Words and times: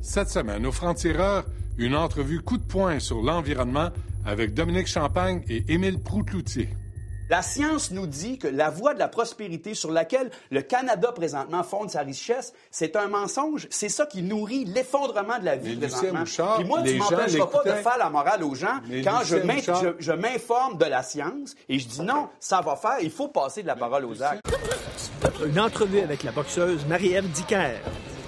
Cette 0.00 0.28
semaine, 0.28 0.66
au 0.66 0.72
Franc-Tireur, 0.72 1.44
une 1.78 1.94
entrevue 1.94 2.40
coup 2.40 2.58
de 2.58 2.64
poing 2.64 2.98
sur 3.00 3.22
l'environnement 3.22 3.90
avec 4.24 4.54
Dominique 4.54 4.86
Champagne 4.86 5.42
et 5.48 5.64
Émile 5.68 6.00
Proutloutier. 6.00 6.68
La 7.28 7.42
science 7.42 7.90
nous 7.90 8.06
dit 8.06 8.38
que 8.38 8.46
la 8.46 8.70
voie 8.70 8.94
de 8.94 9.00
la 9.00 9.08
prospérité 9.08 9.74
sur 9.74 9.90
laquelle 9.90 10.30
le 10.50 10.62
Canada 10.62 11.10
présentement 11.10 11.64
fonde 11.64 11.90
sa 11.90 12.02
richesse, 12.02 12.52
c'est 12.70 12.94
un 12.94 13.08
mensonge. 13.08 13.66
C'est 13.70 13.88
ça 13.88 14.06
qui 14.06 14.22
nourrit 14.22 14.64
l'effondrement 14.64 15.38
de 15.40 15.44
la 15.44 15.56
vie 15.56 15.76
Mais 15.76 15.88
présentement. 15.88 16.20
Bouchard, 16.20 16.58
Puis 16.58 16.68
moi, 16.68 16.82
les 16.82 16.92
tu 16.92 16.98
m'empêcheras 16.98 17.46
pas 17.46 17.64
de 17.64 17.72
faire 17.72 17.98
la 17.98 18.10
morale 18.10 18.44
aux 18.44 18.54
gens 18.54 18.78
Mais 18.88 19.02
quand 19.02 19.22
je 19.24 20.12
m'informe 20.12 20.78
de 20.78 20.84
la 20.84 21.02
science 21.02 21.56
et 21.68 21.80
je 21.80 21.88
dis 21.88 22.02
non, 22.02 22.28
ça 22.38 22.60
va 22.60 22.76
faire, 22.76 22.98
il 23.02 23.10
faut 23.10 23.28
passer 23.28 23.62
de 23.62 23.66
la 23.66 23.76
parole 23.76 24.04
aux 24.04 24.22
actes. 24.22 24.46
Une 25.44 25.58
entrevue 25.58 26.00
avec 26.00 26.22
la 26.22 26.30
boxeuse 26.30 26.86
Marie-Ève 26.86 27.28
Dicker. 27.32 27.80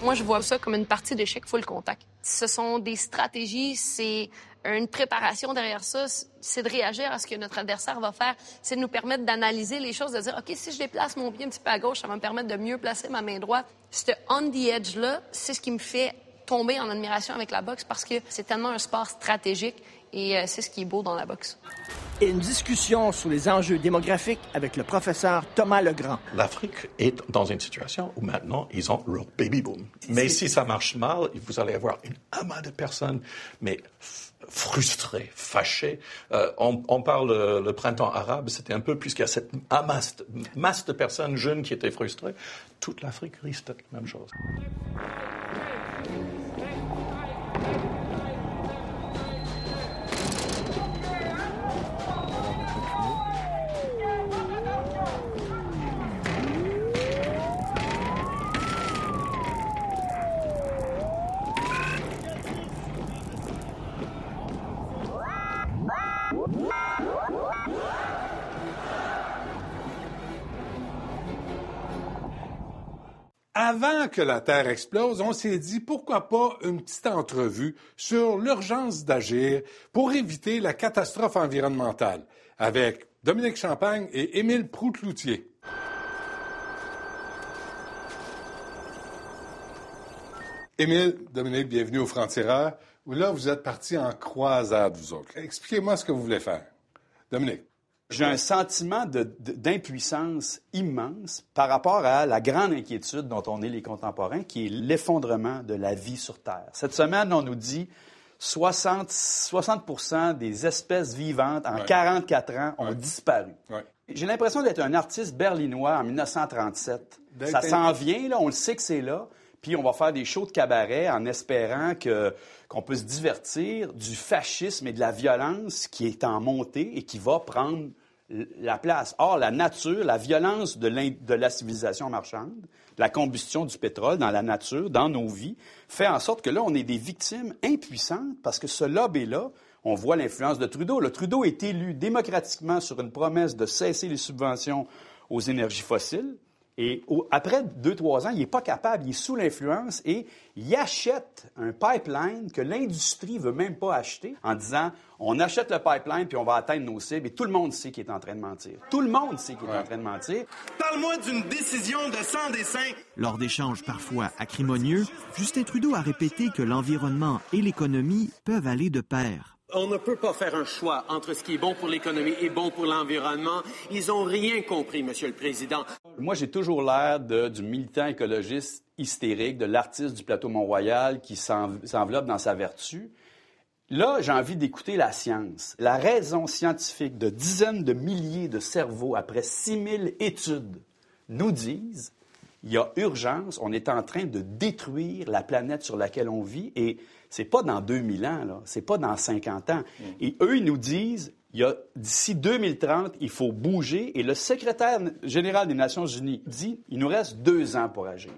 Moi, 0.03 0.15
je 0.15 0.23
vois 0.23 0.41
ça 0.43 0.59
comme 0.59 0.75
une 0.75 0.87
partie 0.87 1.17
d'échec 1.17 1.45
full 1.47 1.65
contact. 1.65 2.03
Ce 2.23 2.47
sont 2.47 2.79
des 2.79 2.95
stratégies, 2.95 3.75
c'est 3.75 4.31
une 4.65 4.87
préparation 4.87 5.53
derrière 5.55 5.83
ça, 5.83 6.07
c'est 6.41 6.63
de 6.63 6.69
réagir 6.69 7.11
à 7.11 7.19
ce 7.19 7.27
que 7.27 7.35
notre 7.35 7.59
adversaire 7.59 7.99
va 7.99 8.13
faire, 8.13 8.35
c'est 8.63 8.77
de 8.77 8.81
nous 8.81 8.89
permettre 8.89 9.25
d'analyser 9.25 9.81
les 9.81 9.93
choses, 9.93 10.13
de 10.13 10.21
dire, 10.21 10.37
OK, 10.39 10.55
si 10.55 10.73
je 10.73 10.79
déplace 10.79 11.17
mon 11.17 11.33
pied 11.33 11.47
un 11.47 11.49
petit 11.49 11.61
peu 11.61 11.71
à 11.71 11.79
gauche, 11.79 12.01
ça 12.01 12.07
va 12.07 12.15
me 12.15 12.21
permettre 12.21 12.49
de 12.49 12.57
mieux 12.57 12.79
placer 12.79 13.09
ma 13.09 13.23
main 13.23 13.41
droite. 13.41 13.67
Ce 13.91 14.13
on 14.29 14.51
the 14.51 14.69
edge-là, 14.69 15.21
c'est 15.33 15.55
ce 15.55 15.61
qui 15.61 15.73
me 15.73 15.79
fait 15.79 16.15
tomber 16.47 16.79
en 16.79 16.89
admiration 16.89 17.35
avec 17.35 17.51
la 17.51 17.61
boxe 17.61 17.85
parce 17.85 18.05
que 18.05 18.15
c'est 18.29 18.47
tellement 18.47 18.71
un 18.71 18.79
sport 18.79 19.07
stratégique 19.07 19.83
et 20.13 20.37
euh, 20.39 20.43
c'est 20.47 20.63
ce 20.63 20.71
qui 20.71 20.83
est 20.83 20.85
beau 20.87 21.03
dans 21.03 21.15
la 21.15 21.27
boxe. 21.27 21.59
Et 22.21 22.29
une 22.31 22.39
discussion 22.41 23.13
sur 23.13 23.29
les 23.31 23.49
enjeux 23.49 23.79
démographiques 23.79 24.41
avec 24.55 24.77
le 24.77 24.83
professeur 24.83 25.45
Thomas 25.55 25.81
Legrand. 25.81 26.19
L'Afrique 26.35 26.89
est 26.99 27.17
dans 27.31 27.45
une 27.45 27.61
situation 27.61 28.13
où 28.17 28.23
maintenant 28.23 28.69
ils 28.73 28.91
ont 28.91 29.05
leur 29.07 29.25
baby 29.39 29.63
boom. 29.63 29.87
Mais 30.09 30.29
si 30.29 30.49
ça 30.49 30.65
marche 30.65 30.97
mal, 30.97 31.29
vous 31.47 31.61
allez 31.61 31.75
avoir 31.75 31.99
une 32.03 32.15
amas 32.33 32.61
de 32.61 32.71
personnes, 32.71 33.21
mais 33.61 33.77
f- 34.03 34.33
frustrées, 34.49 35.31
fâchées. 35.35 36.01
Euh, 36.33 36.51
on, 36.59 36.83
on 36.89 37.03
parle 37.03 37.31
euh, 37.31 37.61
le 37.61 37.73
printemps 37.73 38.11
arabe, 38.13 38.49
c'était 38.49 38.73
un 38.75 38.81
peu 38.81 38.99
puisqu'il 38.99 39.23
y 39.23 39.25
a 39.25 39.29
cette 39.29 39.51
amas, 39.71 40.17
de- 40.19 40.43
masse 40.57 40.85
de 40.87 40.93
personnes 40.93 41.37
jeunes 41.37 41.63
qui 41.63 41.73
étaient 41.73 41.91
frustrées. 41.93 42.35
Toute 42.81 43.01
l'Afrique 43.03 43.35
risque 43.45 43.67
d'être 43.69 43.85
la 43.93 44.01
même 44.01 44.09
chose. 44.09 44.31
Avant 73.81 74.09
que 74.09 74.23
la 74.23 74.41
Terre 74.41 74.67
explose, 74.67 75.21
on 75.21 75.33
s'est 75.33 75.61
dit 75.61 75.79
pourquoi 75.79 76.29
pas 76.29 76.59
une 76.65 76.83
petite 76.83 77.07
entrevue 77.07 77.77
sur 77.97 78.37
l'urgence 78.37 79.05
d'agir 79.05 79.63
pour 79.93 80.11
éviter 80.11 80.59
la 80.59 80.75
catastrophe 80.75 81.37
environnementale 81.37 82.27
avec 82.59 83.07
Dominique 83.23 83.57
Champagne 83.57 84.09
et 84.13 84.41
Émile 84.41 84.67
Proutloutier. 84.67 85.49
Émile, 90.77 91.17
Dominique, 91.33 91.69
bienvenue 91.69 91.99
au 91.99 92.07
Franc-Tireur, 92.07 92.73
là, 93.07 93.31
vous 93.31 93.49
êtes 93.49 93.63
partis 93.63 93.97
en 93.97 94.11
croisade, 94.11 94.97
vous 94.97 95.13
autres. 95.13 95.37
Expliquez-moi 95.37 95.97
ce 95.97 96.05
que 96.05 96.11
vous 96.11 96.23
voulez 96.23 96.41
faire. 96.41 96.65
Dominique. 97.31 97.63
J'ai 98.11 98.25
un 98.25 98.39
sentiment 98.39 99.05
d'impuissance 99.07 100.61
immense 100.73 101.45
par 101.53 101.69
rapport 101.69 102.05
à 102.07 102.25
la 102.25 102.41
grande 102.41 102.73
inquiétude 102.73 103.29
dont 103.29 103.43
on 103.47 103.61
est 103.61 103.69
les 103.69 103.83
contemporains, 103.83 104.45
qui 104.45 104.67
est 104.67 104.71
l'effondrement 104.71 105.63
de 105.63 105.75
la 105.75 105.95
vie 105.95 106.17
sur 106.17 106.43
Terre. 106.43 106.69
Cette 106.73 106.95
semaine, 106.95 107.33
on 107.35 107.43
nous 107.43 107.55
dit 107.55 107.87
60, 108.39 109.11
60 109.11 110.39
des 110.39 110.67
espèces 110.67 111.15
vivantes 111.15 111.67
en 111.67 111.75
Ouais. 111.77 111.85
44 111.87 112.55
ans 112.57 112.75
ont 112.79 112.89
Ouais. 112.89 112.95
disparu. 112.95 113.53
Ouais. 113.69 113.85
J'ai 114.09 114.25
l'impression 114.27 114.63
d'être 114.63 114.79
un 114.81 114.95
artiste 114.95 115.35
berlinois 115.37 115.99
en 115.99 116.05
1937. 116.05 117.21
D'être 117.33 117.51
Ça 117.51 117.61
s'en 117.61 117.93
vient, 117.93 118.27
là, 118.29 118.39
on 118.41 118.47
le 118.47 118.53
sait 118.53 118.75
que 118.75 118.83
c'est 118.83 119.03
là. 119.03 119.27
Puis 119.61 119.77
on 119.77 119.83
va 119.83 119.93
faire 119.93 120.13
des 120.13 120.25
shows 120.25 120.47
de 120.47 120.53
cabaret 120.53 121.09
en 121.09 121.25
espérant 121.27 121.95
que 121.95 122.35
qu'on 122.69 122.83
peut 122.83 122.97
se 122.97 123.05
divertir 123.05 123.95
du 123.95 124.15
fascisme 124.15 124.87
et 124.87 124.93
de 124.93 125.01
la 125.01 125.11
violence 125.11 125.89
qui 125.89 126.07
est 126.07 126.23
en 126.23 126.41
montée 126.41 126.99
et 126.99 127.03
qui 127.03 127.19
va 127.19 127.41
prendre 127.41 127.89
la 128.29 128.77
place. 128.77 129.15
Or, 129.19 129.39
la 129.39 129.51
nature, 129.51 130.05
la 130.05 130.19
violence 130.19 130.79
de 130.79 131.35
la 131.35 131.51
civilisation 131.51 132.11
marchande, 132.11 132.67
la 132.99 133.09
combustion 133.09 133.65
du 133.65 133.79
pétrole 133.79 134.19
dans 134.19 134.31
la 134.31 134.43
nature, 134.43 134.91
dans 134.91 135.09
nos 135.09 135.29
vies, 135.29 135.57
fait 135.89 136.07
en 136.07 136.19
sorte 136.19 136.43
que 136.43 136.51
là, 136.51 136.63
on 136.63 136.75
est 136.75 136.83
des 136.83 136.99
victimes 136.99 137.55
impuissantes 137.65 138.37
parce 138.43 138.59
que 138.59 138.67
ce 138.67 138.85
lobby-là, 138.85 139.51
on 139.85 139.95
voit 139.95 140.17
l'influence 140.17 140.59
de 140.59 140.67
Trudeau. 140.67 141.01
Le 141.01 141.11
Trudeau 141.11 141.45
est 141.45 141.63
élu 141.63 141.95
démocratiquement 141.95 142.81
sur 142.81 143.01
une 143.01 143.13
promesse 143.13 143.57
de 143.57 143.65
cesser 143.65 144.09
les 144.09 144.17
subventions 144.17 144.87
aux 145.31 145.41
énergies 145.41 145.83
fossiles. 145.83 146.37
Et 146.81 147.03
au- 147.09 147.27
après 147.33 147.65
deux, 147.65 147.97
trois 147.97 148.27
ans, 148.27 148.31
il 148.31 148.39
n'est 148.39 148.47
pas 148.47 148.63
capable, 148.63 149.03
il 149.05 149.11
est 149.11 149.13
sous 149.13 149.35
l'influence 149.35 150.01
et 150.05 150.27
il 150.55 150.75
achète 150.77 151.51
un 151.57 151.73
pipeline 151.73 152.53
que 152.53 152.61
l'industrie 152.61 153.35
ne 153.35 153.41
veut 153.41 153.53
même 153.53 153.77
pas 153.77 153.97
acheter 153.97 154.37
en 154.45 154.55
disant 154.55 154.93
on 155.19 155.41
achète 155.41 155.73
le 155.73 155.79
pipeline 155.81 156.29
puis 156.29 156.37
on 156.37 156.45
va 156.45 156.55
atteindre 156.55 156.85
nos 156.91 157.01
cibles. 157.01 157.27
Et 157.27 157.31
tout 157.35 157.43
le 157.45 157.51
monde 157.51 157.73
sait 157.73 157.91
qu'il 157.91 158.07
est 158.07 158.11
en 158.11 158.21
train 158.21 158.37
de 158.37 158.41
mentir. 158.41 158.79
Tout 158.91 159.01
le 159.01 159.11
monde 159.11 159.39
sait 159.41 159.57
qu'il 159.57 159.69
est 159.69 159.77
en 159.77 159.83
train 159.83 159.99
de 159.99 160.03
mentir. 160.03 160.45
Parle-moi 160.79 161.17
d'une 161.19 161.43
décision 161.49 161.99
de 162.11 162.15
sans 162.25 162.51
dessin. 162.53 162.79
Lors 163.17 163.39
d'échanges 163.39 163.85
parfois 163.85 164.31
acrimonieux, 164.39 165.05
Justin 165.37 165.65
Trudeau 165.65 165.97
a 165.97 166.01
répété 166.01 166.49
que 166.55 166.63
l'environnement 166.63 167.41
et 167.53 167.61
l'économie 167.61 168.31
peuvent 168.45 168.69
aller 168.69 168.89
de 168.89 169.01
pair. 169.01 169.58
On 169.75 169.87
ne 169.87 169.99
peut 169.99 170.17
pas 170.17 170.33
faire 170.33 170.55
un 170.55 170.65
choix 170.65 171.05
entre 171.09 171.35
ce 171.35 171.45
qui 171.45 171.55
est 171.55 171.59
bon 171.59 171.75
pour 171.75 171.89
l'économie 171.89 172.33
et 172.41 172.49
bon 172.49 172.71
pour 172.71 172.87
l'environnement. 172.87 173.63
Ils 173.91 174.07
n'ont 174.07 174.25
rien 174.25 174.63
compris, 174.63 175.03
Monsieur 175.03 175.29
le 175.29 175.35
Président. 175.35 175.85
Moi, 176.17 176.35
j'ai 176.35 176.51
toujours 176.51 176.81
l'air 176.83 177.21
du 177.21 177.63
militant 177.63 178.07
écologiste 178.07 178.83
hystérique, 178.97 179.59
de 179.59 179.67
l'artiste 179.67 180.15
du 180.15 180.25
plateau 180.25 180.49
Mont-Royal 180.49 181.21
qui 181.21 181.37
s'en- 181.37 181.73
s'enveloppe 181.85 182.25
dans 182.25 182.39
sa 182.39 182.55
vertu. 182.55 183.11
Là, 183.91 184.23
j'ai 184.23 184.33
envie 184.33 184.57
d'écouter 184.57 184.97
la 184.97 185.13
science. 185.13 185.77
La 185.79 185.97
raison 185.99 186.47
scientifique 186.47 187.19
de 187.19 187.29
dizaines 187.29 187.85
de 187.85 187.93
milliers 187.93 188.49
de 188.49 188.61
cerveaux 188.61 189.17
après 189.17 189.43
6000 189.43 190.15
études 190.19 190.79
nous 191.29 191.53
disent 191.53 192.15
il 192.65 192.73
y 192.73 192.79
a 192.79 192.91
urgence, 192.97 193.59
on 193.63 193.73
est 193.73 193.89
en 193.91 194.03
train 194.03 194.25
de 194.25 194.41
détruire 194.41 195.31
la 195.31 195.43
planète 195.43 195.83
sur 195.83 195.97
laquelle 195.99 196.29
on 196.31 196.43
vit 196.43 196.73
et 196.75 196.97
c'est 197.31 197.45
pas 197.45 197.63
dans 197.63 197.81
2000 197.81 198.27
ans, 198.27 198.45
là, 198.45 198.61
c'est 198.65 198.83
pas 198.83 198.99
dans 198.99 199.17
50 199.17 199.71
ans. 199.71 199.83
Et 200.21 200.37
eux, 200.41 200.57
ils 200.57 200.65
nous 200.65 200.79
disent 200.79 201.35
il 201.55 201.61
y 201.61 201.65
a 201.65 201.75
d'ici 201.97 202.35
2030, 202.35 203.15
il 203.21 203.31
faut 203.31 203.53
bouger 203.53 204.19
et 204.19 204.23
le 204.23 204.35
secrétaire 204.35 205.01
général 205.23 205.67
des 205.67 205.75
Nations 205.75 206.05
Unies 206.07 206.43
dit 206.47 206.81
il 206.89 206.99
nous 206.99 207.09
reste 207.09 207.39
deux 207.39 207.75
ans 207.77 207.89
pour 207.89 208.07
agir. 208.07 208.33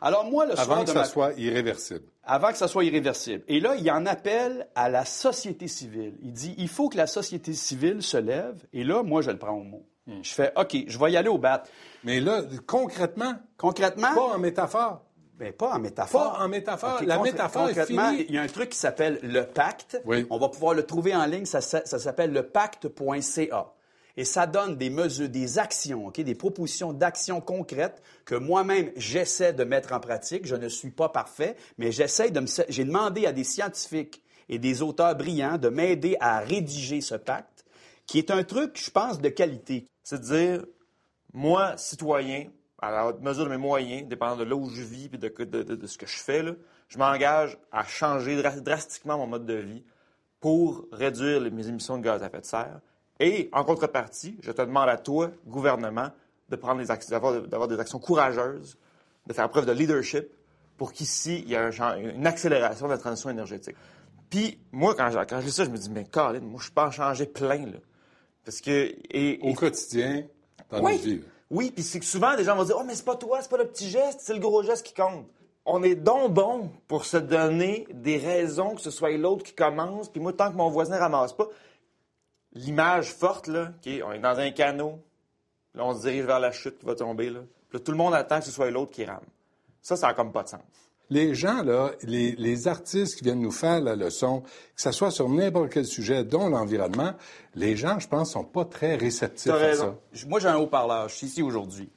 Alors 0.00 0.30
moi, 0.30 0.46
le 0.46 0.54
soir 0.54 0.70
Avant 0.70 0.80
que 0.82 0.86
de 0.86 0.92
ça 0.92 1.00
ma- 1.00 1.04
soit 1.04 1.32
irréversible. 1.40 2.04
avant 2.22 2.52
que 2.52 2.56
ça 2.56 2.68
soit 2.68 2.84
irréversible. 2.84 3.42
Et 3.48 3.58
là, 3.58 3.74
il 3.74 3.90
en 3.90 4.06
appelle 4.06 4.68
à 4.76 4.88
la 4.88 5.04
société 5.04 5.66
civile. 5.66 6.14
Il 6.22 6.32
dit, 6.32 6.54
il 6.56 6.68
faut 6.68 6.88
que 6.88 6.96
la 6.96 7.08
société 7.08 7.52
civile 7.52 8.00
se 8.00 8.16
lève. 8.16 8.64
Et 8.72 8.84
là, 8.84 9.02
moi, 9.02 9.22
je 9.22 9.30
le 9.32 9.38
prends 9.38 9.54
au 9.56 9.64
mot. 9.64 9.84
Hmm. 10.06 10.20
Je 10.22 10.30
fais, 10.32 10.52
OK, 10.56 10.76
je 10.86 10.98
vais 11.00 11.10
y 11.12 11.16
aller 11.16 11.28
au 11.28 11.38
bat. 11.38 11.64
Mais 12.04 12.20
là, 12.20 12.42
concrètement, 12.66 13.34
Concrètement, 13.56 14.14
pas 14.14 14.34
en 14.36 14.38
métaphore. 14.38 15.02
Ben, 15.38 15.52
pas 15.52 15.70
en 15.74 15.78
métaphore. 15.78 16.32
Pas 16.34 16.44
en 16.44 16.48
métaphore. 16.48 17.00
La 17.06 17.18
métaphore 17.20 17.64
est 17.68 17.74
concrètement, 17.74 18.10
finie. 18.10 18.26
Il 18.28 18.34
y 18.34 18.38
a 18.38 18.42
un 18.42 18.46
truc 18.48 18.70
qui 18.70 18.78
s'appelle 18.78 19.20
le 19.22 19.44
pacte. 19.46 20.00
Oui. 20.04 20.26
On 20.30 20.38
va 20.38 20.48
pouvoir 20.48 20.74
le 20.74 20.84
trouver 20.84 21.14
en 21.14 21.24
ligne. 21.26 21.44
Ça, 21.46 21.60
ça- 21.60 21.86
ça 21.86 21.98
s'appelle 21.98 22.32
le 22.32 22.42
pacte.ca. 22.42 23.72
Et 24.16 24.24
ça 24.24 24.48
donne 24.48 24.74
des 24.76 24.90
mesures, 24.90 25.28
des 25.28 25.60
actions, 25.60 26.06
OK, 26.08 26.20
des 26.20 26.34
propositions 26.34 26.92
d'actions 26.92 27.40
concrètes 27.40 28.02
que 28.24 28.34
moi-même 28.34 28.90
j'essaie 28.96 29.52
de 29.52 29.62
mettre 29.62 29.92
en 29.92 30.00
pratique. 30.00 30.44
Je 30.44 30.56
ne 30.56 30.68
suis 30.68 30.90
pas 30.90 31.08
parfait, 31.08 31.54
mais 31.78 31.92
j'essaie 31.92 32.30
de 32.32 32.40
me. 32.40 32.46
J'ai 32.68 32.84
demandé 32.84 33.26
à 33.26 33.32
des 33.32 33.44
scientifiques 33.44 34.20
et 34.48 34.58
des 34.58 34.82
auteurs 34.82 35.14
brillants 35.14 35.56
de 35.56 35.68
m'aider 35.68 36.16
à 36.18 36.40
rédiger 36.40 37.00
ce 37.00 37.14
pacte, 37.14 37.64
qui 38.06 38.18
est 38.18 38.32
un 38.32 38.42
truc, 38.42 38.80
je 38.82 38.90
pense, 38.90 39.20
de 39.20 39.28
qualité. 39.28 39.86
c'est 40.02 40.18
de 40.20 40.24
dire, 40.24 40.64
moi, 41.32 41.76
citoyen, 41.76 42.46
à 42.80 42.90
la 42.90 43.12
mesure 43.20 43.44
de 43.44 43.50
mes 43.50 43.56
moyens, 43.56 44.08
dépendant 44.08 44.36
de 44.36 44.44
là 44.44 44.54
où 44.54 44.68
je 44.70 44.82
vis 44.82 45.06
et 45.12 45.18
de, 45.18 45.28
de- 45.28 45.62
de- 45.62 45.74
de 45.74 45.86
ce 45.86 45.98
que 45.98 46.06
je 46.06 46.18
fais, 46.18 46.42
là, 46.42 46.52
je 46.88 46.98
m'engage 46.98 47.58
à 47.72 47.84
changer 47.84 48.36
dra- 48.40 48.60
drastiquement 48.60 49.18
mon 49.18 49.26
mode 49.26 49.46
de 49.46 49.54
vie 49.54 49.82
pour 50.40 50.86
réduire 50.92 51.40
les- 51.40 51.50
mes 51.50 51.66
émissions 51.68 51.98
de 51.98 52.02
gaz 52.04 52.22
à 52.22 52.26
effet 52.26 52.40
de 52.40 52.44
serre. 52.46 52.80
Et 53.20 53.48
en 53.52 53.64
contrepartie, 53.64 54.38
je 54.42 54.52
te 54.52 54.62
demande 54.62 54.88
à 54.88 54.96
toi, 54.96 55.30
gouvernement, 55.46 56.10
de 56.48 56.56
prendre 56.56 56.80
des 56.80 56.90
actions, 56.90 57.10
d'avoir, 57.46 57.68
des 57.68 57.78
actions 57.80 57.98
courageuses, 57.98 58.78
de 59.26 59.32
faire 59.32 59.48
preuve 59.50 59.66
de 59.66 59.72
leadership 59.72 60.26
pour 60.76 60.92
qu'ici, 60.92 61.40
il 61.44 61.48
y 61.50 61.54
ait 61.54 61.56
un 61.80 61.96
une 61.96 62.26
accélération 62.26 62.86
de 62.86 62.92
la 62.92 62.98
transition 62.98 63.28
énergétique. 63.30 63.74
Puis, 64.30 64.58
moi, 64.70 64.94
quand 64.94 65.10
quand 65.28 65.40
j'ai 65.40 65.50
ça, 65.50 65.64
je 65.64 65.70
me 65.70 65.76
dis, 65.76 65.90
mais 65.90 66.04
Colin, 66.04 66.40
moi, 66.40 66.60
je 66.62 66.70
peux 66.70 66.80
en 66.80 66.90
changer 66.92 67.26
plein, 67.26 67.66
là. 67.66 67.78
Parce 68.44 68.60
que. 68.60 68.94
Et, 69.10 69.38
Au 69.42 69.48
et- 69.48 69.54
quotidien, 69.54 70.24
dans 70.70 70.82
oui, 70.84 70.92
notre 70.92 71.04
vie. 71.04 71.20
Oui, 71.50 71.70
puis 71.70 71.82
c'est 71.82 71.98
que 71.98 72.04
souvent, 72.04 72.36
des 72.36 72.44
gens 72.44 72.56
vont 72.56 72.64
dire, 72.64 72.76
oh, 72.78 72.84
mais 72.84 72.94
c'est 72.94 73.04
pas 73.04 73.16
toi, 73.16 73.40
c'est 73.40 73.50
pas 73.50 73.56
le 73.56 73.66
petit 73.66 73.88
geste, 73.88 74.20
c'est 74.20 74.34
le 74.34 74.40
gros 74.40 74.62
geste 74.62 74.84
qui 74.84 74.94
compte. 74.94 75.26
On 75.64 75.82
est 75.82 75.94
donc 75.94 76.32
bon 76.32 76.70
pour 76.88 77.04
se 77.04 77.16
donner 77.16 77.86
des 77.90 78.18
raisons 78.18 78.74
que 78.74 78.80
ce 78.80 78.90
soit 78.90 79.16
l'autre 79.16 79.44
qui 79.44 79.54
commence, 79.54 80.08
puis 80.08 80.20
moi, 80.20 80.32
tant 80.32 80.50
que 80.50 80.56
mon 80.56 80.70
voisin 80.70 80.98
ramasse 80.98 81.32
pas, 81.32 81.48
l'image 82.52 83.12
forte, 83.12 83.46
là, 83.46 83.72
qui 83.80 84.02
on 84.02 84.12
est 84.12 84.18
dans 84.18 84.38
un 84.38 84.50
canot, 84.50 84.98
là, 85.74 85.84
on 85.84 85.94
se 85.94 86.02
dirige 86.02 86.24
vers 86.24 86.40
la 86.40 86.52
chute 86.52 86.78
qui 86.78 86.86
va 86.86 86.94
tomber, 86.94 87.30
là. 87.30 87.40
Puis 87.68 87.78
là, 87.78 87.84
tout 87.84 87.92
le 87.92 87.98
monde 87.98 88.14
attend 88.14 88.38
que 88.38 88.46
ce 88.46 88.50
soit 88.50 88.70
l'autre 88.70 88.92
qui 88.92 89.04
rame. 89.04 89.20
Ça, 89.82 89.96
ça 89.96 90.08
n'a 90.08 90.14
comme 90.14 90.32
pas 90.32 90.42
de 90.42 90.48
sens. 90.48 90.60
Les 91.10 91.34
gens, 91.34 91.62
là, 91.62 91.92
les, 92.02 92.32
les 92.32 92.68
artistes 92.68 93.16
qui 93.16 93.24
viennent 93.24 93.40
nous 93.40 93.50
faire 93.50 93.80
la 93.80 93.96
leçon, 93.96 94.40
que 94.40 94.82
ce 94.82 94.92
soit 94.92 95.10
sur 95.10 95.28
n'importe 95.28 95.70
quel 95.70 95.86
sujet, 95.86 96.22
dont 96.22 96.48
l'environnement, 96.50 97.12
les 97.54 97.76
gens, 97.76 97.98
je 97.98 98.08
pense, 98.08 98.32
sont 98.32 98.44
pas 98.44 98.66
très 98.66 98.96
réceptifs 98.96 99.50
à 99.50 99.74
ça. 99.74 99.94
Moi, 100.26 100.40
j'ai 100.40 100.48
un 100.48 100.58
haut-parleur. 100.58 101.08
Je 101.08 101.14
suis 101.14 101.26
ici 101.28 101.42
aujourd'hui. 101.42 101.88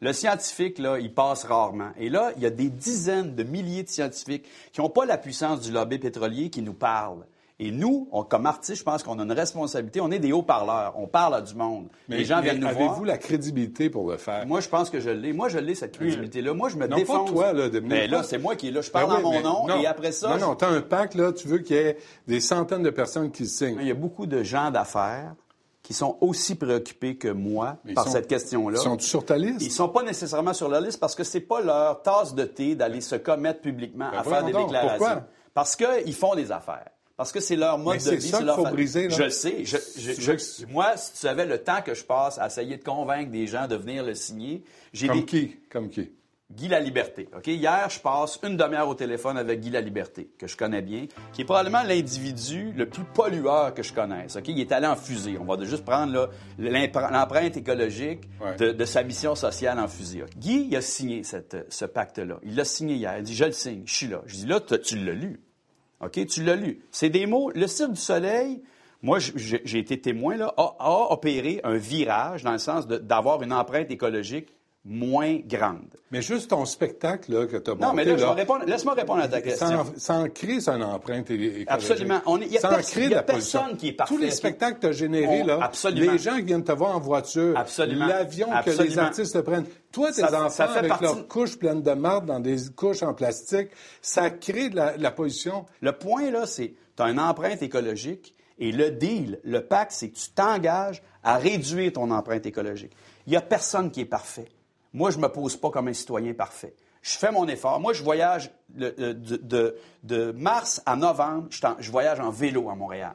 Le 0.00 0.12
scientifique, 0.12 0.78
là, 0.78 0.98
il 0.98 1.12
passe 1.12 1.44
rarement. 1.44 1.90
Et 1.98 2.08
là, 2.08 2.32
il 2.36 2.42
y 2.42 2.46
a 2.46 2.50
des 2.50 2.68
dizaines 2.68 3.34
de 3.34 3.42
milliers 3.42 3.82
de 3.82 3.88
scientifiques 3.88 4.46
qui 4.72 4.80
n'ont 4.80 4.90
pas 4.90 5.06
la 5.06 5.18
puissance 5.18 5.60
du 5.60 5.72
lobby 5.72 5.98
pétrolier 5.98 6.50
qui 6.50 6.62
nous 6.62 6.74
parlent. 6.74 7.26
Et 7.60 7.72
nous, 7.72 8.08
on- 8.12 8.22
comme 8.22 8.46
artistes, 8.46 8.78
je 8.78 8.84
pense 8.84 9.02
qu'on 9.02 9.18
a 9.18 9.22
une 9.24 9.32
responsabilité. 9.32 10.00
On 10.00 10.12
est 10.12 10.20
des 10.20 10.30
haut-parleurs. 10.30 10.94
On 10.96 11.08
parle 11.08 11.34
à 11.34 11.40
du 11.40 11.56
monde. 11.56 11.88
les 12.08 12.24
gens 12.24 12.40
viennent 12.40 12.60
nous 12.60 12.66
avez-vous 12.68 12.94
voir. 12.94 13.04
la 13.06 13.18
crédibilité 13.18 13.90
pour 13.90 14.08
le 14.08 14.16
faire? 14.16 14.46
Moi, 14.46 14.60
je 14.60 14.68
pense 14.68 14.90
que 14.90 15.00
je 15.00 15.10
l'ai. 15.10 15.32
Moi, 15.32 15.48
je 15.48 15.58
l'ai, 15.58 15.74
cette 15.74 15.96
crédibilité-là. 15.96 16.54
Moi, 16.54 16.68
je 16.68 16.76
me 16.76 16.86
Non, 16.86 16.96
défonce. 16.96 17.28
pas 17.30 17.34
toi, 17.34 17.52
là, 17.52 17.68
Dominique. 17.68 17.98
Mais 17.98 18.06
là, 18.06 18.18
Pas- 18.18 18.22
c'est 18.22 18.38
moi 18.38 18.54
qui 18.54 18.68
est 18.68 18.70
là. 18.70 18.80
Je 18.80 18.92
Ben 18.92 19.00
parle 19.00 19.10
oui, 19.10 19.16
en 19.24 19.32
mon 19.32 19.40
nom. 19.40 19.66
non. 19.66 19.80
Et 19.80 19.86
après 19.86 20.12
ça, 20.12 20.36
Non, 20.36 20.48
non, 20.48 20.54
t'as 20.54 20.68
un 20.68 20.80
pacte, 20.82 21.16
là, 21.16 21.32
tu 21.32 21.48
veux 21.48 21.58
qu'il 21.58 21.74
y 21.74 21.80
ait 21.80 21.98
des 22.28 22.40
centaines 22.40 22.82
de 22.84 22.90
personnes 22.90 23.32
qui 23.32 23.46
signent. 23.46 23.78
il 23.80 23.88
y 23.88 23.90
a 23.90 23.94
beaucoup 23.94 24.26
de 24.26 24.44
gens 24.44 24.70
d'affaires 24.70 25.34
qui 25.82 25.94
sont 25.94 26.16
aussi 26.20 26.54
préoccupés 26.54 27.16
que 27.16 27.26
moi 27.28 27.78
par 27.94 28.04
sont- 28.04 28.12
cette 28.12 28.28
question-là. 28.28 28.78
Ils 28.78 28.82
sont 28.84 28.98
sur 29.00 29.24
ta 29.24 29.36
liste? 29.36 29.62
Ils 29.62 29.72
sont 29.72 29.88
pas 29.88 30.04
nécessairement 30.04 30.52
sur 30.52 30.68
la 30.68 30.80
liste 30.80 31.00
parce 31.00 31.16
que 31.16 31.24
c'est 31.24 31.40
pas 31.40 31.60
leur 31.60 32.02
tasse 32.02 32.36
de 32.36 32.44
thé 32.44 32.76
d'aller 32.76 33.00
se 33.00 33.16
commettre 33.16 33.62
publiquement 33.62 34.10
Ben 34.12 34.18
à 34.18 34.22
faire 34.22 34.44
des 34.44 34.52
donc, 34.52 34.66
déclarations. 34.66 34.96
pourquoi? 34.98 35.22
Parce 35.54 35.74
qu'ils 35.74 36.14
font 36.14 36.36
des 36.36 36.52
affaires. 36.52 36.90
Parce 37.18 37.32
que 37.32 37.40
c'est 37.40 37.56
leur 37.56 37.76
mode 37.76 37.94
Mais 37.96 37.98
de 37.98 38.02
c'est 38.04 38.16
vie. 38.16 38.28
ça 38.28 38.38
qu'il 38.38 38.46
leur 38.46 38.56
faut 38.56 38.64
fa- 38.64 38.70
briser, 38.70 39.08
là. 39.08 39.14
Je 39.16 39.22
le 39.24 39.30
sais. 39.30 39.64
Je- 39.64 39.76
je- 39.98 40.12
je- 40.38 40.66
moi, 40.66 40.96
si 40.96 41.12
tu 41.12 41.18
savais 41.18 41.44
le 41.44 41.58
temps 41.58 41.82
que 41.82 41.92
je 41.92 42.04
passe 42.04 42.38
à 42.38 42.46
essayer 42.46 42.76
de 42.78 42.82
convaincre 42.84 43.30
des 43.30 43.46
gens 43.46 43.66
de 43.68 43.76
venir 43.76 44.04
le 44.04 44.14
signer, 44.14 44.62
j'ai 44.94 45.08
Comme 45.08 45.18
des... 45.18 45.24
qui? 45.26 45.56
Comme 45.70 45.90
qui? 45.90 46.12
Guy 46.50 46.68
Laliberté. 46.68 47.28
OK? 47.36 47.46
Hier, 47.48 47.90
je 47.90 47.98
passe 48.00 48.38
une 48.42 48.56
demi-heure 48.56 48.88
au 48.88 48.94
téléphone 48.94 49.36
avec 49.36 49.60
Guy 49.60 49.68
Laliberté, 49.68 50.30
que 50.38 50.46
je 50.46 50.56
connais 50.56 50.80
bien, 50.80 51.04
qui 51.34 51.42
est 51.42 51.44
probablement 51.44 51.82
l'individu 51.82 52.72
le 52.74 52.88
plus 52.88 53.04
pollueur 53.04 53.74
que 53.74 53.82
je 53.82 53.92
connaisse. 53.92 54.36
OK? 54.36 54.48
Il 54.48 54.58
est 54.58 54.72
allé 54.72 54.86
en 54.86 54.96
fusée. 54.96 55.36
On 55.38 55.44
va 55.44 55.56
de- 55.58 55.66
juste 55.66 55.84
prendre 55.84 56.30
l'empreinte 56.58 57.56
écologique 57.56 58.20
Ouais. 58.40 58.56
de, 58.56 58.72
de 58.72 58.84
sa 58.84 59.02
mission 59.02 59.34
sociale 59.34 59.78
en 59.78 59.88
fusée. 59.88 60.24
Guy, 60.38 60.68
il 60.70 60.76
a 60.76 60.80
signé 60.80 61.22
cette- 61.24 61.66
ce 61.68 61.84
pacte-là. 61.84 62.38
Il 62.42 62.54
l'a 62.56 62.64
signé 62.64 62.94
hier. 62.94 63.16
Il 63.18 63.24
dit 63.24 63.34
Je 63.34 63.44
le 63.44 63.52
signe, 63.52 63.82
je 63.84 63.94
suis 63.94 64.06
là. 64.06 64.22
Je 64.26 64.36
dis 64.36 64.46
Là, 64.46 64.60
tu 64.60 64.96
l'as 64.96 65.12
lu. 65.12 65.40
OK? 66.00 66.26
Tu 66.26 66.44
l'as 66.44 66.56
lu. 66.56 66.80
C'est 66.90 67.10
des 67.10 67.26
mots. 67.26 67.50
Le 67.54 67.66
Cirque 67.66 67.92
du 67.92 68.00
Soleil. 68.00 68.62
Moi, 69.02 69.18
j'ai 69.20 69.78
été 69.78 70.00
témoin, 70.00 70.36
là, 70.36 70.52
a, 70.56 70.74
a 70.80 71.12
opéré 71.12 71.60
un 71.62 71.76
virage 71.76 72.42
dans 72.42 72.52
le 72.52 72.58
sens 72.58 72.88
d'avoir 72.88 73.42
une 73.42 73.52
empreinte 73.52 73.92
écologique 73.92 74.48
moins 74.84 75.38
grande. 75.46 75.94
Mais 76.10 76.22
juste 76.22 76.50
ton 76.50 76.64
spectacle 76.64 77.32
là, 77.32 77.46
que 77.46 77.56
tu 77.58 77.70
as 77.70 77.74
Non, 77.74 77.92
mais 77.92 78.04
là, 78.04 78.32
répondre. 78.32 78.64
Laisse-moi 78.66 78.94
répondre 78.94 79.20
à 79.22 79.28
ta 79.28 79.42
question. 79.42 79.66
sans, 79.66 79.84
sans 79.98 80.28
créer 80.30 80.60
son 80.60 80.80
empreinte 80.80 81.30
écologique. 81.30 81.66
Absolument. 81.68 82.20
Il 82.40 82.46
y 82.52 82.56
a 82.56 82.60
pers- 82.60 83.26
personne 83.26 83.76
qui 83.76 83.88
est 83.88 83.92
parfait, 83.92 84.14
Tous 84.14 84.20
les 84.20 84.30
spectacles 84.30 84.76
que 84.76 84.80
tu 84.80 84.86
as 84.86 84.92
générés, 84.92 85.42
là, 85.44 85.58
absolument. 85.62 86.12
les 86.12 86.18
gens 86.18 86.36
qui 86.36 86.42
viennent 86.42 86.64
te 86.64 86.72
voir 86.72 86.96
en 86.96 87.00
voiture, 87.00 87.54
l'avion 87.86 88.48
que 88.64 88.70
les 88.82 88.98
artistes 88.98 89.34
te 89.34 89.38
prennent, 89.40 89.66
toi, 89.92 90.08
tes 90.12 90.22
Ça- 90.22 90.32
enfants 90.44 90.48
ça 90.50 90.64
avec 90.72 90.88
partie- 90.88 91.04
leurs 91.04 91.28
couches 91.28 91.58
pleines 91.58 91.82
de 91.82 91.92
marde 91.92 92.26
dans 92.26 92.40
des 92.40 92.56
couches 92.74 93.02
en 93.02 93.12
plastique, 93.14 93.68
ça 94.00 94.30
crée 94.30 94.70
de 94.70 94.76
la, 94.76 94.96
de 94.96 95.02
la 95.02 95.10
pollution. 95.10 95.66
Le 95.82 95.92
point, 95.92 96.30
là, 96.30 96.46
c'est 96.46 96.74
tu 96.96 97.02
as 97.02 97.10
une 97.10 97.20
empreinte 97.20 97.62
écologique 97.62 98.34
et 98.58 98.72
le 98.72 98.90
deal, 98.90 99.38
le 99.44 99.60
pacte, 99.64 99.92
c'est 99.92 100.08
que 100.08 100.16
tu 100.16 100.30
t'engages 100.30 101.02
à 101.22 101.36
réduire 101.36 101.92
ton 101.92 102.10
empreinte 102.10 102.46
écologique. 102.46 102.92
Il 103.26 103.30
n'y 103.30 103.36
a 103.36 103.40
personne 103.42 103.90
qui 103.90 104.00
est 104.00 104.04
parfait. 104.06 104.46
Moi, 104.92 105.10
je 105.10 105.18
ne 105.18 105.22
me 105.22 105.28
pose 105.28 105.56
pas 105.56 105.70
comme 105.70 105.88
un 105.88 105.92
citoyen 105.92 106.32
parfait. 106.34 106.74
Je 107.02 107.16
fais 107.16 107.30
mon 107.30 107.46
effort. 107.46 107.78
Moi, 107.80 107.92
je 107.92 108.02
voyage 108.02 108.50
le- 108.74 109.12
de, 109.12 110.32
mars 110.32 110.82
à 110.86 110.96
novembre, 110.96 111.48
je, 111.50 111.90
voyage 111.90 112.20
en 112.20 112.30
vélo 112.30 112.68
à 112.70 112.74
Montréal. 112.74 113.14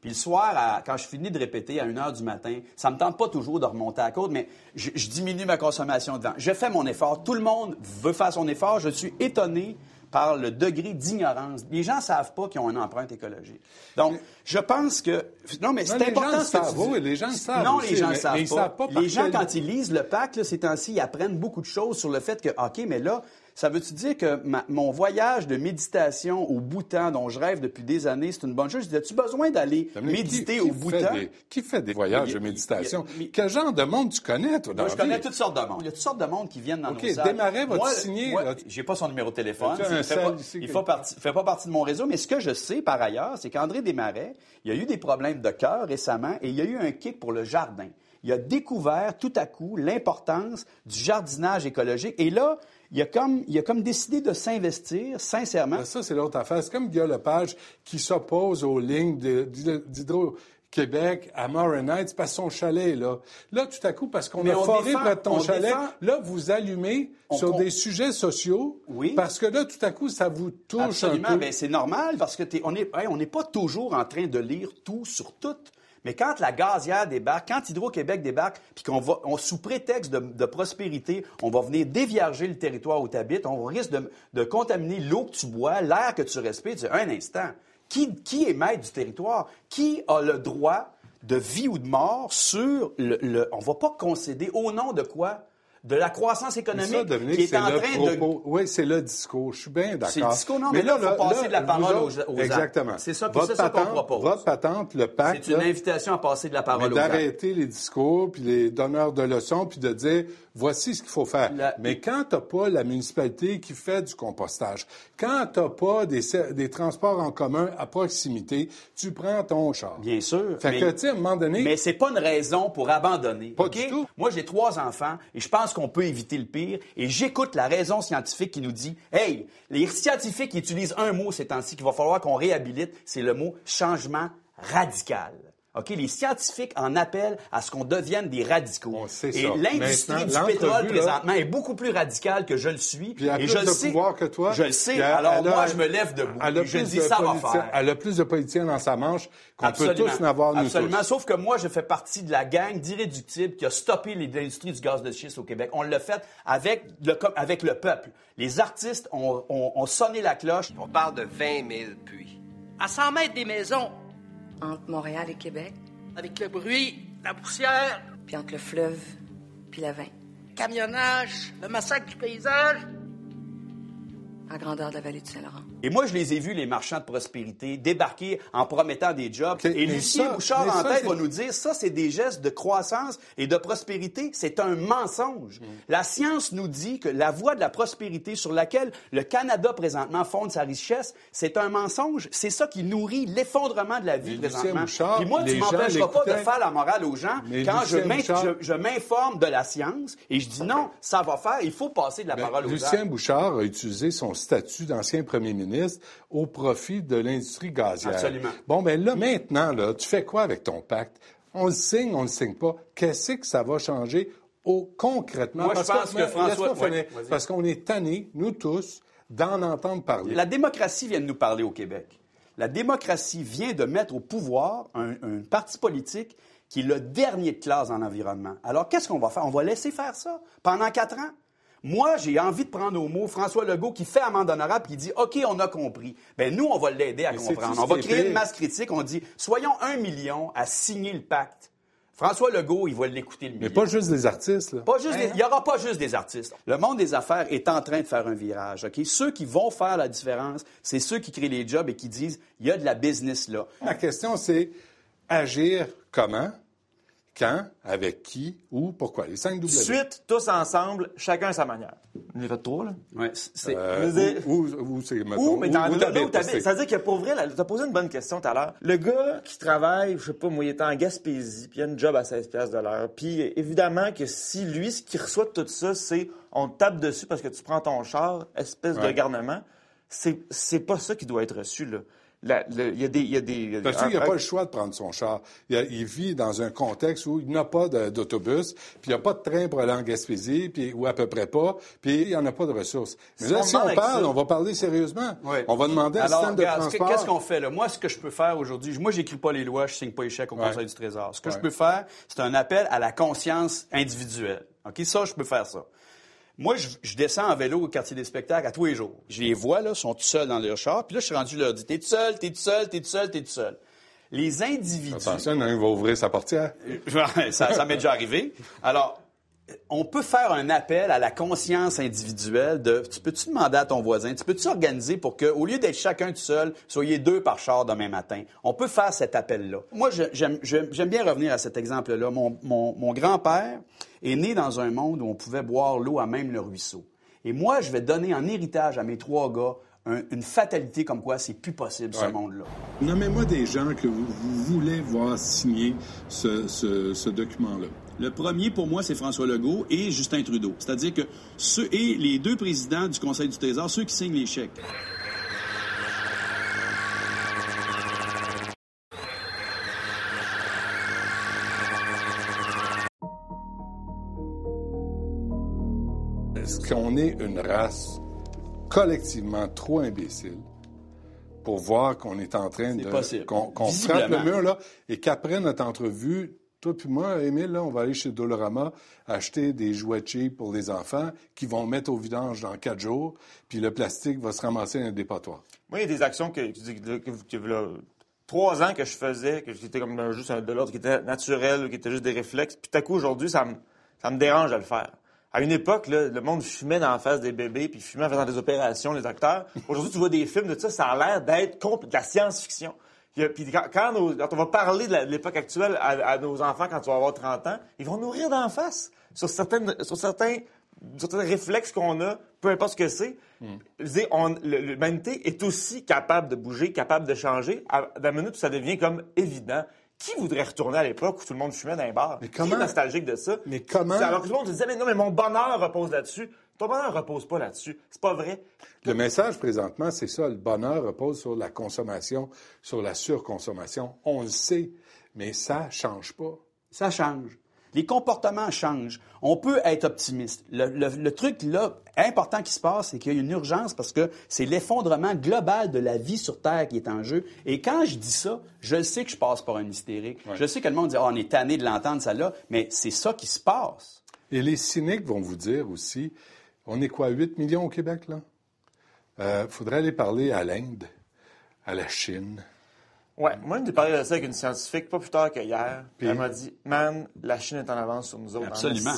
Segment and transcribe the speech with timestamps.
[0.00, 2.98] Puis le soir, quand je finis de répéter à 1 h du matin, ça me
[2.98, 6.34] tente pas toujours de remonter à côte, mais je, je diminue ma consommation de vent.
[6.36, 7.24] Je fais mon effort.
[7.24, 8.80] Tout le monde veut faire son effort.
[8.80, 9.78] Je suis étonné
[10.14, 11.62] par le degré d'ignorance.
[11.72, 13.60] Les gens savent pas qu'ils ont une empreinte écologique.
[13.96, 15.26] Donc, je pense que...
[15.60, 16.88] Non, mais c'est les important gens le ce que tu savent, dis.
[16.88, 18.46] oui, les gens le savent Non, aussi, les gens le savent pas.
[18.46, 21.36] savent pas par les gens, quand ils lisent le pacte, là, ces temps-ci, ils apprennent
[21.36, 23.22] beaucoup de choses sur le fait que, OK, mais là,
[23.54, 27.82] ça veut-tu dire que ma- mon voyage de méditation au Bhoutan, dont je rêve depuis
[27.84, 28.92] des années, c'est une bonne chose?
[28.94, 30.98] As-tu besoin d'aller méditer qui- au qui Bhoutan?
[30.98, 33.04] fait des- qui fait des voyages y a- de méditation?
[33.18, 35.56] y a- Quel genre de monde tu connais, toi, dans Moi, je connais toutes sortes
[35.56, 35.78] de monde.
[35.80, 37.28] Il y a toutes sortes de monde qui viennent dans OK, nos salles.
[37.28, 38.34] Desmarais va te signer.
[38.66, 39.76] J'ai pas son numéro de téléphone.
[39.78, 42.06] Il fait sel pas, ici il que- fait partie- fait pas partie de mon réseau.
[42.06, 44.34] Mais ce que je sais, par ailleurs, c'est qu'André Desmarais,
[44.64, 47.32] il a eu des problèmes de cœur récemment et il a eu un kick pour
[47.32, 47.88] le jardin.
[48.26, 52.14] Il a découvert tout à coup l'importance du jardinage écologique.
[52.18, 52.58] Et là,
[52.94, 55.76] il a comme, il a comme décidé de s'investir sincèrement.
[55.78, 56.62] Ben, Ça, c'est l'autre affaire.
[56.62, 59.44] C'est comme Guillaume Lepage qui s'oppose aux lignes de-
[59.86, 63.18] d'Hydro-Québec à Morin Heights parce que son chalet là.
[63.52, 65.88] Là, tout à coup, parce qu'on a foré défend- près de ton on chalet, défend-
[66.00, 69.12] là, vous allumez sur on- des sujets sociaux Oui.
[69.14, 71.28] parce que là, tout à coup, ça vous touche Absolument.
[71.28, 71.38] un peu.
[71.40, 74.38] Ben, c'est normal parce que t'es- on n'est on n'est pas toujours en train de
[74.38, 75.56] lire tout sur tout.
[76.04, 80.44] Mais quand la gazière débarque, quand Hydro-Québec débarque, puis qu'on va, on, sous prétexte de,
[80.44, 85.00] prospérité, on va venir dévierger le territoire où tu habites, on risque de, de contaminer
[85.00, 86.76] l'eau que tu bois, l'air que tu respires.
[86.76, 87.48] Tu un instant,
[87.88, 89.48] qui, qui est maître du territoire?
[89.68, 93.18] Qui a le droit de vie ou de mort sur le...
[93.22, 95.46] le on va pas concéder au nom de quoi?
[95.84, 97.76] De la croissance économique Ça, Dominique, qui est en train
[98.16, 98.18] de.
[98.46, 99.52] Oui, c'est le discours.
[99.52, 100.08] Je suis bien d'accord.
[100.08, 102.38] C'est le discours, non, mais là, il faut passer de la parole vous aux- aux.
[102.38, 102.94] Exactement.
[102.96, 104.22] C'est ça, Votre c'est ça qu'on propose.
[104.22, 106.94] Votre patente, le pacte, C'est une là, invitation à passer de la mais parole aux
[106.96, 110.24] d'arrêter les discours, puis les donneurs de leçons, puis de dire
[110.54, 111.52] voici ce qu'il faut faire.
[111.54, 114.86] La- Mais quand tu n'as pas la municipalité qui fait du compostage,
[115.18, 116.20] quand tu n'as pas des,
[116.52, 119.98] des transports en commun à proximité, tu prends ton char.
[119.98, 120.56] Bien sûr.
[120.60, 123.50] Fait mais, que, tu à un moment donné, mais c'est pas une raison pour abandonner.
[123.50, 124.06] Pas du tout.
[124.16, 126.78] Moi, j'ai trois enfants et je pense qu'on peut éviter le pire.
[126.96, 131.46] Et j'écoute la raison scientifique qui nous dit Hey, les scientifiques utilisent un mot ces
[131.46, 135.34] temps-ci qu'il va falloir qu'on réhabilite, c'est le mot changement radical.
[135.76, 135.88] OK?
[135.90, 138.92] Les scientifiques en appellent à ce qu'on devienne des radicaux.
[138.94, 142.76] On sait et l'industrie du pétrole, là- présentement, est beaucoup plus radicale que je le
[142.76, 143.14] suis.
[143.14, 143.86] Puis elle a et plus je de le sais.
[143.88, 144.52] pouvoir que toi.
[144.52, 145.00] Je le sais.
[145.02, 146.38] Alors, a- moi, je me lève debout.
[146.42, 147.70] Elle a et je plus dis, de ça va politiciens- faire.
[147.74, 150.06] Elle a plus de politiciens dans sa manche qu'on peut Absolument.
[150.16, 150.98] tous en avoir, nous Absolument.
[150.98, 151.04] tous.
[151.04, 154.80] Sauf que moi, je fais partie de la gang d'irréductibles qui a stoppé l'industrie du
[154.80, 155.70] gaz de schiste au Québec.
[155.72, 158.10] On l'a fait avec le, com- avec le peuple.
[158.38, 160.70] Les artistes ont, ont- ont sonné la cloche.
[160.78, 162.40] On parle de 20 000 puits.
[162.78, 163.90] À 100 mètres des maisons,
[164.62, 165.74] Entre Montréal et Québec,
[166.16, 169.00] avec le bruit, la poussière, puis entre le fleuve
[169.74, 170.06] puis la vin,
[170.54, 172.86] camionnage, le massacre du paysage.
[174.48, 175.63] à grandeur de la vallée du Saint-Laurent.
[175.84, 179.58] Et moi, je les ai vus, les marchands de prospérité, débarquer en promettant des jobs.
[179.64, 183.46] Et Lucien Bouchard, en tête, va nous dire, ça, c'est des gestes de croissance et
[183.46, 184.30] de prospérité.
[184.32, 185.60] C'est un mensonge.
[185.60, 185.64] Mm.
[185.90, 190.24] La science nous dit que la voie de la prospérité sur laquelle le Canada présentement
[190.24, 192.30] fonde sa richesse, c'est un mensonge.
[192.32, 194.80] C'est ça qui nourrit l'effondrement de la vie Mais Lucien présentement.
[194.80, 198.56] Bouchard, Puis moi, tu m'empêcheras pas de faire la morale aux gens Mais quand Lucien
[198.58, 202.22] je m'informe de la science et je dis non, ça va faire, il faut passer
[202.22, 202.74] de la Ben, parole aux gens.
[202.74, 205.73] Lucien Bouchard a utilisé son statut d'ancien premier ministre
[206.30, 208.14] au profit de l'industrie gazière.
[208.14, 208.50] Absolument.
[208.66, 211.20] Bon, ben là, maintenant, là, tu fais quoi avec ton pacte?
[211.54, 212.74] On le signe, on le signe pas.
[212.94, 214.32] Qu'est-ce que ça va changer?
[214.64, 215.64] Au, concrètement?
[215.64, 216.74] Moi, je Parce pense que mais François-
[217.28, 219.00] parce qu'on est tannés, nous tous,
[219.30, 220.34] d'en entendre parler.
[220.34, 222.18] La démocratie vient de nous parler au Québec.
[222.56, 226.36] La démocratie vient de mettre au pouvoir un, un parti politique
[226.68, 228.54] qui est le dernier de classe en environnement.
[228.62, 229.44] Alors, qu'est-ce qu'on va faire?
[229.44, 231.30] On va laisser faire ça pendant quatre ans?
[231.84, 235.12] Moi, j'ai envie de prendre au mot François Legault qui fait amende honorable qui dit
[235.16, 236.16] OK, on a compris.
[236.38, 237.80] Ben nous, on va l'aider à Mais comprendre.
[237.82, 238.90] On va créer une masse critique.
[238.90, 241.70] On dit soyons un million à signer le pacte.
[242.16, 243.74] François Legault, il va l'écouter le Mais million.
[243.74, 244.80] pas juste des artistes, là.
[244.82, 246.54] Pas juste des- Il n'y aura pas juste des artistes.
[246.64, 248.84] Le monde des affaires est en train de faire un virage.
[248.84, 249.00] ok?
[249.04, 252.38] Ceux qui vont faire la différence, c'est ceux qui créent les jobs et qui disent
[252.60, 253.66] il y a de la business là.
[253.84, 254.70] La question, c'est
[255.28, 256.50] agir comment,
[257.36, 259.26] quand, avec qui, où, pourquoi.
[259.26, 259.68] Les 5 W.
[259.68, 261.94] Suite, tous ensemble, chacun à sa manière.
[262.34, 262.94] On est fait trois, là.
[263.14, 265.98] Ouais, c'est- Euh, où, où, où c'est, mettons, Où, mais dans où
[266.60, 268.74] Ça veut dire que pour vrai, tu as posé une bonne question tout à l'heure.
[268.80, 271.86] Le gars qui travaille, je sais pas, moi, il est en Gaspésie, puis il a
[271.86, 273.08] une job à 16 pièces de l'heure.
[273.14, 277.00] Puis évidemment que si lui, ce qu'il reçoit de tout ça, c'est on te tape
[277.00, 279.60] dessus parce que tu prends ton char, espèce de garnement,
[280.08, 281.98] c'est c'est pas ça qui doit être reçu, là.
[282.44, 283.20] La- le- Il y a des...
[283.20, 285.40] Y a des Parce qu'il n'a pas le choix de prendre son char.
[285.70, 289.14] Il, a- il vit dans un contexte où il n'a pas d'autobus, puis il n'y
[289.14, 292.22] a pas de train pour aller en Gaspésie, puis, ou à peu près pas, puis
[292.22, 293.16] il n'y en a pas de ressources.
[293.40, 295.36] Mais là, si on parle, ça- on va parler sérieusement.
[295.42, 295.58] Oui.
[295.68, 297.08] On va demander à un Alors, système de regarde, transport.
[297.08, 297.70] qu'est-ce qu'on fait là?
[297.70, 300.24] Moi, ce que je peux faire aujourd'hui, moi, j'écris pas les lois, je signe pas
[300.24, 300.68] les chèques au Ouais.
[300.68, 301.34] Conseil du Trésor.
[301.34, 301.54] Ce que Ouais.
[301.54, 304.66] je peux faire, c'est un appel à la conscience individuelle.
[304.86, 305.00] OK?
[305.04, 305.84] Ça, je peux faire ça.
[306.56, 309.16] Moi, je, je descends en vélo au quartier des spectacles à tous les jours.
[309.28, 311.06] Je les vois, là, sont tout seuls dans leur char.
[311.06, 313.08] Puis là, je suis rendu leur dire, t'es tout seul, t'es tout seul, t'es tout
[313.08, 313.76] seul, t'es tout seul.
[314.30, 315.14] Les individus...
[315.14, 316.72] Attention, a un va ouvrir sa portière.
[317.50, 318.52] ça ça m'est déjà arrivé.
[318.82, 319.20] Alors,
[319.88, 324.02] on peut faire un appel à la conscience individuelle de tu peux-tu demander à ton
[324.02, 327.58] voisin, tu peux-tu organiser pour que, au lieu d'être chacun tout seul, soyez deux par
[327.58, 328.42] char demain matin?
[328.62, 329.78] On peut faire cet appel-là.
[329.92, 332.30] Moi, j'aime bien revenir à cet exemple-là.
[332.30, 333.80] Mon, mon- mon grand-père
[334.22, 337.04] est né dans un monde où on pouvait boire l'eau à même le ruisseau.
[337.46, 341.22] Et moi, je vais donner en héritage à mes trois gars un- une fatalité comme
[341.22, 342.64] quoi c'est plus possible, ce monde-là.
[343.00, 344.26] Nommez-moi des gens que vous,
[344.64, 345.94] voulez voir signer
[346.28, 347.86] ce, document-là.
[348.20, 350.74] Le premier, pour moi, c'est François Legault et Justin Trudeau.
[350.78, 351.22] C'est-à-dire que
[351.56, 354.70] ceux, et les deux présidents du Conseil du Trésor, ceux qui signent les chèques.
[366.56, 368.20] Est-ce qu'on est une race
[368.88, 370.58] collectivement trop imbécile
[371.64, 373.10] pour voir qu'on est en train C'est de...
[373.10, 373.44] possible.
[373.44, 374.78] qu'on frappe le mur, là,
[375.08, 378.92] et qu'après notre entrevue, toi puis moi, Émile, là, on va aller chez Dolorama
[379.26, 383.34] acheter des jouets cheap pour les enfants qui vont mettre au vidange dans quatre jours,
[383.68, 385.62] puis le plastique va se ramasser dans un dépotoir.
[385.88, 387.86] Moi, il y a des actions que, que, que, que- là,
[388.46, 391.96] trois ans que je faisais, que j'étais comme juste de l'ordre qui était naturel, qui
[391.96, 392.76] était juste des réflexes.
[392.76, 393.74] Puis tout à coup, aujourd'hui, ça me,
[394.20, 395.10] ça me dérange de le faire.
[395.52, 398.44] À une époque, le monde fumait dans la face des bébés, puis fumait en faisant
[398.44, 399.66] des opérations, les acteurs.
[399.88, 402.92] Aujourd'hui, tu vois des films de ça, ça a l'air d'être de la science-fiction.
[403.38, 406.62] A- Puis quand, quand nos- quand on va parler de l'époque actuelle à, à nos
[406.62, 409.94] enfants quand tu vas avoir 30 ans, ils vont nous rire d'en face sur, certaines,
[410.04, 410.56] sur certains,
[411.18, 413.36] certains réflexes qu'on a, peu importe ce que c'est.
[413.98, 417.84] Le- L'humanité est aussi capable de bouger, capable de changer,
[418.20, 419.84] la minute où ça devient comme évident.
[420.16, 422.38] Qui voudrait retourner à l'époque où tout le monde fumait dans les bars?
[422.40, 422.76] Mais Qui comment?
[422.76, 423.56] est nostalgique de ça?
[423.66, 424.14] Mais comment?
[424.14, 426.48] Alors que tout le monde se disait, mais non, mais mon bonheur repose là-dessus.
[426.78, 427.98] Ton bonheur repose pas là-dessus.
[428.10, 428.62] C'est pas vrai.
[429.04, 430.48] Le message présentement, c'est ça.
[430.48, 432.48] Le bonheur repose sur la consommation,
[432.82, 434.14] sur la surconsommation.
[434.24, 434.90] On le sait.
[435.36, 436.58] Mais ça change pas.
[436.90, 437.58] Ça change.
[437.92, 439.20] Les comportements changent.
[439.40, 440.64] On peut être optimiste.
[440.72, 443.94] Le, le- le truc là, important qui se passe, c'est qu'il y a une urgence
[443.94, 447.44] parce que c'est l'effondrement global de la vie sur Terre qui est en jeu.
[447.66, 450.38] Et quand je dis ça, je le sais que je passe par un hystérique.
[450.54, 452.88] Je sais que le monde dit, Ah, on est tanné de l'entendre, ça là, mais
[452.90, 454.22] c'est ça qui se passe.
[454.50, 456.32] Et les cyniques vont vous dire aussi,
[456.86, 458.40] on est quoi, 8 millions au Québec, là?
[459.38, 461.04] Il faudrait aller parler à l'Inde,
[461.86, 462.62] à la Chine.
[463.36, 466.04] Ouais, moi, j'ai parlé de ça avec une scientifique pas plus tard qu'hier.
[466.18, 468.66] Puis- Elle m'a dit, man, la Chine est en avance sur nous autres.
[468.66, 469.12] en Absolument.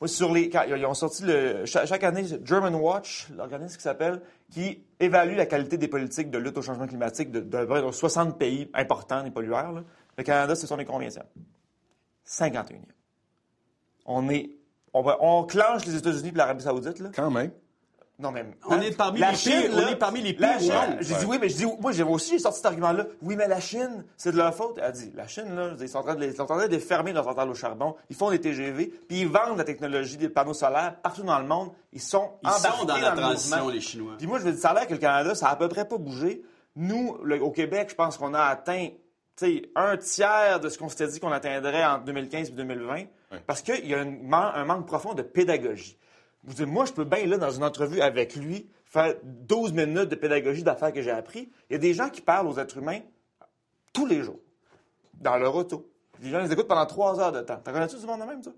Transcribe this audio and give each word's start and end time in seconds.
Moi, 0.00 0.08
sur 0.08 0.32
les, 0.32 0.48
quand 0.48 0.62
ils 0.62 0.86
ont 0.86 0.94
sorti 0.94 1.24
le, 1.24 1.66
chaque, 1.66 1.86
chaque 1.86 2.04
année, 2.04 2.24
German 2.44 2.74
Watch, 2.76 3.28
l'organisme 3.36 3.76
qui 3.76 3.82
s'appelle, 3.82 4.22
qui 4.50 4.82
évalue 5.00 5.36
la 5.36 5.44
qualité 5.44 5.76
des 5.76 5.88
politiques 5.88 6.30
de 6.30 6.38
lutte 6.38 6.56
au 6.56 6.62
changement 6.62 6.86
climatique 6.86 7.30
de, 7.30 7.40
de, 7.40 7.86
de 7.86 7.90
60 7.90 8.38
pays 8.38 8.70
importants, 8.74 9.22
des 9.24 9.30
pollueurs. 9.32 9.72
là. 9.72 9.82
Le 10.16 10.22
Canada, 10.22 10.54
c'est 10.54 10.66
son 10.66 10.78
est 10.78 10.84
combien 10.84 11.08
51e. 12.26 12.80
On 14.06 14.28
est, 14.30 14.50
on, 14.94 15.02
va, 15.02 15.16
on 15.20 15.44
clenche 15.44 15.84
les 15.86 15.96
États-Unis 15.96 16.28
et 16.28 16.36
l'Arabie 16.36 16.64
Saoudite, 16.64 16.98
là. 17.00 17.10
Quand 17.14 17.30
même. 17.30 17.50
Non, 18.20 18.32
mais. 18.32 18.44
On 18.68 18.80
est 18.80 18.96
parmi 18.96 19.20
la 19.20 19.30
les 19.30 19.36
Chine, 19.36 19.52
pires- 19.62 19.70
on 19.74 19.80
là, 19.80 19.90
est 19.92 19.96
parmi 19.96 20.20
les 20.20 20.32
la 20.32 20.58
Chine. 20.58 20.72
J'ai 20.98 21.14
dit 21.14 21.24
oui, 21.24 21.38
mais 21.40 21.48
je 21.48 21.56
dis, 21.58 21.66
moi, 21.80 21.92
j'ai 21.92 22.02
aussi 22.02 22.40
sorti 22.40 22.56
cet 22.56 22.66
argument-là. 22.66 23.06
Oui, 23.22 23.36
mais 23.36 23.46
la 23.46 23.60
Chine, 23.60 24.04
c'est 24.16 24.32
de 24.32 24.36
leur 24.36 24.52
faute. 24.52 24.74
Elle 24.78 24.82
a 24.84 24.90
dit, 24.90 25.12
la 25.14 25.28
Chine, 25.28 25.54
là, 25.54 25.70
ils 25.80 25.88
sont 25.88 25.98
en 25.98 26.02
train 26.02 26.16
de, 26.16 26.20
les- 26.22 26.26
ils 26.32 26.34
sont 26.36 26.42
en 26.42 26.56
train 26.56 26.66
de 26.66 26.78
fermer 26.78 27.12
leurs 27.12 27.22
centrales 27.22 27.48
au 27.48 27.54
charbon. 27.54 27.94
Ils 28.10 28.16
font 28.16 28.30
des 28.32 28.40
TGV, 28.40 28.86
puis 29.08 29.20
ils 29.20 29.28
vendent 29.28 29.56
la 29.56 29.62
technologie 29.62 30.16
des 30.16 30.28
panneaux 30.28 30.52
solaires 30.52 30.96
partout 31.00 31.22
dans 31.22 31.38
le 31.38 31.46
monde. 31.46 31.70
Ils 31.92 32.00
sont 32.02 32.32
Ils 32.42 32.48
sont 32.50 32.56
embarqués 32.66 32.86
dans 32.86 32.96
la 32.96 33.10
le 33.14 33.20
transition, 33.20 33.56
mouvement. 33.58 33.72
les 33.72 33.80
Chinois. 33.80 34.14
Puis 34.18 34.26
moi, 34.26 34.40
je 34.40 34.44
veux 34.46 34.50
dire, 34.52 34.60
ça 34.60 34.70
a 34.70 34.74
l'air 34.74 34.88
que 34.88 34.94
le 34.94 34.98
Canada, 34.98 35.36
ça 35.36 35.46
a 35.46 35.52
à 35.52 35.56
peu 35.56 35.68
près 35.68 35.84
pas 35.86 35.98
bougé. 35.98 36.42
Nous, 36.74 37.18
le- 37.22 37.40
au 37.40 37.52
Québec, 37.52 37.86
je 37.90 37.94
pense 37.94 38.16
qu'on 38.16 38.34
a 38.34 38.40
atteint 38.42 38.88
tu 39.36 39.46
sais, 39.46 39.62
un 39.76 39.96
tiers 39.96 40.58
de 40.58 40.68
ce 40.68 40.76
qu'on 40.76 40.88
s'était 40.88 41.06
dit 41.06 41.20
qu'on 41.20 41.30
atteindrait 41.30 41.84
en 41.84 41.98
2015 41.98 42.48
et 42.48 42.52
2020, 42.52 43.04
parce 43.46 43.62
qu'il 43.62 43.86
y 43.86 43.94
a 43.94 44.00
un, 44.00 44.04
man- 44.22 44.52
un 44.54 44.64
manque 44.64 44.86
profond 44.86 45.14
de 45.14 45.22
pédagogie. 45.22 45.98
Vous 46.44 46.54
dites, 46.54 46.66
moi, 46.66 46.84
je 46.84 46.92
peux 46.92 47.04
bien, 47.04 47.26
là, 47.26 47.36
dans 47.36 47.50
une 47.50 47.64
entrevue 47.64 48.00
avec 48.00 48.36
lui, 48.36 48.68
faire 48.84 49.14
12 49.22 49.72
minutes 49.72 50.08
de 50.08 50.14
pédagogie 50.14 50.62
d'affaires 50.62 50.92
que 50.92 51.02
j'ai 51.02 51.10
appris. 51.10 51.50
Il 51.68 51.72
y 51.74 51.76
a 51.76 51.78
des 51.78 51.92
gens 51.94 52.08
qui 52.08 52.20
parlent 52.20 52.46
aux 52.46 52.58
êtres 52.58 52.78
humains 52.78 53.00
tous 53.92 54.06
les 54.06 54.22
jours, 54.22 54.38
dans 55.14 55.36
leur 55.36 55.54
auto. 55.54 55.90
Les 56.22 56.30
gens 56.30 56.40
les 56.40 56.50
écoutent 56.52 56.68
pendant 56.68 56.86
trois 56.86 57.20
heures 57.20 57.32
de 57.32 57.40
temps. 57.40 57.58
T'en 57.62 57.72
connais-tu 57.72 57.96
du 57.96 58.06
monde 58.06 58.20
de 58.20 58.26
même, 58.26 58.42
ça? 58.42 58.50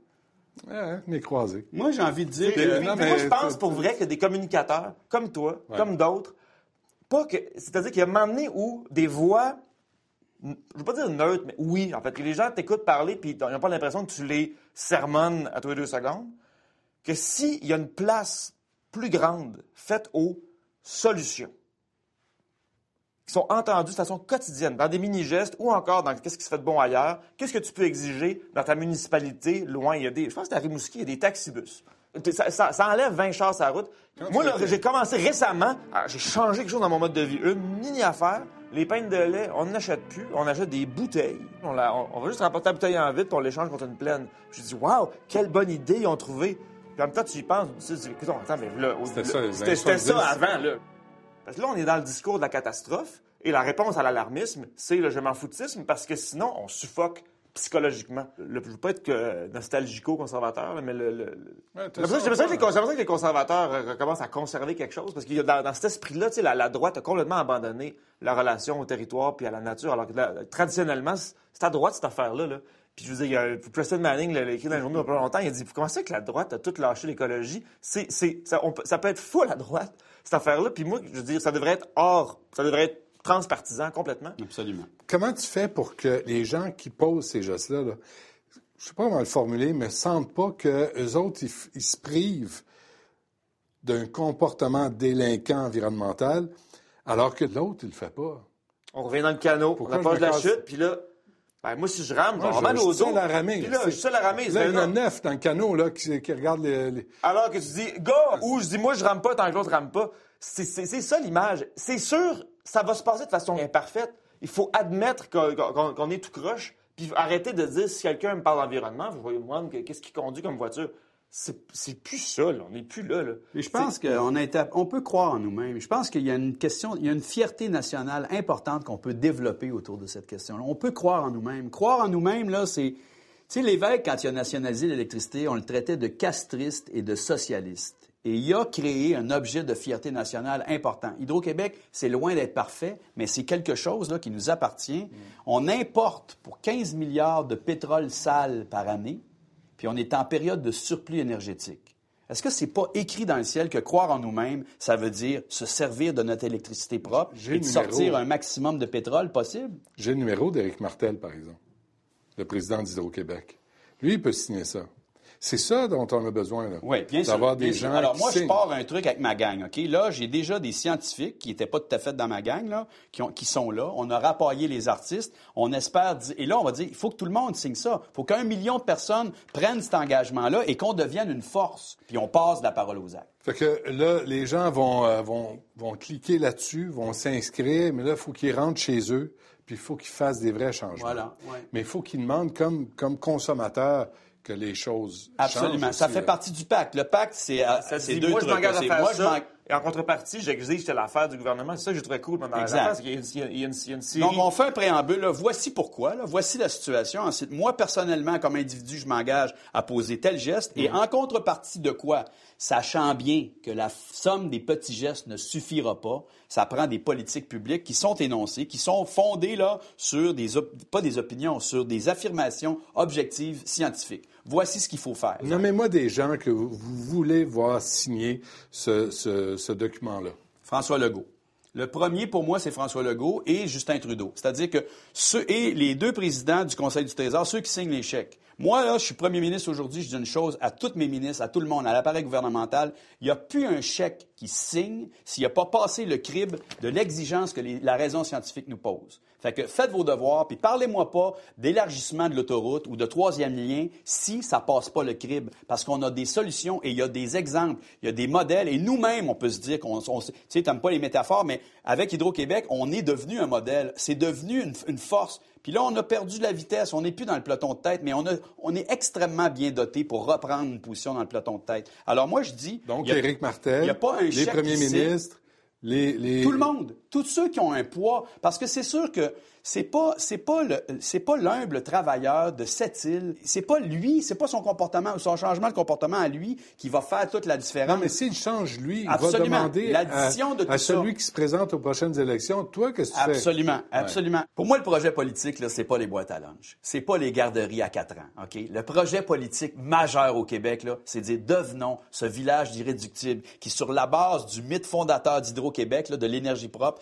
Ouais, 0.68 0.98
les 1.06 1.20
croisés. 1.20 1.66
Moi, 1.72 1.90
j'ai 1.90 2.02
envie 2.02 2.26
de 2.26 2.30
dire 2.30 2.54
que... 2.54 2.80
non, 2.80 2.96
moi, 2.96 3.16
je 3.16 3.26
pense 3.28 3.56
pour 3.56 3.70
vrai 3.70 3.96
que 3.96 4.04
des 4.04 4.18
communicateurs, 4.18 4.94
comme 5.08 5.30
toi, 5.32 5.62
Ouais. 5.68 5.76
comme 5.76 5.96
d'autres, 5.96 6.34
pas 7.08 7.24
que. 7.24 7.36
C'est-à-dire 7.56 7.90
qu'il 7.90 8.00
y 8.00 8.02
a 8.02 8.04
un 8.04 8.08
moment 8.08 8.26
donné 8.26 8.48
où 8.52 8.84
des 8.90 9.06
voix, 9.06 9.56
je 10.42 10.78
veux 10.78 10.84
pas 10.84 10.92
dire 10.94 11.08
neutres, 11.10 11.44
mais 11.46 11.54
oui, 11.58 11.94
en 11.94 12.00
fait, 12.00 12.12
que 12.12 12.22
les 12.22 12.34
gens 12.34 12.50
t'écoutent 12.50 12.84
parler 12.84 13.16
puis 13.16 13.30
ils 13.30 13.38
n'ont 13.38 13.60
pas 13.60 13.68
l'impression 13.68 14.04
que 14.06 14.10
tu 14.12 14.24
les 14.24 14.56
sermonnes 14.74 15.50
à 15.54 15.60
tous 15.60 15.68
les 15.70 15.74
deux 15.74 15.86
secondes, 15.86 16.26
que 17.04 17.14
s'il 17.14 17.64
y 17.64 17.72
a 17.72 17.76
une 17.76 17.88
place 17.88 18.54
plus 18.92 19.10
grande 19.10 19.62
faite 19.74 20.08
aux 20.12 20.38
solutions, 20.82 21.50
qui 23.26 23.34
sont 23.34 23.46
entendues 23.48 23.92
de 23.92 23.96
façon 23.96 24.18
quotidienne, 24.18 24.76
dans 24.76 24.88
des 24.88 24.98
mini-gestes 24.98 25.54
ou 25.60 25.70
encore 25.70 26.02
dans 26.02 26.14
qu'est-ce 26.16 26.36
qui 26.36 26.42
se 26.44 26.48
fait 26.48 26.58
de 26.58 26.64
bon 26.64 26.80
ailleurs, 26.80 27.20
qu'est-ce 27.36 27.52
que 27.52 27.58
tu 27.58 27.72
peux 27.72 27.84
exiger 27.84 28.42
dans 28.54 28.64
ta 28.64 28.74
municipalité, 28.74 29.64
loin, 29.66 29.96
il 29.96 30.02
y 30.02 30.06
a 30.06 30.10
des... 30.10 30.28
Je 30.28 30.34
pense 30.34 30.48
que 30.48 30.54
à 30.54 30.58
Rimouski, 30.58 30.98
il 30.98 31.00
y 31.00 31.02
a 31.02 31.06
des 31.06 31.18
taxibus. 31.18 31.84
Ça, 32.32 32.50
ça- 32.50 32.72
ça 32.72 32.88
enlève 32.88 33.12
20 33.12 33.30
chars 33.30 33.54
sur 33.54 33.62
la 33.64 33.70
route. 33.70 33.88
Moi, 34.32 34.44
j'ai 34.64 34.80
commencé 34.80 35.16
récemment, 35.16 35.76
ah, 35.92 36.08
j'ai 36.08 36.18
changé 36.18 36.62
quelque 36.62 36.70
chose 36.70 36.80
dans 36.80 36.88
mon 36.88 36.98
mode 36.98 37.12
de 37.12 37.20
vie. 37.20 37.36
Une 37.36 37.60
mini-affaire, 37.78 38.42
les 38.72 38.86
pains 38.86 39.02
de 39.02 39.16
lait, 39.16 39.50
on 39.54 39.66
n'achète 39.66 40.02
plus, 40.08 40.26
on 40.34 40.46
achète 40.46 40.68
des 40.68 40.86
bouteilles. 40.86 41.40
On, 41.62 41.72
la- 41.72 41.94
on- 41.94 42.08
on 42.12 42.20
va 42.20 42.28
juste 42.28 42.40
rapporter 42.40 42.68
la 42.68 42.72
bouteille 42.74 42.98
en 42.98 43.12
vide, 43.12 43.26
puis 43.26 43.34
on 43.34 43.40
l'échange 43.40 43.68
contre 43.70 43.84
une 43.84 43.96
pleine. 43.96 44.26
Je 44.52 44.62
dis, 44.62 44.74
waouh, 44.74 45.08
quelle 45.28 45.48
bonne 45.48 45.70
idée 45.70 45.98
ils 46.00 46.06
ont 46.06 46.16
trouvé. 46.16 46.54
Puis 46.94 47.02
en 47.02 47.06
même 47.06 47.12
temps, 47.14 47.24
tu 47.24 47.38
y 47.38 47.42
penses, 47.42 47.68
tu 47.86 47.94
dis, 47.94 48.08
écoute, 48.10 48.28
attends, 48.28 48.56
mais 48.58 48.70
là, 48.80 48.94
au- 48.96 49.06
C'était 49.06 49.24
ça, 49.24 49.52
ça 49.52 49.76
70. 49.76 50.10
avant, 50.10 50.58
là. 50.62 50.74
Parce 51.44 51.56
que 51.56 51.62
là, 51.62 51.68
on 51.72 51.76
est 51.76 51.84
dans 51.84 51.96
le 51.96 52.02
discours 52.02 52.36
de 52.36 52.42
la 52.42 52.48
catastrophe, 52.48 53.20
et 53.42 53.50
la 53.52 53.62
réponse 53.62 53.96
à 53.96 54.02
l'alarmisme, 54.02 54.66
c'est 54.76 54.96
le 54.98 55.08
je 55.10 55.18
m'en 55.18 55.34
foutisme, 55.34 55.84
parce 55.84 56.06
que 56.06 56.14
sinon, 56.14 56.52
on 56.62 56.68
suffoque 56.68 57.24
psychologiquement. 57.54 58.26
Le, 58.38 58.62
je 58.62 58.70
veux 58.70 58.76
pas 58.76 58.90
être 58.90 59.02
que 59.02 59.46
nostalgico-conservateur, 59.48 60.74
là, 60.74 60.80
mais 60.82 60.92
le... 60.92 61.10
le- 61.10 61.38
Ouais, 61.76 61.88
ça, 61.94 62.02
ça, 62.02 62.08
ça 62.08 62.46
que 62.46 62.50
les, 62.50 62.72
ça 62.72 62.94
que 62.96 63.02
conservateurs 63.04 63.72
euh, 63.72 63.82
recommencent 63.92 64.20
à 64.20 64.28
conserver 64.28 64.74
quelque 64.74 64.92
chose, 64.94 65.14
parce 65.14 65.24
qu'il 65.26 65.36
y 65.36 65.40
a 65.40 65.42
dans, 65.42 65.62
dans 65.62 65.74
cet 65.74 65.84
esprit-là, 65.84 66.28
la, 66.42 66.54
la 66.54 66.68
droite 66.68 66.96
a 66.98 67.00
complètement 67.00 67.36
abandonné 67.36 67.96
la 68.20 68.34
relation 68.34 68.80
au 68.80 68.84
territoire 68.84 69.36
puis 69.36 69.46
à 69.46 69.50
la 69.50 69.60
nature, 69.60 69.92
alors 69.92 70.06
que 70.06 70.12
là, 70.12 70.34
traditionnellement, 70.50 71.14
c'est 71.16 71.64
à 71.64 71.70
droite 71.70 71.94
cette 71.94 72.04
affaire-là. 72.04 72.46
Là. 72.46 72.60
Puis 72.96 73.04
je 73.04 73.12
veux 73.12 73.24
dire, 73.24 73.26
il 73.26 73.32
y 73.32 73.36
a 73.36 73.70
Preston 73.72 73.98
Manning 73.98 74.32
l'a 74.32 74.50
écrit 74.50 74.68
dans 74.68 74.76
le 74.76 74.82
journal 74.82 75.02
il 75.02 75.06
y 75.06 75.10
a 75.10 75.14
pas 75.14 75.20
longtemps, 75.20 75.38
il 75.38 75.48
a 75.48 75.50
dit 75.50 75.64
comment 75.72 75.88
c'est 75.88 76.04
que 76.04 76.12
la 76.12 76.20
droite 76.20 76.52
a 76.52 76.58
tout 76.58 76.74
lâché 76.78 77.06
l'écologie? 77.06 77.64
C'est, 77.80 78.10
ça, 78.10 78.60
ça 78.84 78.98
peut 78.98 79.08
être 79.08 79.20
fou 79.20 79.44
la 79.44 79.54
droite 79.54 79.94
cette 80.24 80.34
affaire-là. 80.34 80.70
Puis 80.70 80.84
moi, 80.84 81.00
je 81.04 81.16
veux 81.16 81.22
dire, 81.22 81.40
ça 81.40 81.52
devrait 81.52 81.72
être 81.72 81.88
hors, 81.96 82.40
ça 82.54 82.62
devrait 82.64 82.84
être 82.84 83.02
transpartisan 83.22 83.90
complètement. 83.90 84.32
Absolument. 84.40 84.86
Comment 85.06 85.32
tu 85.32 85.46
fais 85.46 85.68
pour 85.68 85.96
que 85.96 86.22
les 86.26 86.44
gens 86.44 86.70
qui 86.72 86.90
posent 86.90 87.26
ces 87.28 87.42
gestes-là, 87.42 87.82
là, 87.82 87.92
je 88.78 88.86
sais 88.86 88.94
pas 88.94 89.04
comment 89.04 89.18
le 89.18 89.24
formuler, 89.26 89.72
mais 89.72 89.90
sentent 89.90 90.32
pas 90.32 90.52
que 90.52 90.90
eux 90.98 91.16
autres, 91.16 91.40
ils, 91.74 91.82
se 91.82 91.96
privent 91.98 92.62
d'un 93.82 94.06
comportement 94.06 94.88
délinquant 94.90 95.66
environnemental, 95.66 96.48
alors 97.06 97.34
que 97.34 97.44
l'autre, 97.44 97.80
il 97.82 97.88
le 97.90 97.94
fait 97.94 98.10
pas? 98.14 98.42
On 98.94 99.02
revient 99.04 99.22
dans 99.22 99.30
le 99.32 99.38
canot, 99.38 99.74
Pourquoi 99.74 99.96
on 99.96 100.00
approche 100.00 100.16
de 100.18 100.22
la 100.22 100.30
casse- 100.30 100.42
chute, 100.42 100.62
puis 100.64 100.76
là, 100.76 100.96
ben, 101.62 101.76
moi, 101.76 101.88
si 101.88 102.04
je 102.04 102.14
rame, 102.14 102.36
Moi, 102.38 102.46
je 102.46 102.52
vais 102.52 102.58
je- 102.58 102.62
mal 102.62 102.76
je 102.76 102.82
au 102.82 102.92
suis 102.92 103.04
dos. 103.04 103.10
seul 103.10 103.18
à 103.18 103.26
ramer. 103.28 103.60
Puis 103.60 103.70
là, 103.70 103.80
je 103.84 103.90
suis 103.90 104.00
seul 104.00 104.14
à 104.14 104.20
ramer. 104.20 104.48
Là, 104.48 104.66
il 104.66 104.72
y 104.74 104.76
en 104.76 104.80
a 104.80 104.86
neuf 104.86 105.20
dans 105.22 105.30
le 105.30 105.36
canot 105.36 105.74
là, 105.74 105.90
qui, 105.90 106.20
qui 106.22 106.32
regardent 106.32 106.64
les, 106.64 106.90
les- 106.90 107.08
Alors 107.22 107.50
que 107.50 107.58
tu 107.58 107.68
dis, 107.74 107.92
gars, 108.00 108.38
ou 108.42 108.60
je 108.60 108.66
dis, 108.66 108.78
moi, 108.78 108.94
je 108.94 109.04
rame 109.04 109.20
pas 109.20 109.34
tant 109.34 109.48
que 109.50 109.54
l'autre 109.54 109.70
rame 109.70 109.90
pas. 109.90 110.10
C'est 110.38 110.64
ça 110.64 111.20
l'image. 111.20 111.66
C'est 111.76 111.98
sûr, 111.98 112.44
ça 112.70 112.82
va 112.84 112.94
se 112.94 113.02
passer 113.02 113.24
de 113.24 113.30
façon 113.30 113.58
imparfaite. 113.58 114.14
Il 114.42 114.48
faut 114.48 114.70
admettre 114.72 115.28
qu'on 115.28 116.10
est 116.10 116.18
tout 116.24 116.30
croche, 116.30 116.76
puis 116.96 117.10
arrêter 117.16 117.52
de 117.52 117.66
dire, 117.66 117.88
si 117.88 118.02
quelqu'un 118.02 118.36
me 118.36 118.42
parle 118.42 118.62
d'environnement, 118.62 119.10
vous 119.10 119.20
voyez, 119.20 119.38
moi, 119.38 119.66
que- 119.70 119.78
qu'est-ce 119.78 120.00
qu'il 120.00 120.12
conduit 120.12 120.42
comme 120.42 120.56
voiture? 120.56 120.88
C'est 121.30 122.02
plus 122.02 122.18
ça, 122.18 122.50
là. 122.50 122.64
On 122.68 122.72
n'est 122.72 122.82
plus 122.82 123.02
là, 123.02 123.22
là. 123.22 123.32
Mais 123.54 123.62
je 123.62 123.70
pense 123.70 123.98
qu'on 124.00 124.34
on 124.72 124.86
peut 124.86 125.00
croire 125.00 125.34
en 125.34 125.38
nous-mêmes. 125.38 125.80
Je 125.80 125.86
pense 125.86 126.10
qu'il 126.10 126.22
y 126.22 126.30
a 126.30 126.34
une 126.34 126.56
question, 126.56 126.96
il 126.96 127.06
y 127.06 127.08
a 127.08 127.12
une 127.12 127.20
fierté 127.22 127.68
nationale 127.68 128.26
importante 128.30 128.84
qu'on 128.84 128.98
peut 128.98 129.14
développer 129.14 129.70
autour 129.70 129.96
de 129.96 130.06
cette 130.06 130.26
question-là. 130.26 130.62
On 130.66 130.74
peut 130.74 130.90
croire 130.90 131.24
en 131.24 131.30
nous-mêmes. 131.30 131.70
Croire 131.70 132.00
en 132.04 132.08
nous-mêmes, 132.08 132.50
là, 132.50 132.66
c'est, 132.66 132.94
tu 132.94 133.00
sais, 133.48 133.62
l'évêque, 133.62 134.04
quand 134.06 134.22
il 134.24 134.28
a 134.28 134.32
nationalisé 134.32 134.88
l'électricité, 134.88 135.46
on 135.46 135.54
le 135.54 135.62
traitait 135.62 135.96
de 135.96 136.08
castriste 136.08 136.88
et 136.92 137.02
de 137.02 137.14
socialiste. 137.14 138.09
Et 138.24 138.34
il 138.34 138.54
a 138.54 138.66
créé 138.66 139.16
un 139.16 139.30
objet 139.30 139.64
de 139.64 139.74
fierté 139.74 140.10
nationale 140.10 140.64
important. 140.68 141.12
Hydro-Québec, 141.20 141.78
c'est 141.90 142.10
loin 142.10 142.34
d'être 142.34 142.52
parfait, 142.52 142.98
mais 143.16 143.26
c'est 143.26 143.44
quelque 143.44 143.74
chose 143.74 144.10
là, 144.10 144.18
qui 144.18 144.30
nous 144.30 144.50
appartient. 144.50 145.08
On 145.46 145.68
importe 145.68 146.38
pour 146.42 146.60
15 146.60 146.94
milliards 146.94 147.46
de 147.46 147.54
pétrole 147.54 148.10
sale 148.10 148.66
par 148.66 148.88
année, 148.88 149.22
puis 149.78 149.88
on 149.88 149.96
est 149.96 150.12
en 150.12 150.26
période 150.26 150.60
de 150.60 150.70
surplus 150.70 151.18
énergétique. 151.18 151.96
Est-ce 152.28 152.44
que 152.44 152.50
c'est 152.50 152.68
pas 152.68 152.88
écrit 152.94 153.26
dans 153.26 153.38
le 153.38 153.42
ciel 153.42 153.68
que 153.68 153.78
croire 153.78 154.12
en 154.12 154.20
nous-mêmes, 154.20 154.64
ça 154.78 154.94
veut 154.94 155.10
dire 155.10 155.42
se 155.48 155.66
servir 155.66 156.14
de 156.14 156.22
notre 156.22 156.44
électricité 156.44 157.00
propre 157.00 157.34
et 157.50 157.58
de 157.58 157.64
sortir 157.64 158.14
un 158.14 158.24
maximum 158.24 158.78
de 158.78 158.86
pétrole 158.86 159.32
possible? 159.32 159.74
J'ai 159.96 160.12
le 160.12 160.18
numéro 160.18 160.52
d'Éric 160.52 160.78
Martel, 160.78 161.18
par 161.18 161.32
exemple, 161.32 161.58
le 162.36 162.44
président 162.44 162.82
d'Hydro-Québec. 162.82 163.58
Lui, 164.00 164.12
il 164.12 164.22
peut 164.22 164.30
signer 164.30 164.64
ça. 164.64 164.86
C'est 165.42 165.56
ça 165.56 165.88
dont 165.88 166.06
on 166.12 166.26
a 166.26 166.30
besoin, 166.30 166.68
là. 166.68 166.76
Oui, 166.82 167.02
bien 167.08 167.24
sûr. 167.24 167.32
D'avoir 167.32 167.56
bien 167.56 167.68
des 167.68 167.72
sûr. 167.72 167.88
gens 167.88 167.94
Alors, 167.94 168.12
qui 168.12 168.18
moi, 168.18 168.30
je 168.30 168.44
pars 168.44 168.70
un 168.72 168.84
truc 168.84 169.06
avec 169.06 169.20
ma 169.20 169.34
gang, 169.34 169.64
OK? 169.64 169.80
Là, 169.88 170.10
j'ai 170.10 170.26
déjà 170.26 170.58
des 170.60 170.70
scientifiques 170.72 171.38
qui 171.38 171.48
n'étaient 171.48 171.64
pas 171.66 171.80
tout 171.80 171.94
à 171.94 171.98
fait 171.98 172.14
dans 172.14 172.28
ma 172.28 172.42
gang, 172.42 172.68
là, 172.68 172.86
qui, 173.10 173.22
ont- 173.22 173.32
qui 173.32 173.46
sont 173.46 173.70
là. 173.70 173.90
On 173.96 174.10
a 174.10 174.18
rappaillé 174.18 174.68
les 174.68 174.88
artistes. 174.88 175.34
On 175.56 175.72
espère... 175.72 176.18
Et 176.36 176.44
là, 176.44 176.58
on 176.60 176.62
va 176.62 176.72
dire, 176.72 176.86
il 176.86 176.94
faut 176.94 177.08
que 177.08 177.16
tout 177.16 177.24
le 177.24 177.30
monde 177.30 177.56
signe 177.56 177.74
ça. 177.74 178.02
Il 178.10 178.14
faut 178.14 178.24
qu'un 178.24 178.44
million 178.44 178.76
de 178.76 178.82
personnes 178.82 179.32
prennent 179.54 179.80
cet 179.80 179.94
engagement-là 179.94 180.62
et 180.66 180.76
qu'on 180.76 180.92
devienne 180.92 181.30
une 181.30 181.40
force. 181.40 181.96
Puis 182.06 182.18
on 182.18 182.28
passe 182.28 182.58
de 182.58 182.64
la 182.64 182.72
parole 182.72 182.98
aux 182.98 183.16
actes. 183.16 183.32
Fait 183.42 183.54
que 183.54 183.80
là, 183.86 184.20
les 184.26 184.44
gens 184.46 184.70
vont, 184.70 185.06
euh, 185.06 185.22
vont, 185.22 185.58
vont 185.76 185.92
cliquer 185.96 186.38
là-dessus, 186.38 186.88
vont 186.90 187.14
s'inscrire, 187.14 187.94
mais 187.94 188.02
là, 188.02 188.10
il 188.10 188.16
faut 188.18 188.32
qu'ils 188.32 188.54
rentrent 188.54 188.78
chez 188.78 189.10
eux, 189.10 189.34
puis 189.64 189.76
il 189.76 189.80
faut 189.80 189.96
qu'ils 189.96 190.10
fassent 190.10 190.40
des 190.40 190.52
vrais 190.52 190.72
changements. 190.74 190.96
Voilà, 191.00 191.34
ouais. 191.50 191.64
Mais 191.72 191.80
il 191.80 191.86
faut 191.86 192.02
qu'ils 192.02 192.20
demandent, 192.20 192.54
comme, 192.54 192.88
comme 192.90 193.16
consommateurs, 193.18 194.08
que 194.54 194.58
les 194.58 194.74
choses 194.74 195.30
Absolument. 195.38 195.86
changent 195.86 195.94
Ça 195.94 196.04
aussi, 196.06 196.14
fait 196.14 196.20
là. 196.20 196.26
partie 196.26 196.50
du 196.50 196.64
pacte. 196.64 196.94
Le 196.94 197.04
pacte, 197.04 197.34
c'est 197.34 197.64
euh, 197.66 197.70
deux 198.20 198.28
moi, 198.28 198.40
je 198.40 198.46
trucs. 198.46 198.56
m'engage 198.56 198.76
à 198.76 198.80
faire 198.80 199.00
moi, 199.00 199.10
je 199.12 199.16
ça, 199.18 199.40
Et 199.68 199.74
en 199.74 199.80
contrepartie, 199.80 200.40
j'exige 200.40 200.84
telle 200.84 200.98
affaire 200.98 201.28
du 201.28 201.36
gouvernement. 201.36 201.76
C'est 201.76 201.84
ça 201.84 201.90
que 201.92 201.96
j'ai 201.96 202.02
trouvé 202.02 202.20
cool 202.20 202.40
dans 202.40 202.48
il 202.48 203.08
il 203.08 203.24
il 203.52 203.58
y 203.60 203.62
a 203.62 203.66
une 203.66 203.72
série. 203.72 204.20
Donc, 204.20 204.32
on 204.36 204.50
fait 204.50 204.64
un 204.64 204.72
préambule. 204.72 205.20
là. 205.20 205.30
Voici 205.30 205.70
pourquoi. 205.72 206.16
là. 206.16 206.22
Voici 206.26 206.58
la 206.58 206.68
situation. 206.68 207.22
Ensuite, 207.22 207.52
moi, 207.52 207.76
personnellement, 207.76 208.38
comme 208.40 208.56
individu, 208.56 208.98
je 208.98 209.06
m'engage 209.06 209.54
à 209.72 209.82
poser 209.82 210.18
tel 210.18 210.38
geste. 210.38 210.72
Et 210.76 210.90
en 210.90 211.06
contrepartie 211.06 211.78
de 211.78 211.92
quoi? 211.92 212.24
Sachant 212.62 213.14
bien 213.14 213.48
que 213.62 213.70
la 213.70 213.88
somme 213.88 214.50
des 214.50 214.60
petits 214.60 214.92
gestes 214.92 215.26
ne 215.28 215.38
suffira 215.38 215.98
pas, 215.98 216.26
ça 216.46 216.66
prend 216.66 216.86
des 216.86 216.98
politiques 216.98 217.48
publiques 217.48 217.84
qui 217.84 217.94
sont 217.94 218.14
énoncées, 218.16 218.66
qui 218.66 218.76
sont 218.76 219.06
fondées 219.06 219.56
là, 219.56 219.80
sur 219.96 220.34
des, 220.34 220.48
pas 220.90 221.00
des 221.00 221.16
opinions, 221.16 221.58
sur 221.58 221.86
des 221.86 222.10
affirmations 222.10 222.78
objectives 222.94 223.62
scientifiques. 223.64 224.28
Voici 224.44 224.78
ce 224.78 224.90
qu'il 224.90 224.98
faut 224.98 225.14
faire. 225.14 225.38
Nommez-moi 225.42 225.88
des 225.88 226.10
gens 226.10 226.36
que 226.38 226.50
vous, 226.50 226.68
vous 226.68 226.96
voulez 227.02 227.44
voir 227.44 227.80
signer 227.80 228.42
ce, 228.70 229.10
ce- 229.10 229.56
ce 229.56 229.72
document-là. 229.72 230.32
François 230.62 230.98
Legault. 230.98 231.24
Le 231.72 231.86
premier, 231.86 232.26
pour 232.26 232.42
moi, 232.44 232.58
c'est 232.58 232.72
François 232.72 233.02
Legault 233.02 233.42
et 233.46 233.68
Justin 233.68 233.98
Trudeau. 234.00 234.32
C'est-à-dire 234.34 234.68
que 234.68 234.84
ceux, 235.14 235.50
et 235.50 235.72
les 235.72 235.94
deux 235.94 236.12
présidents 236.12 236.66
du 236.66 236.76
Conseil 236.76 237.06
du 237.06 237.14
Trésor, 237.14 237.46
ceux 237.46 237.60
qui 237.60 237.70
signent 237.70 237.90
les 237.92 238.02
chèques. 238.02 238.38
Moi, 238.62 238.84
là, 238.84 238.98
je 238.98 239.04
suis 239.06 239.14
premier 239.14 239.40
ministre 239.40 239.70
aujourd'hui, 239.70 240.02
je 240.02 240.08
dis 240.10 240.16
une 240.16 240.26
chose 240.26 240.58
à 240.60 240.70
tous 240.70 240.92
mes 240.94 241.08
ministres, 241.08 241.42
à 241.42 241.48
tout 241.48 241.60
le 241.60 241.66
monde, 241.66 241.86
à 241.86 241.94
l'appareil 241.94 242.24
gouvernemental. 242.24 242.92
Il 243.22 243.24
n'y 243.24 243.30
a 243.30 243.36
plus 243.36 243.64
un 243.64 243.80
chèque 243.80 244.28
qui 244.36 244.48
signe 244.48 245.08
s'il 245.24 245.40
n'y 245.40 245.46
a 245.46 245.50
pas 245.50 245.64
passé 245.64 246.04
le 246.04 246.18
crible 246.18 246.58
de 246.82 246.90
l'exigence 246.90 247.54
que 247.54 247.62
la 247.82 247.96
raison 247.96 248.22
scientifique 248.22 248.68
nous 248.68 248.76
pose. 248.76 249.22
Fait 249.40 249.54
que 249.54 249.66
faites 249.66 249.92
vos 249.92 250.04
devoirs, 250.04 250.46
puis 250.46 250.58
parlez-moi 250.58 251.10
pas 251.10 251.32
d'élargissement 251.56 252.28
de 252.28 252.34
l'autoroute 252.34 252.86
ou 252.86 252.96
de 252.96 253.06
troisième 253.06 253.56
lien 253.56 253.86
si 254.04 254.42
ça 254.42 254.60
passe 254.60 254.90
pas 254.90 255.04
le 255.04 255.14
crible. 255.14 255.50
Parce 255.66 255.82
qu'on 255.82 256.02
a 256.02 256.10
des 256.10 256.26
solutions 256.26 256.82
et 256.82 256.90
il 256.90 256.96
y 256.98 257.02
a 257.02 257.08
des 257.08 257.38
exemples, 257.38 257.82
il 258.02 258.06
y 258.06 258.08
a 258.10 258.12
des 258.12 258.26
modèles. 258.26 258.68
Et 258.68 258.76
nous-mêmes, 258.76 259.30
on 259.30 259.34
peut 259.34 259.48
se 259.48 259.60
dire 259.60 259.80
qu'on... 259.80 260.02
on- 260.06 260.20
Tu 260.20 260.32
sais, 260.50 260.62
pas 260.62 260.90
les 260.90 260.98
métaphores, 260.98 261.46
mais 261.46 261.62
avec 261.86 262.12
Hydro-Québec, 262.12 262.66
on 262.68 262.92
est 262.92 263.00
devenu 263.00 263.38
un 263.40 263.46
modèle. 263.46 263.94
C'est 263.96 264.16
devenu 264.16 264.62
une 264.86 264.98
force. 264.98 265.40
Puis 265.62 265.72
là, 265.72 265.82
on 265.82 265.94
a 265.96 266.02
perdu 266.02 266.38
de 266.38 266.42
la 266.42 266.52
vitesse. 266.52 266.92
On 266.94 267.02
n'est 267.02 267.12
plus 267.12 267.26
dans 267.26 267.36
le 267.36 267.42
peloton 267.42 267.74
de 267.74 267.78
tête, 267.80 268.00
mais 268.02 268.12
on, 268.12 268.26
a- 268.26 268.36
on 268.58 268.74
est 268.74 268.90
extrêmement 268.90 269.50
bien 269.50 269.70
doté 269.70 270.04
pour 270.04 270.24
reprendre 270.26 270.64
une 270.64 270.80
position 270.80 271.14
dans 271.14 271.20
le 271.20 271.26
peloton 271.26 271.58
de 271.58 271.62
tête. 271.62 271.90
Alors 272.06 272.28
moi, 272.28 272.42
je 272.42 272.52
dis... 272.52 272.80
Donc, 272.86 273.06
Éric 273.18 273.42
Martel, 273.42 273.84
il 273.84 273.86
y 273.86 273.90
a 273.90 273.94
pas 273.94 274.18
un 274.20 274.22
les 274.22 274.46
premiers 274.46 274.76
ministres, 274.76 275.40
les, 275.82 276.12
les- 276.12 276.42
Tout 276.42 276.52
le 276.52 276.58
monde, 276.58 276.96
tous 277.10 277.24
ceux 277.24 277.48
qui 277.48 277.60
ont 277.60 277.72
un 277.72 277.84
poids, 277.84 278.24
parce 278.40 278.58
que 278.58 278.66
c'est 278.66 278.82
sûr 278.82 279.10
que 279.12 279.34
c'est 279.62 279.82
pas 279.82 280.14
c'est 280.16 280.38
pas 280.38 280.62
le 280.62 280.80
c'est 281.00 281.20
pas 281.20 281.36
l'humble 281.36 281.82
travailleur 281.82 282.52
de 282.52 282.64
cette 282.64 283.04
île, 283.04 283.34
c'est 283.44 283.60
pas 283.62 283.78
lui, 283.78 284.22
c'est 284.22 284.34
pas 284.36 284.46
son 284.46 284.62
comportement 284.62 285.14
ou 285.14 285.18
son 285.18 285.36
changement 285.36 285.68
de 285.68 285.74
comportement 285.74 286.16
à 286.16 286.28
lui 286.28 286.56
qui 286.78 286.88
va 286.88 287.02
faire 287.02 287.28
toute 287.28 287.44
la 287.44 287.58
différence. 287.58 287.94
Non, 287.94 288.00
mais 288.00 288.08
s'il 288.08 288.32
change, 288.32 288.78
lui, 288.78 289.00
il 289.00 289.06
va 289.06 289.14
Absolument. 289.14 289.44
demander 289.64 289.92
L'addition 289.92 290.54
de 290.54 290.64
tout 290.64 290.72
à 290.72 290.78
ça. 290.78 290.84
celui 290.94 291.14
qui 291.14 291.22
se 291.22 291.32
présente 291.32 291.74
aux 291.74 291.78
prochaines 291.78 292.18
élections, 292.18 292.64
toi, 292.64 292.92
qu'est-ce 292.92 293.10
que 293.12 293.16
tu 293.18 293.24
fais? 293.24 293.30
Absolument, 293.32 293.80
absolument. 293.92 294.42
Pour 294.54 294.64
moi, 294.64 294.78
le 294.78 294.82
projet 294.82 295.12
politique, 295.12 295.58
là, 295.58 295.68
c'est 295.68 295.84
pas 295.84 295.98
les 295.98 296.06
boîtes 296.06 296.30
à 296.30 296.38
lunch. 296.38 296.78
C'est 296.80 297.02
pas 297.02 297.18
les 297.18 297.30
garderies 297.30 297.82
à 297.82 297.90
quatre 297.90 298.14
ans, 298.16 298.42
OK? 298.42 298.58
Le 298.70 298.82
projet 298.82 299.20
politique 299.20 299.74
majeur 299.76 300.36
au 300.36 300.44
Québec, 300.44 300.84
là, 300.84 300.96
c'est 301.04 301.20
de 301.20 301.36
dire 301.36 301.40
devenons 301.46 301.98
ce 302.10 302.24
village 302.24 302.70
d'irréductibles 302.72 303.42
qui, 303.60 303.68
sur 303.68 303.92
la 303.92 304.06
base 304.06 304.46
du 304.46 304.62
mythe 304.62 304.86
fondateur 304.86 305.42
d'Hydro-Québec, 305.42 306.10
de 306.10 306.26
l'énergie 306.26 306.68
propre, 306.68 306.99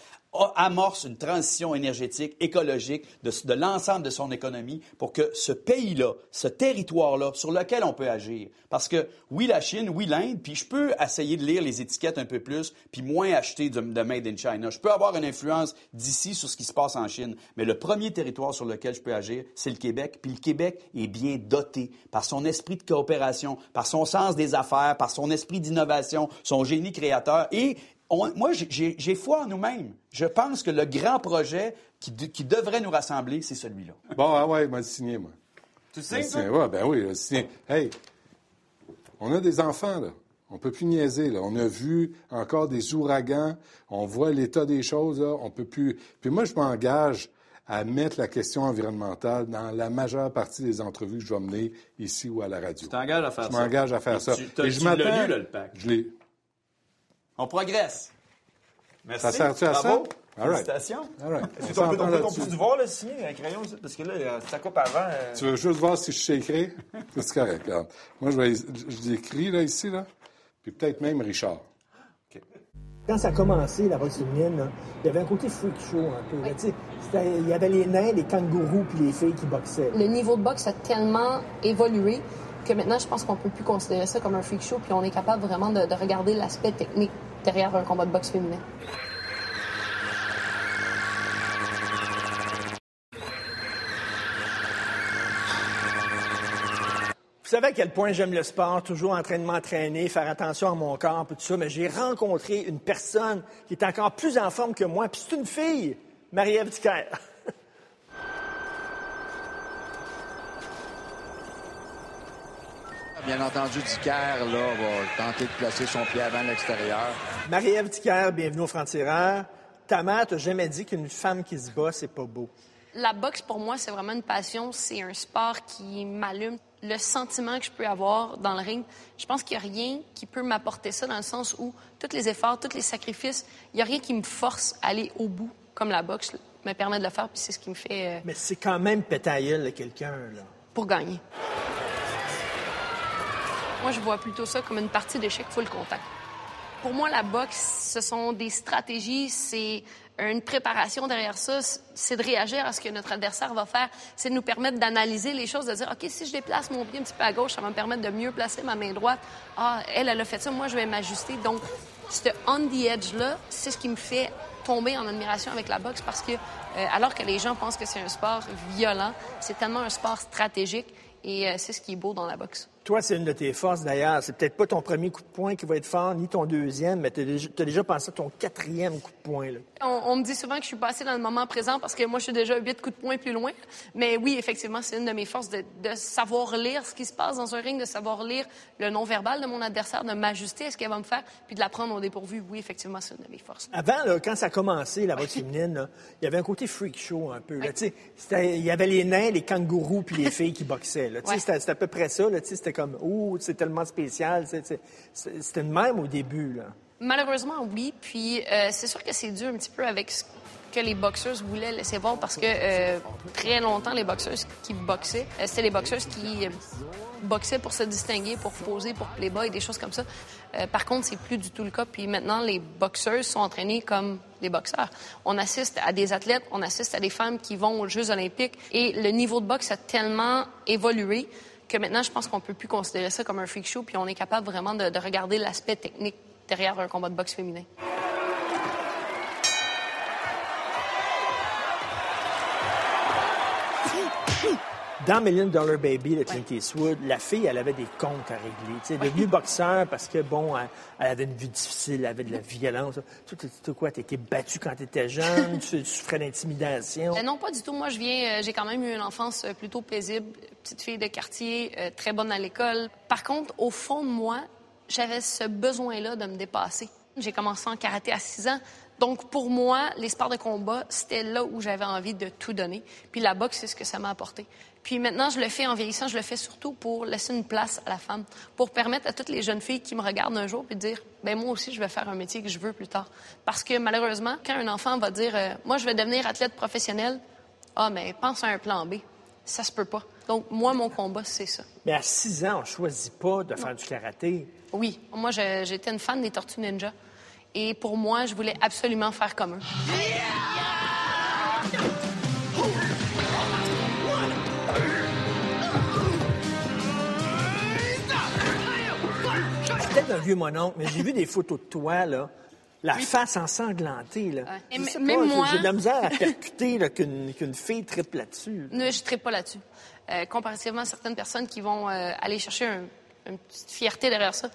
amorce 0.57 1.05
une 1.05 1.17
transition 1.17 1.75
énergétique, 1.75 2.37
écologique 2.41 3.05
de, 3.23 3.33
de 3.45 3.55
l'ensemble 3.55 4.03
de 4.03 4.11
son 4.11 4.31
économie 4.31 4.83
pour 4.99 5.13
que 5.13 5.31
ce 5.35 5.53
pays-là, 5.53 6.13
ce 6.31 6.49
territoire-là, 6.49 7.33
sur 7.35 7.51
lequel 7.51 7.83
on 7.83 7.95
peut 7.95 8.09
agir. 8.09 8.49
Parce 8.69 8.89
que 8.89 9.09
oui, 9.31 9.47
la 9.47 9.61
Chine, 9.61 9.89
oui, 9.89 10.07
l'Inde, 10.07 10.41
puis 10.43 10.55
je 10.55 10.67
peux 10.67 10.93
essayer 11.03 11.37
de 11.37 11.45
lire 11.45 11.63
les 11.63 11.81
étiquettes 11.81 12.19
un 12.19 12.27
peu 12.27 12.41
plus, 12.41 12.75
puis 12.93 13.03
moins 13.03 13.33
acheter 13.33 13.71
de, 13.71 13.81
de 13.81 14.03
Made 14.03 14.27
in 14.27 14.37
China. 14.37 14.71
Je 14.71 14.79
peux 14.79 14.93
avoir 14.93 15.17
une 15.17 15.25
influence 15.25 15.75
d'ici 15.95 16.35
sur 16.35 16.49
ce 16.49 16.57
qui 16.57 16.65
se 16.65 16.75
passe 16.75 16.97
en 16.97 17.09
Chine. 17.09 17.35
Mais 17.57 17.65
le 17.65 17.79
premier 17.79 18.13
territoire 18.13 18.53
sur 18.53 18.67
lequel 18.67 18.95
je 18.95 19.01
peux 19.01 19.15
agir, 19.15 19.45
c'est 19.55 19.71
le 19.71 19.77
Québec. 19.77 20.19
Puis 20.21 20.33
le 20.33 20.39
Québec 20.39 20.83
est 20.95 21.09
bien 21.09 21.39
doté 21.39 21.91
par 22.11 22.25
son 22.25 22.45
esprit 22.45 22.77
de 22.77 22.83
coopération, 22.83 23.57
par 23.73 23.87
son 23.87 24.05
sens 24.05 24.37
des 24.37 24.55
affaires, 24.55 24.97
par 24.99 25.11
son 25.11 25.31
esprit 25.31 25.61
d'innovation, 25.61 26.29
son 26.43 26.65
génie 26.65 26.93
créateur. 26.93 27.49
Et 27.51 27.79
on- 28.11 28.35
moi, 28.35 28.53
j'ai- 28.53 29.15
foi 29.15 29.43
en 29.45 29.47
nous-mêmes. 29.47 29.93
Je 30.11 30.25
pense 30.27 30.63
que 30.63 30.71
le 30.71 30.85
grand 30.85 31.19
projet 31.19 31.75
qui, 32.01 32.11
de- 32.13 32.27
qui 32.27 32.45
devrait 32.45 32.81
nous 32.81 32.91
rassembler, 32.91 33.43
c'est 33.43 33.55
celui-là. 33.55 33.93
Bon, 34.17 34.33
ah 34.35 34.47
ouais, 34.47 34.65
il 34.65 34.71
m'a 34.71 34.83
signé, 34.83 35.19
moi. 35.19 35.31
Tu 35.93 36.03
sais, 36.03 36.23
signé. 36.23 36.49
Ouais, 36.49 36.69
ben 36.69 36.85
oui, 36.87 37.05
il 37.09 37.17
signé. 37.17 37.49
Hey, 37.69 37.91
on 39.21 39.33
a 39.33 39.41
des 39.41 39.61
enfants, 39.61 40.01
là. 40.01 40.11
On 40.51 40.57
peut 40.59 40.71
plus 40.71 40.87
niaiser, 40.87 41.29
là. 41.31 41.41
On 41.43 41.55
a 41.57 41.67
vu 41.67 42.13
encore 42.31 42.69
des 42.69 42.95
ouragans. 42.95 43.57
On 43.91 44.07
voit 44.07 44.31
l'état 44.31 44.65
des 44.65 44.83
choses, 44.83 45.21
là. 45.21 45.37
On 45.43 45.51
peut 45.51 45.67
plus. 45.67 45.99
Puis 46.23 46.31
moi, 46.31 46.45
je 46.47 46.55
m'engage 46.55 47.29
à 47.67 47.85
mettre 47.85 48.19
la 48.19 48.29
question 48.29 48.63
environnementale 48.63 49.47
dans 49.47 49.71
la 49.73 49.91
majeure 49.91 50.33
partie 50.33 50.63
des 50.63 50.81
entrevues 50.81 51.19
que 51.19 51.25
je 51.25 51.35
vais 51.35 51.41
mener 51.41 51.73
ici 51.99 52.31
ou 52.31 52.41
à 52.41 52.49
la 52.49 52.61
radio. 52.61 52.87
Tu 52.87 52.89
t'engages 52.89 53.25
à 53.25 53.31
faire 53.31 53.45
Je 53.45 53.53
ça. 53.53 53.61
m'engage 53.61 53.93
à 53.93 54.01
faire 54.01 54.17
Et 54.17 54.21
ça. 54.21 54.37
tu- 54.37 54.63
Et 54.67 54.71
je 54.71 54.85
m'attends. 54.85 55.27
Je 55.75 55.89
l'ai. 55.89 56.07
On 57.39 57.47
progresse. 57.47 58.11
Merci. 59.05 59.23
Ça 59.23 59.33
sert-tu 59.33 59.65
à 59.65 59.75
ça? 59.75 59.81
Bravo. 59.89 60.05
All 60.41 60.51
right. 60.51 60.65
Félicitations. 60.67 61.09
All 61.25 61.33
right. 61.33 61.45
Est-ce 61.59 61.65
On 61.65 61.69
que 61.69 61.97
t'as- 61.97 62.05
on 62.05 62.07
peut- 62.09 62.25
on 62.53 62.57
voir 62.57 62.77
le 62.77 62.87
signer 62.87 63.27
un 63.27 63.33
crayon? 63.33 63.61
Parce 63.83 63.97
que 63.97 64.03
là, 64.05 64.41
ça 64.49 64.59
coupe 64.59 64.77
avant. 64.79 64.99
euh, 65.11 65.35
Tu 65.35 65.45
veux 65.47 65.57
juste 65.57 65.79
voir 65.81 65.97
si 65.99 66.13
je 66.13 66.19
sais 66.19 66.37
écrire? 66.37 66.71
C'est 67.17 67.35
correct, 67.35 67.63
regarde. 67.65 67.87
Moi, 68.21 68.31
je 68.31 68.37
vais, 68.37 68.55
je 68.55 69.09
l'écris, 69.11 69.51
là, 69.51 69.63
ici, 69.63 69.91
là. 69.91 70.05
Puis 70.63 70.71
peut-être 70.73 71.01
même 71.01 71.21
Richard. 71.23 71.59
Quand 73.07 73.17
ça 73.17 73.29
a 73.29 73.33
commencé, 73.33 73.89
la 73.89 73.99
féminine, 73.99 74.59
là, 74.59 74.69
il 75.03 75.07
y 75.07 75.11
avait 75.11 75.21
un 75.21 75.25
côté 75.25 75.49
freak 75.49 75.73
show 75.91 75.99
un 75.99 76.23
peu. 76.31 76.43
là, 76.47 76.53
tu 76.55 76.67
sais, 76.67 76.75
c'était- 77.01 77.39
Il 77.39 77.49
y 77.49 77.55
avait 77.55 77.71
les 77.71 77.87
nains, 77.87 78.13
les 78.13 78.25
kangourous 78.25 78.85
puis 78.91 78.99
les 79.07 79.13
filles 79.13 79.33
qui 79.35 79.47
boxaient. 79.47 79.91
Le 79.97 80.07
niveau 80.09 80.37
de 80.37 80.43
boxe 80.43 80.67
a 80.67 80.75
tellement 80.75 81.41
évolué 81.63 82.21
que 82.67 82.75
maintenant, 82.75 82.99
je 82.99 83.07
pense 83.09 83.25
qu'on 83.25 83.37
peut 83.37 83.49
plus 83.49 83.65
considérer 83.65 84.05
ça 84.05 84.21
comme 84.21 84.35
un 84.35 84.43
freak 84.43 84.61
show, 84.61 84.79
puis 84.85 84.93
on 84.93 85.03
est 85.03 85.11
capable 85.11 85.43
vraiment 85.47 85.71
de, 85.71 85.87
de 85.87 85.95
regarder 85.95 86.35
l'aspect 86.35 86.73
technique 86.73 87.11
derrière 87.49 87.75
un 87.75 87.83
combat 87.83 88.05
de 88.05 88.11
boxe 88.11 88.29
féminin. 88.29 88.59
Vous 97.43 97.55
savez 97.55 97.69
à 97.69 97.73
quel 97.73 97.91
point 97.91 98.13
j'aime 98.13 98.35
le 98.35 98.43
sport, 98.43 98.83
toujours 98.83 99.13
en 99.13 99.23
train 99.23 99.39
de 99.39 99.45
m'entraîner, 99.45 100.11
faire 100.11 100.29
attention 100.29 100.71
à 100.71 100.75
mon 100.75 100.99
corps, 100.99 101.27
tout 101.27 101.37
ça, 101.39 101.57
mais 101.57 101.71
j'ai 101.71 101.89
rencontré 101.89 102.61
une 102.61 102.81
personne 102.81 103.43
qui 103.67 103.73
est 103.73 103.83
encore 103.83 104.13
plus 104.13 104.37
en 104.37 104.51
forme 104.51 104.75
que 104.75 104.85
moi, 104.85 105.09
puis 105.09 105.23
c'est 105.27 105.35
une 105.35 105.47
fille, 105.47 105.97
Marie-Ève. 106.31 106.71
Bien 113.25 113.41
entendu, 113.43 113.79
Dicker, 113.81 114.11
là, 114.11 114.75
va 114.81 115.23
tenter 115.23 115.45
de 115.45 115.51
placer 115.59 115.85
son 115.85 116.03
pied 116.05 116.23
avant 116.23 116.43
l'extérieur. 116.43 117.09
Marie-Ève 117.51 117.89
Dicker, 117.89 118.31
bienvenue 118.31 118.61
au 118.61 118.67
Franc-Tireur. 118.67 119.47
Ta 119.87 120.03
mère 120.03 120.27
t'a 120.27 120.37
jamais 120.37 120.69
dit 120.69 120.85
qu'une 120.85 121.09
femme 121.09 121.43
qui 121.43 121.59
se 121.59 121.71
bat, 121.71 121.93
c'est 121.93 122.13
pas 122.13 122.25
beau. 122.25 122.51
La 122.95 123.15
boxe, 123.15 123.41
pour 123.41 123.59
moi, 123.59 123.79
c'est 123.79 123.91
vraiment 123.91 124.13
une 124.13 124.23
passion. 124.23 124.71
C'est 124.71 125.01
un 125.01 125.15
sport 125.15 125.65
qui 125.65 126.05
m'allume. 126.05 126.59
Le 126.83 126.99
sentiment 126.99 127.59
que 127.59 127.65
je 127.65 127.71
peux 127.71 127.87
avoir 127.87 128.37
dans 128.37 128.53
le 128.53 128.61
ring, 128.61 128.85
je 129.17 129.25
pense 129.25 129.43
qu'il 129.43 129.57
n'y 129.57 129.65
a 129.65 129.67
rien 129.67 130.01
qui 130.15 130.27
peut 130.27 130.43
m'apporter 130.43 130.93
ça 130.93 131.07
dans 131.07 131.17
le 131.17 131.23
sens 131.23 131.57
où 131.59 131.75
tous 131.99 132.15
les 132.15 132.29
efforts, 132.29 132.61
tous 132.61 132.75
les 132.75 132.83
sacrifices, 132.83 133.47
il 133.73 133.77
n'y 133.77 133.83
a 133.83 133.87
rien 133.87 133.99
qui 133.99 134.13
me 134.13 134.23
force 134.23 134.79
à 134.83 134.89
aller 134.89 135.11
au 135.19 135.27
bout, 135.27 135.51
comme 135.75 135.89
la 135.89 136.03
boxe 136.03 136.37
me 136.67 136.73
permet 136.75 136.99
de 136.99 137.05
le 137.05 137.11
faire, 137.11 137.31
puis 137.31 137.39
c'est 137.39 137.53
ce 137.53 137.59
qui 137.59 137.71
me 137.71 137.75
fait 137.75 138.19
euh, 138.19 138.21
Mais 138.27 138.35
c'est 138.35 138.57
quand 138.57 138.79
même 138.79 139.03
pétaïle 139.03 139.65
de 139.65 139.71
quelqu'un, 139.71 140.13
là. 140.35 140.43
pour 140.75 140.87
gagner. 140.87 141.19
Moi, 143.83 143.93
je 143.93 144.01
vois 144.01 144.19
plutôt 144.19 144.45
ça 144.45 144.61
comme 144.61 144.79
une 144.79 144.91
partie 144.91 145.19
d'échec 145.19 145.47
full 145.49 145.69
contact. 145.69 146.03
Pour 146.83 146.93
moi, 146.93 147.11
la 147.11 147.23
boxe, 147.23 147.91
ce 147.93 148.01
sont 148.01 148.33
des 148.33 148.51
stratégies, 148.51 149.31
c'est 149.31 149.83
une 150.19 150.43
préparation 150.43 151.07
derrière 151.07 151.37
ça, 151.37 151.61
c'est 151.95 152.17
de 152.17 152.23
réagir 152.23 152.65
à 152.65 152.73
ce 152.73 152.81
que 152.81 152.89
notre 152.89 153.13
adversaire 153.13 153.53
va 153.55 153.67
faire, 153.67 153.89
c'est 154.17 154.31
de 154.31 154.35
nous 154.35 154.43
permettre 154.43 154.79
d'analyser 154.79 155.33
les 155.33 155.47
choses, 155.47 155.67
de 155.67 155.75
dire, 155.75 155.89
OK, 155.91 156.09
si 156.09 156.27
je 156.27 156.33
déplace 156.33 156.71
mon 156.71 156.85
pied 156.85 157.01
un 157.01 157.03
petit 157.03 157.15
peu 157.15 157.25
à 157.25 157.33
gauche, 157.33 157.53
ça 157.55 157.61
va 157.61 157.69
me 157.69 157.75
permettre 157.75 158.03
de 158.03 158.11
mieux 158.11 158.31
placer 158.31 158.63
ma 158.63 158.77
main 158.77 158.93
droite. 158.93 159.19
Ah, 159.57 159.81
elle, 159.95 160.09
elle 160.09 160.21
a 160.21 160.25
fait 160.25 160.41
ça, 160.41 160.51
moi, 160.51 160.69
je 160.69 160.77
vais 160.77 160.87
m'ajuster. 160.87 161.37
Donc, 161.45 161.61
ce 162.11 162.29
on 162.47 162.69
the 162.69 162.87
edge-là, 162.87 163.39
c'est 163.49 163.71
ce 163.71 163.79
qui 163.79 163.89
me 163.89 163.97
fait 163.97 164.33
tomber 164.65 164.97
en 164.97 165.07
admiration 165.07 165.53
avec 165.53 165.69
la 165.69 165.79
boxe 165.79 166.01
parce 166.03 166.23
que, 166.23 166.33
euh, 166.33 166.87
alors 166.93 167.15
que 167.15 167.23
les 167.23 167.39
gens 167.39 167.55
pensent 167.55 167.77
que 167.77 167.87
c'est 167.87 168.01
un 168.01 168.09
sport 168.09 168.43
violent, 168.77 169.13
c'est 169.41 169.59
tellement 169.59 169.81
un 169.81 169.91
sport 169.91 170.19
stratégique 170.19 170.87
et 171.25 171.49
euh, 171.49 171.55
c'est 171.59 171.73
ce 171.73 171.81
qui 171.81 171.93
est 171.93 171.97
beau 171.97 172.15
dans 172.15 172.27
la 172.27 172.37
boxe. 172.37 172.69
Toi, 172.89 173.03
c'est 173.03 173.17
une 173.17 173.25
de 173.25 173.33
tes 173.33 173.53
forces 173.53 173.83
d'ailleurs. 173.83 174.23
C'est 174.23 174.35
peut-être 174.35 174.57
pas 174.57 174.67
ton 174.67 174.81
premier 174.81 175.11
coup 175.11 175.21
de 175.21 175.27
poing 175.27 175.55
qui 175.57 175.67
va 175.67 175.77
être 175.77 175.85
fort, 175.85 176.15
ni 176.15 176.27
ton 176.27 176.47
deuxième, 176.47 177.01
mais 177.01 177.11
tu 177.11 177.21
as 177.21 177.25
déjà, 177.27 177.49
t'as 177.55 177.67
déjà 177.67 177.85
pensé 177.85 178.09
à 178.09 178.13
ton 178.13 178.31
quatrième 178.31 178.99
coup 178.99 179.11
de 179.11 179.31
poing. 179.31 179.51
Là. 179.51 179.59
On, 179.83 180.13
on 180.13 180.17
me 180.17 180.23
dit 180.23 180.35
souvent 180.35 180.57
que 180.57 180.63
je 180.63 180.69
suis 180.69 180.77
passée 180.77 181.05
dans 181.05 181.13
le 181.13 181.19
moment 181.19 181.47
présent 181.47 181.79
parce 181.81 181.95
que 181.95 182.07
moi, 182.07 182.19
je 182.19 182.25
suis 182.25 182.33
déjà 182.33 182.57
huit 182.57 182.81
coups 182.81 182.97
de 182.97 183.01
poing 183.03 183.19
plus 183.19 183.35
loin. 183.35 183.51
Mais 183.95 184.17
oui, 184.17 184.37
effectivement, 184.39 184.81
c'est 184.81 184.97
une 184.97 185.05
de 185.05 185.13
mes 185.13 185.27
forces 185.27 185.51
de, 185.51 185.63
de 185.83 185.95
savoir 185.97 186.57
lire 186.57 186.87
ce 186.87 186.95
qui 186.95 187.05
se 187.05 187.13
passe 187.13 187.37
dans 187.37 187.55
un 187.55 187.61
ring, 187.61 187.79
de 187.79 187.85
savoir 187.85 188.25
lire 188.25 188.47
le 188.79 188.89
non-verbal 188.89 189.43
de 189.43 189.47
mon 189.47 189.61
adversaire, 189.61 190.03
de 190.03 190.15
m'ajuster 190.15 190.65
à 190.65 190.71
ce 190.71 190.79
qu'elle 190.79 190.89
va 190.89 190.97
me 190.97 191.05
faire, 191.05 191.25
puis 191.47 191.57
de 191.57 191.61
la 191.61 191.69
prendre 191.69 191.95
au 191.95 192.01
dépourvu. 192.01 192.43
Oui, 192.49 192.59
effectivement, 192.59 193.03
c'est 193.03 193.17
une 193.17 193.25
de 193.27 193.31
mes 193.31 193.37
forces. 193.37 193.69
Avant, 193.71 194.03
là, 194.07 194.19
quand 194.19 194.35
ça 194.35 194.47
a 194.47 194.51
commencé, 194.51 195.05
la 195.07 195.15
boxe 195.15 195.35
féminine, 195.35 195.91
il 196.23 196.25
y 196.25 196.27
avait 196.27 196.39
un 196.39 196.43
côté 196.43 196.67
freak 196.67 196.99
show 196.99 197.33
un 197.33 197.43
peu. 197.43 197.61
Il 198.33 198.65
y 198.65 198.71
avait 198.71 198.87
les 198.87 199.05
nains, 199.05 199.31
les 199.31 199.43
kangourous, 199.43 200.01
puis 200.01 200.17
les 200.17 200.31
filles 200.31 200.55
qui 200.55 200.65
boxaient. 200.65 201.11
Ouais. 201.11 201.39
C'était 201.39 201.71
à 201.71 201.75
peu 201.75 201.87
près 201.87 202.09
ça. 202.09 202.25
C'était 202.43 202.78
comme, 202.79 202.97
ouh, 203.01 203.37
c'est 203.41 203.55
tellement 203.55 203.85
spécial. 203.85 204.47
C'était 204.47 205.63
le 205.63 205.69
même 205.69 205.99
au 205.99 206.07
début. 206.07 206.61
Malheureusement, 207.01 207.67
oui. 207.75 207.93
Puis 208.01 208.41
euh, 208.41 208.69
c'est 208.71 208.87
sûr 208.87 209.03
que 209.03 209.13
c'est 209.13 209.33
dû 209.33 209.45
un 209.45 209.55
petit 209.55 209.71
peu 209.71 209.85
avec 209.85 210.13
ce 210.13 210.23
que 210.73 210.79
les 210.79 210.95
boxeuses 210.95 211.43
voulaient 211.43 211.73
laisser 211.73 211.99
voir 211.99 212.21
parce 212.21 212.37
que 212.37 212.47
euh, 212.47 213.01
très 213.35 213.59
longtemps, 213.59 213.95
les 213.95 214.05
boxeuses 214.05 214.47
qui 214.63 214.75
boxaient, 214.75 215.27
euh, 215.41 215.45
c'était 215.47 215.63
les 215.63 215.71
boxeuses 215.71 216.07
qui 216.07 216.47
boxaient 217.25 217.59
pour 217.59 217.73
se 217.73 217.83
distinguer, 217.83 218.37
pour 218.37 218.53
poser, 218.53 218.95
pour 218.95 219.09
playboy, 219.09 219.51
des 219.51 219.61
choses 219.61 219.79
comme 219.79 219.93
ça. 219.93 220.05
Par 220.73 220.85
contre, 220.87 221.07
c'est 221.07 221.19
plus 221.19 221.37
du 221.37 221.51
tout 221.51 221.65
le 221.65 221.71
cas. 221.71 221.85
Puis 221.85 222.07
maintenant, 222.07 222.41
les 222.41 222.61
boxeuses 222.61 223.27
sont 223.27 223.41
entraînées 223.41 223.83
comme 223.83 224.21
des 224.41 224.51
boxeurs. 224.51 224.89
On 225.25 225.37
assiste 225.37 225.81
à 225.85 225.93
des 225.93 226.13
athlètes, 226.13 226.45
on 226.53 226.63
assiste 226.63 226.95
à 226.95 227.01
des 227.01 227.11
femmes 227.11 227.39
qui 227.41 227.57
vont 227.57 227.81
aux 227.81 227.89
Jeux 227.89 228.11
olympiques 228.11 228.57
et 228.71 228.93
le 228.93 229.11
niveau 229.11 229.41
de 229.41 229.47
boxe 229.47 229.73
a 229.73 229.77
tellement 229.77 230.45
évolué 230.67 231.29
que 231.69 231.79
maintenant, 231.79 232.03
je 232.03 232.11
pense 232.11 232.27
qu'on 232.27 232.41
peut 232.41 232.55
plus 232.55 232.69
considérer 232.69 233.11
ça 233.11 233.25
comme 233.25 233.39
un 233.39 233.47
freak 233.47 233.67
show, 233.67 233.83
puis 233.83 233.97
on 233.97 234.07
est 234.07 234.15
capable 234.15 234.47
vraiment 234.47 234.75
de, 234.75 234.89
de 234.89 234.99
regarder 234.99 235.39
l'aspect 235.39 235.77
technique 235.77 236.17
derrière 236.49 236.79
un 236.81 236.89
combat 236.89 237.09
de 237.09 237.15
boxe 237.15 237.35
féminin. 237.35 237.65
Dans 245.09 245.23
Million 245.23 245.47
Dollar 245.47 245.79
Baby 245.79 246.17
de 246.17 246.23
Clint 246.23 246.45
Eastwood, 246.51 246.99
la 247.07 247.19
fille, 247.19 247.47
elle 247.47 247.57
avait 247.57 247.73
des 247.73 247.87
comptes 247.99 248.31
à 248.31 248.35
régler. 248.37 248.79
Sais, 248.83 248.97
Elle 249.01 249.07
est 249.07 249.11
devenue 249.11 249.27
boxeur 249.27 249.87
parce 249.87 250.07
que, 250.07 250.21
bon, 250.21 250.55
elle, 250.55 250.69
elle 250.99 251.07
avait 251.07 251.25
une 251.25 251.33
vie 251.33 251.49
difficile, 251.49 252.01
elle 252.01 252.07
avait 252.07 252.25
de 252.25 252.33
la 252.33 252.41
violence. 252.41 253.01
Tu 253.27 253.35
tu- 253.35 253.73
quoi, 253.73 253.89
été 253.89 254.19
battue 254.19 254.59
quand 254.59 254.77
t'étais 254.77 255.09
jeune, 255.09 255.59
tu, 255.61 255.79
tu 255.79 255.85
souffrais 255.87 256.19
d'intimidation? 256.19 257.17
Euh, 257.17 257.23
non, 257.23 257.39
pas 257.39 257.51
du 257.51 257.63
tout. 257.63 257.73
Moi, 257.73 257.89
je 257.89 257.99
viens, 257.99 258.33
euh, 258.39 258.43
j'ai 258.43 258.53
quand 258.53 258.67
même 258.67 258.85
eu 258.85 258.93
une 258.95 259.01
enfance 259.01 259.45
euh, 259.47 259.55
plutôt 259.55 259.81
paisible, 259.81 260.27
petite 260.63 260.83
fille 260.83 260.99
de 260.99 261.07
quartier, 261.07 261.73
euh, 261.79 261.91
très 261.97 262.13
bonne 262.13 262.31
à 262.31 262.39
l'école. 262.39 262.91
Par 263.09 263.23
contre, 263.25 263.55
au 263.57 263.71
fond 263.71 264.05
de 264.05 264.11
moi, 264.11 264.41
j'avais 264.89 265.23
ce 265.23 265.45
besoin-là 265.49 266.17
de 266.17 266.27
me 266.27 266.37
dépasser. 266.37 266.91
J'ai 267.17 267.33
commencé 267.33 267.67
en 267.71 267.77
karaté 267.77 268.13
à 268.13 268.19
6 268.19 268.47
ans. 268.47 268.61
Donc, 268.99 269.31
pour 269.31 269.49
moi, 269.49 269.91
les 269.97 270.09
sports 270.09 270.29
de 270.29 270.37
combat, 270.37 270.85
c'était 270.89 271.23
là 271.23 271.45
où 271.45 271.61
j'avais 271.61 271.85
envie 271.85 272.15
de 272.15 272.29
tout 272.29 272.53
donner. 272.53 272.83
Puis 273.13 273.21
la 273.21 273.35
boxe, 273.35 273.59
c'est 273.59 273.67
ce 273.69 273.77
que 273.77 273.85
ça 273.85 273.99
m'a 273.99 274.11
apporté. 274.11 274.47
Puis 274.83 274.99
maintenant, 274.99 275.31
je 275.31 275.39
le 275.39 275.49
fais 275.49 275.67
en 275.67 275.75
vieillissant, 275.75 276.09
je 276.09 276.17
le 276.17 276.23
fais 276.23 276.37
surtout 276.37 276.73
pour 276.73 277.05
laisser 277.05 277.35
une 277.35 277.45
place 277.45 277.81
à 277.85 277.91
la 277.91 277.99
femme, 277.99 278.25
pour 278.57 278.71
permettre 278.71 279.07
à 279.07 279.13
toutes 279.13 279.29
les 279.29 279.43
jeunes 279.43 279.61
filles 279.61 279.81
qui 279.81 279.95
me 279.95 280.01
regardent 280.01 280.39
un 280.39 280.47
jour 280.47 280.65
puis 280.65 280.77
dire, 280.77 281.03
ben 281.23 281.39
moi 281.39 281.51
aussi, 281.51 281.73
je 281.73 281.79
vais 281.79 281.89
faire 281.89 282.09
un 282.09 282.15
métier 282.15 282.43
que 282.43 282.49
je 282.49 282.59
veux 282.59 282.73
plus 282.73 282.89
tard. 282.89 283.09
Parce 283.45 283.63
que 283.63 283.79
malheureusement, 283.79 284.37
quand 284.45 284.55
un 284.55 284.69
enfant 284.69 284.99
va 284.99 285.11
dire, 285.11 285.37
euh, 285.37 285.55
moi, 285.65 285.77
je 285.77 285.85
vais 285.85 285.95
devenir 285.95 286.27
athlète 286.27 286.55
professionnel, 286.55 287.21
ah, 287.77 287.91
mais 287.91 288.15
pense 288.21 288.43
à 288.43 288.49
un 288.49 288.59
plan 288.59 288.87
B. 288.87 288.95
Ça 289.45 289.63
se 289.63 289.73
peut 289.73 289.85
pas. 289.85 290.03
Donc, 290.27 290.47
moi, 290.51 290.75
mon 290.75 290.89
combat, 290.89 291.23
c'est 291.25 291.47
ça. 291.47 291.63
Mais 291.87 291.93
à 291.93 292.03
6 292.03 292.45
ans, 292.45 292.61
on 292.61 292.65
choisit 292.65 293.13
pas 293.15 293.45
de 293.45 293.57
faire 293.57 293.75
du 293.75 293.85
karaté. 293.85 294.47
Oui, 294.73 295.01
moi, 295.13 295.31
j'étais 295.31 295.91
une 295.91 295.99
fan 295.99 296.21
des 296.21 296.31
Tortues 296.31 296.61
Ninja. 296.61 296.93
Et 297.55 297.75
pour 297.75 297.97
moi, 297.97 298.27
je 298.27 298.35
voulais 298.35 298.55
absolument 298.61 299.11
faire 299.13 299.35
comme 299.35 299.55
eux. 299.57 299.61
C'est 309.81 309.89
peut-être 309.91 310.11
un 310.13 310.19
vieux 310.19 310.35
mononcle, 310.35 310.77
mais 310.79 310.87
j'ai 310.89 311.03
vu 311.03 311.13
des 311.13 311.27
photos 311.27 311.59
de 311.61 311.65
toi, 311.65 312.07
là. 312.07 312.31
La 312.85 312.95
face 312.95 313.37
ensanglantée, 313.37 314.31
là. 314.31 314.43
M- 314.71 314.85
sais 314.85 315.01
même 315.01 315.19
pas, 315.19 315.25
moi- 315.27 315.47
J'ai 315.51 315.59
de 315.59 315.65
la 315.65 315.73
misère 315.73 316.05
à 316.05 316.11
percuter 316.11 316.79
là, 316.79 316.89
qu'une 316.89 317.35
qu'une 317.35 317.55
fille 317.55 317.85
triple 317.85 318.19
là-dessus. 318.19 318.69
Ne, 318.71 318.91
je 318.93 319.03
ne 319.11 319.17
pas 319.17 319.31
là-dessus. 319.33 319.59
Euh, 320.11 320.25
comparativement 320.27 320.83
à 320.83 320.85
certaines 320.85 321.17
personnes 321.17 321.49
qui 321.49 321.61
vont 321.61 321.89
euh, 321.89 322.13
aller 322.21 322.39
chercher 322.39 322.67
un- 322.67 322.85
une 323.27 323.39
petite 323.39 323.71
fierté 323.71 324.11
derrière 324.11 324.35
ça. 324.35 324.49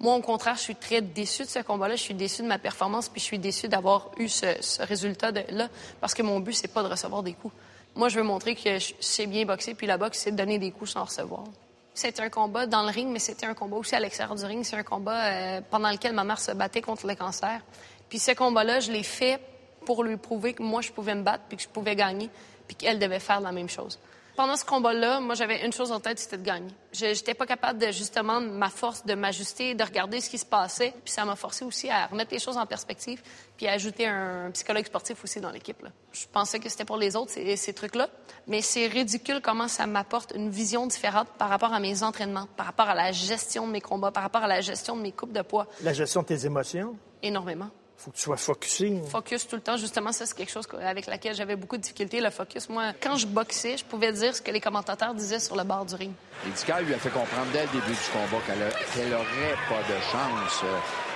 Moi, 0.00 0.14
au 0.14 0.22
contraire, 0.22 0.54
je 0.56 0.62
suis 0.62 0.76
très 0.76 1.02
déçue 1.02 1.42
de 1.42 1.48
ce 1.48 1.58
combat-là. 1.58 1.94
Je 1.94 2.02
suis 2.02 2.14
déçue 2.14 2.42
de 2.42 2.46
ma 2.46 2.58
performance, 2.58 3.10
puis 3.10 3.20
je 3.20 3.26
suis 3.26 3.38
déçue 3.38 3.68
d'avoir 3.68 4.10
eu 4.16 4.28
ce, 4.28 4.82
résultat-là, 4.82 5.68
parce 6.00 6.14
que 6.14 6.22
mon 6.22 6.40
but, 6.40 6.54
c'est 6.54 6.72
pas 6.72 6.82
de 6.82 6.88
recevoir 6.88 7.22
des 7.22 7.34
coups. 7.34 7.54
Moi, 7.94 8.08
je 8.08 8.16
veux 8.16 8.24
montrer 8.24 8.54
que 8.54 8.78
je 8.78 8.94
sais 8.98 9.26
bien 9.26 9.44
boxer, 9.44 9.74
puis 9.74 9.86
la 9.86 9.98
boxe, 9.98 10.20
c'est 10.20 10.30
de 10.30 10.36
donner 10.36 10.58
des 10.58 10.70
coups 10.70 10.92
sans 10.92 11.04
recevoir. 11.04 11.44
C'était 11.92 12.22
un 12.22 12.30
combat 12.30 12.66
dans 12.66 12.82
le 12.82 12.88
ring, 12.88 13.10
mais 13.10 13.18
c'était 13.18 13.44
un 13.44 13.52
combat 13.52 13.76
aussi 13.76 13.94
à 13.94 14.00
l'extérieur 14.00 14.34
du 14.36 14.44
ring. 14.44 14.64
C'est 14.64 14.76
un 14.76 14.82
combat 14.82 15.24
euh, 15.24 15.60
pendant 15.70 15.90
lequel 15.90 16.14
ma 16.14 16.24
mère 16.24 16.40
se 16.40 16.52
battait 16.52 16.80
contre 16.80 17.06
le 17.06 17.14
cancer. 17.14 17.60
Puis 18.08 18.18
ce 18.18 18.30
combat-là, 18.30 18.80
je 18.80 18.90
l'ai 18.90 19.02
fait 19.02 19.38
pour 19.84 20.02
lui 20.02 20.16
prouver 20.16 20.54
que 20.54 20.62
moi, 20.62 20.80
je 20.80 20.92
pouvais 20.92 21.14
me 21.14 21.22
battre, 21.22 21.44
puis 21.46 21.58
que 21.58 21.62
je 21.62 21.68
pouvais 21.68 21.94
gagner, 21.94 22.30
puis 22.66 22.76
qu'elle 22.76 22.98
devait 22.98 23.20
faire 23.20 23.40
la 23.40 23.52
même 23.52 23.68
chose. 23.68 23.98
Pendant 24.36 24.56
ce 24.56 24.64
combat-là, 24.64 25.20
moi, 25.20 25.34
j'avais 25.34 25.64
une 25.64 25.72
chose 25.72 25.92
en 25.92 26.00
tête, 26.00 26.18
c'était 26.18 26.38
de 26.38 26.42
gagner. 26.42 26.70
Je 26.92 27.06
n'étais 27.06 27.34
pas 27.34 27.46
capable 27.46 27.78
de, 27.78 27.90
justement, 27.90 28.40
ma 28.40 28.68
force 28.68 29.04
de 29.04 29.14
m'ajuster, 29.14 29.74
de 29.74 29.84
regarder 29.84 30.20
ce 30.20 30.30
qui 30.30 30.38
se 30.38 30.46
passait. 30.46 30.94
Puis 31.04 31.12
ça 31.12 31.24
m'a 31.24 31.36
forcé 31.36 31.64
aussi 31.64 31.90
à 31.90 32.06
remettre 32.06 32.32
les 32.32 32.38
choses 32.38 32.56
en 32.56 32.66
perspective, 32.66 33.22
puis 33.56 33.66
à 33.66 33.72
ajouter 33.72 34.06
un 34.06 34.50
psychologue 34.52 34.86
sportif 34.86 35.22
aussi 35.22 35.40
dans 35.40 35.50
l'équipe. 35.50 35.84
Je 36.12 36.26
pensais 36.32 36.58
que 36.58 36.68
c'était 36.68 36.84
pour 36.84 36.96
les 36.96 37.16
autres, 37.16 37.30
ces, 37.30 37.56
ces 37.56 37.72
trucs-là. 37.72 38.08
Mais 38.46 38.62
c'est 38.62 38.86
ridicule 38.86 39.40
comment 39.42 39.68
ça 39.68 39.86
m'apporte 39.86 40.32
une 40.34 40.50
vision 40.50 40.86
différente 40.86 41.28
par 41.38 41.48
rapport 41.48 41.72
à 41.72 41.80
mes 41.80 42.02
entraînements, 42.02 42.48
par 42.56 42.66
rapport 42.66 42.88
à 42.88 42.94
la 42.94 43.12
gestion 43.12 43.66
de 43.66 43.72
mes 43.72 43.80
combats, 43.80 44.10
par 44.10 44.22
rapport 44.22 44.42
à 44.42 44.48
la 44.48 44.60
gestion 44.60 44.96
de 44.96 45.02
mes 45.02 45.12
coupes 45.12 45.32
de 45.32 45.42
poids. 45.42 45.66
La 45.82 45.92
gestion 45.92 46.22
de 46.22 46.26
tes 46.26 46.46
émotions, 46.46 46.96
Énormément 47.22 47.70
faut 48.02 48.10
que 48.10 48.16
tu 48.16 48.22
sois 48.22 48.36
focusé. 48.36 49.00
focus 49.10 49.46
tout 49.46 49.56
le 49.56 49.62
temps. 49.62 49.76
Justement, 49.76 50.10
ça, 50.12 50.24
c'est 50.26 50.34
quelque 50.36 50.50
chose 50.50 50.66
avec 50.82 51.06
laquelle 51.06 51.34
j'avais 51.34 51.54
beaucoup 51.56 51.76
de 51.76 51.82
difficultés, 51.82 52.20
le 52.20 52.30
focus. 52.30 52.68
Moi, 52.68 52.92
quand 53.00 53.16
je 53.16 53.26
boxais, 53.26 53.76
je 53.76 53.84
pouvais 53.84 54.10
dire 54.12 54.34
ce 54.34 54.40
que 54.40 54.50
les 54.50 54.60
commentateurs 54.60 55.14
disaient 55.14 55.38
sur 55.38 55.54
le 55.56 55.64
bord 55.64 55.84
du 55.84 55.94
ring. 55.94 56.12
Médical 56.46 56.84
lui 56.86 56.94
a 56.94 56.98
fait 56.98 57.10
comprendre 57.10 57.46
dès 57.52 57.62
le 57.62 57.68
début 57.68 57.92
du 57.92 58.10
combat 58.12 58.42
qu'elle 58.46 58.62
a- 58.62 58.70
qu'elle 58.94 59.12
aurait 59.12 59.56
pas 59.68 59.82
de 59.92 60.00
chance. 60.00 60.64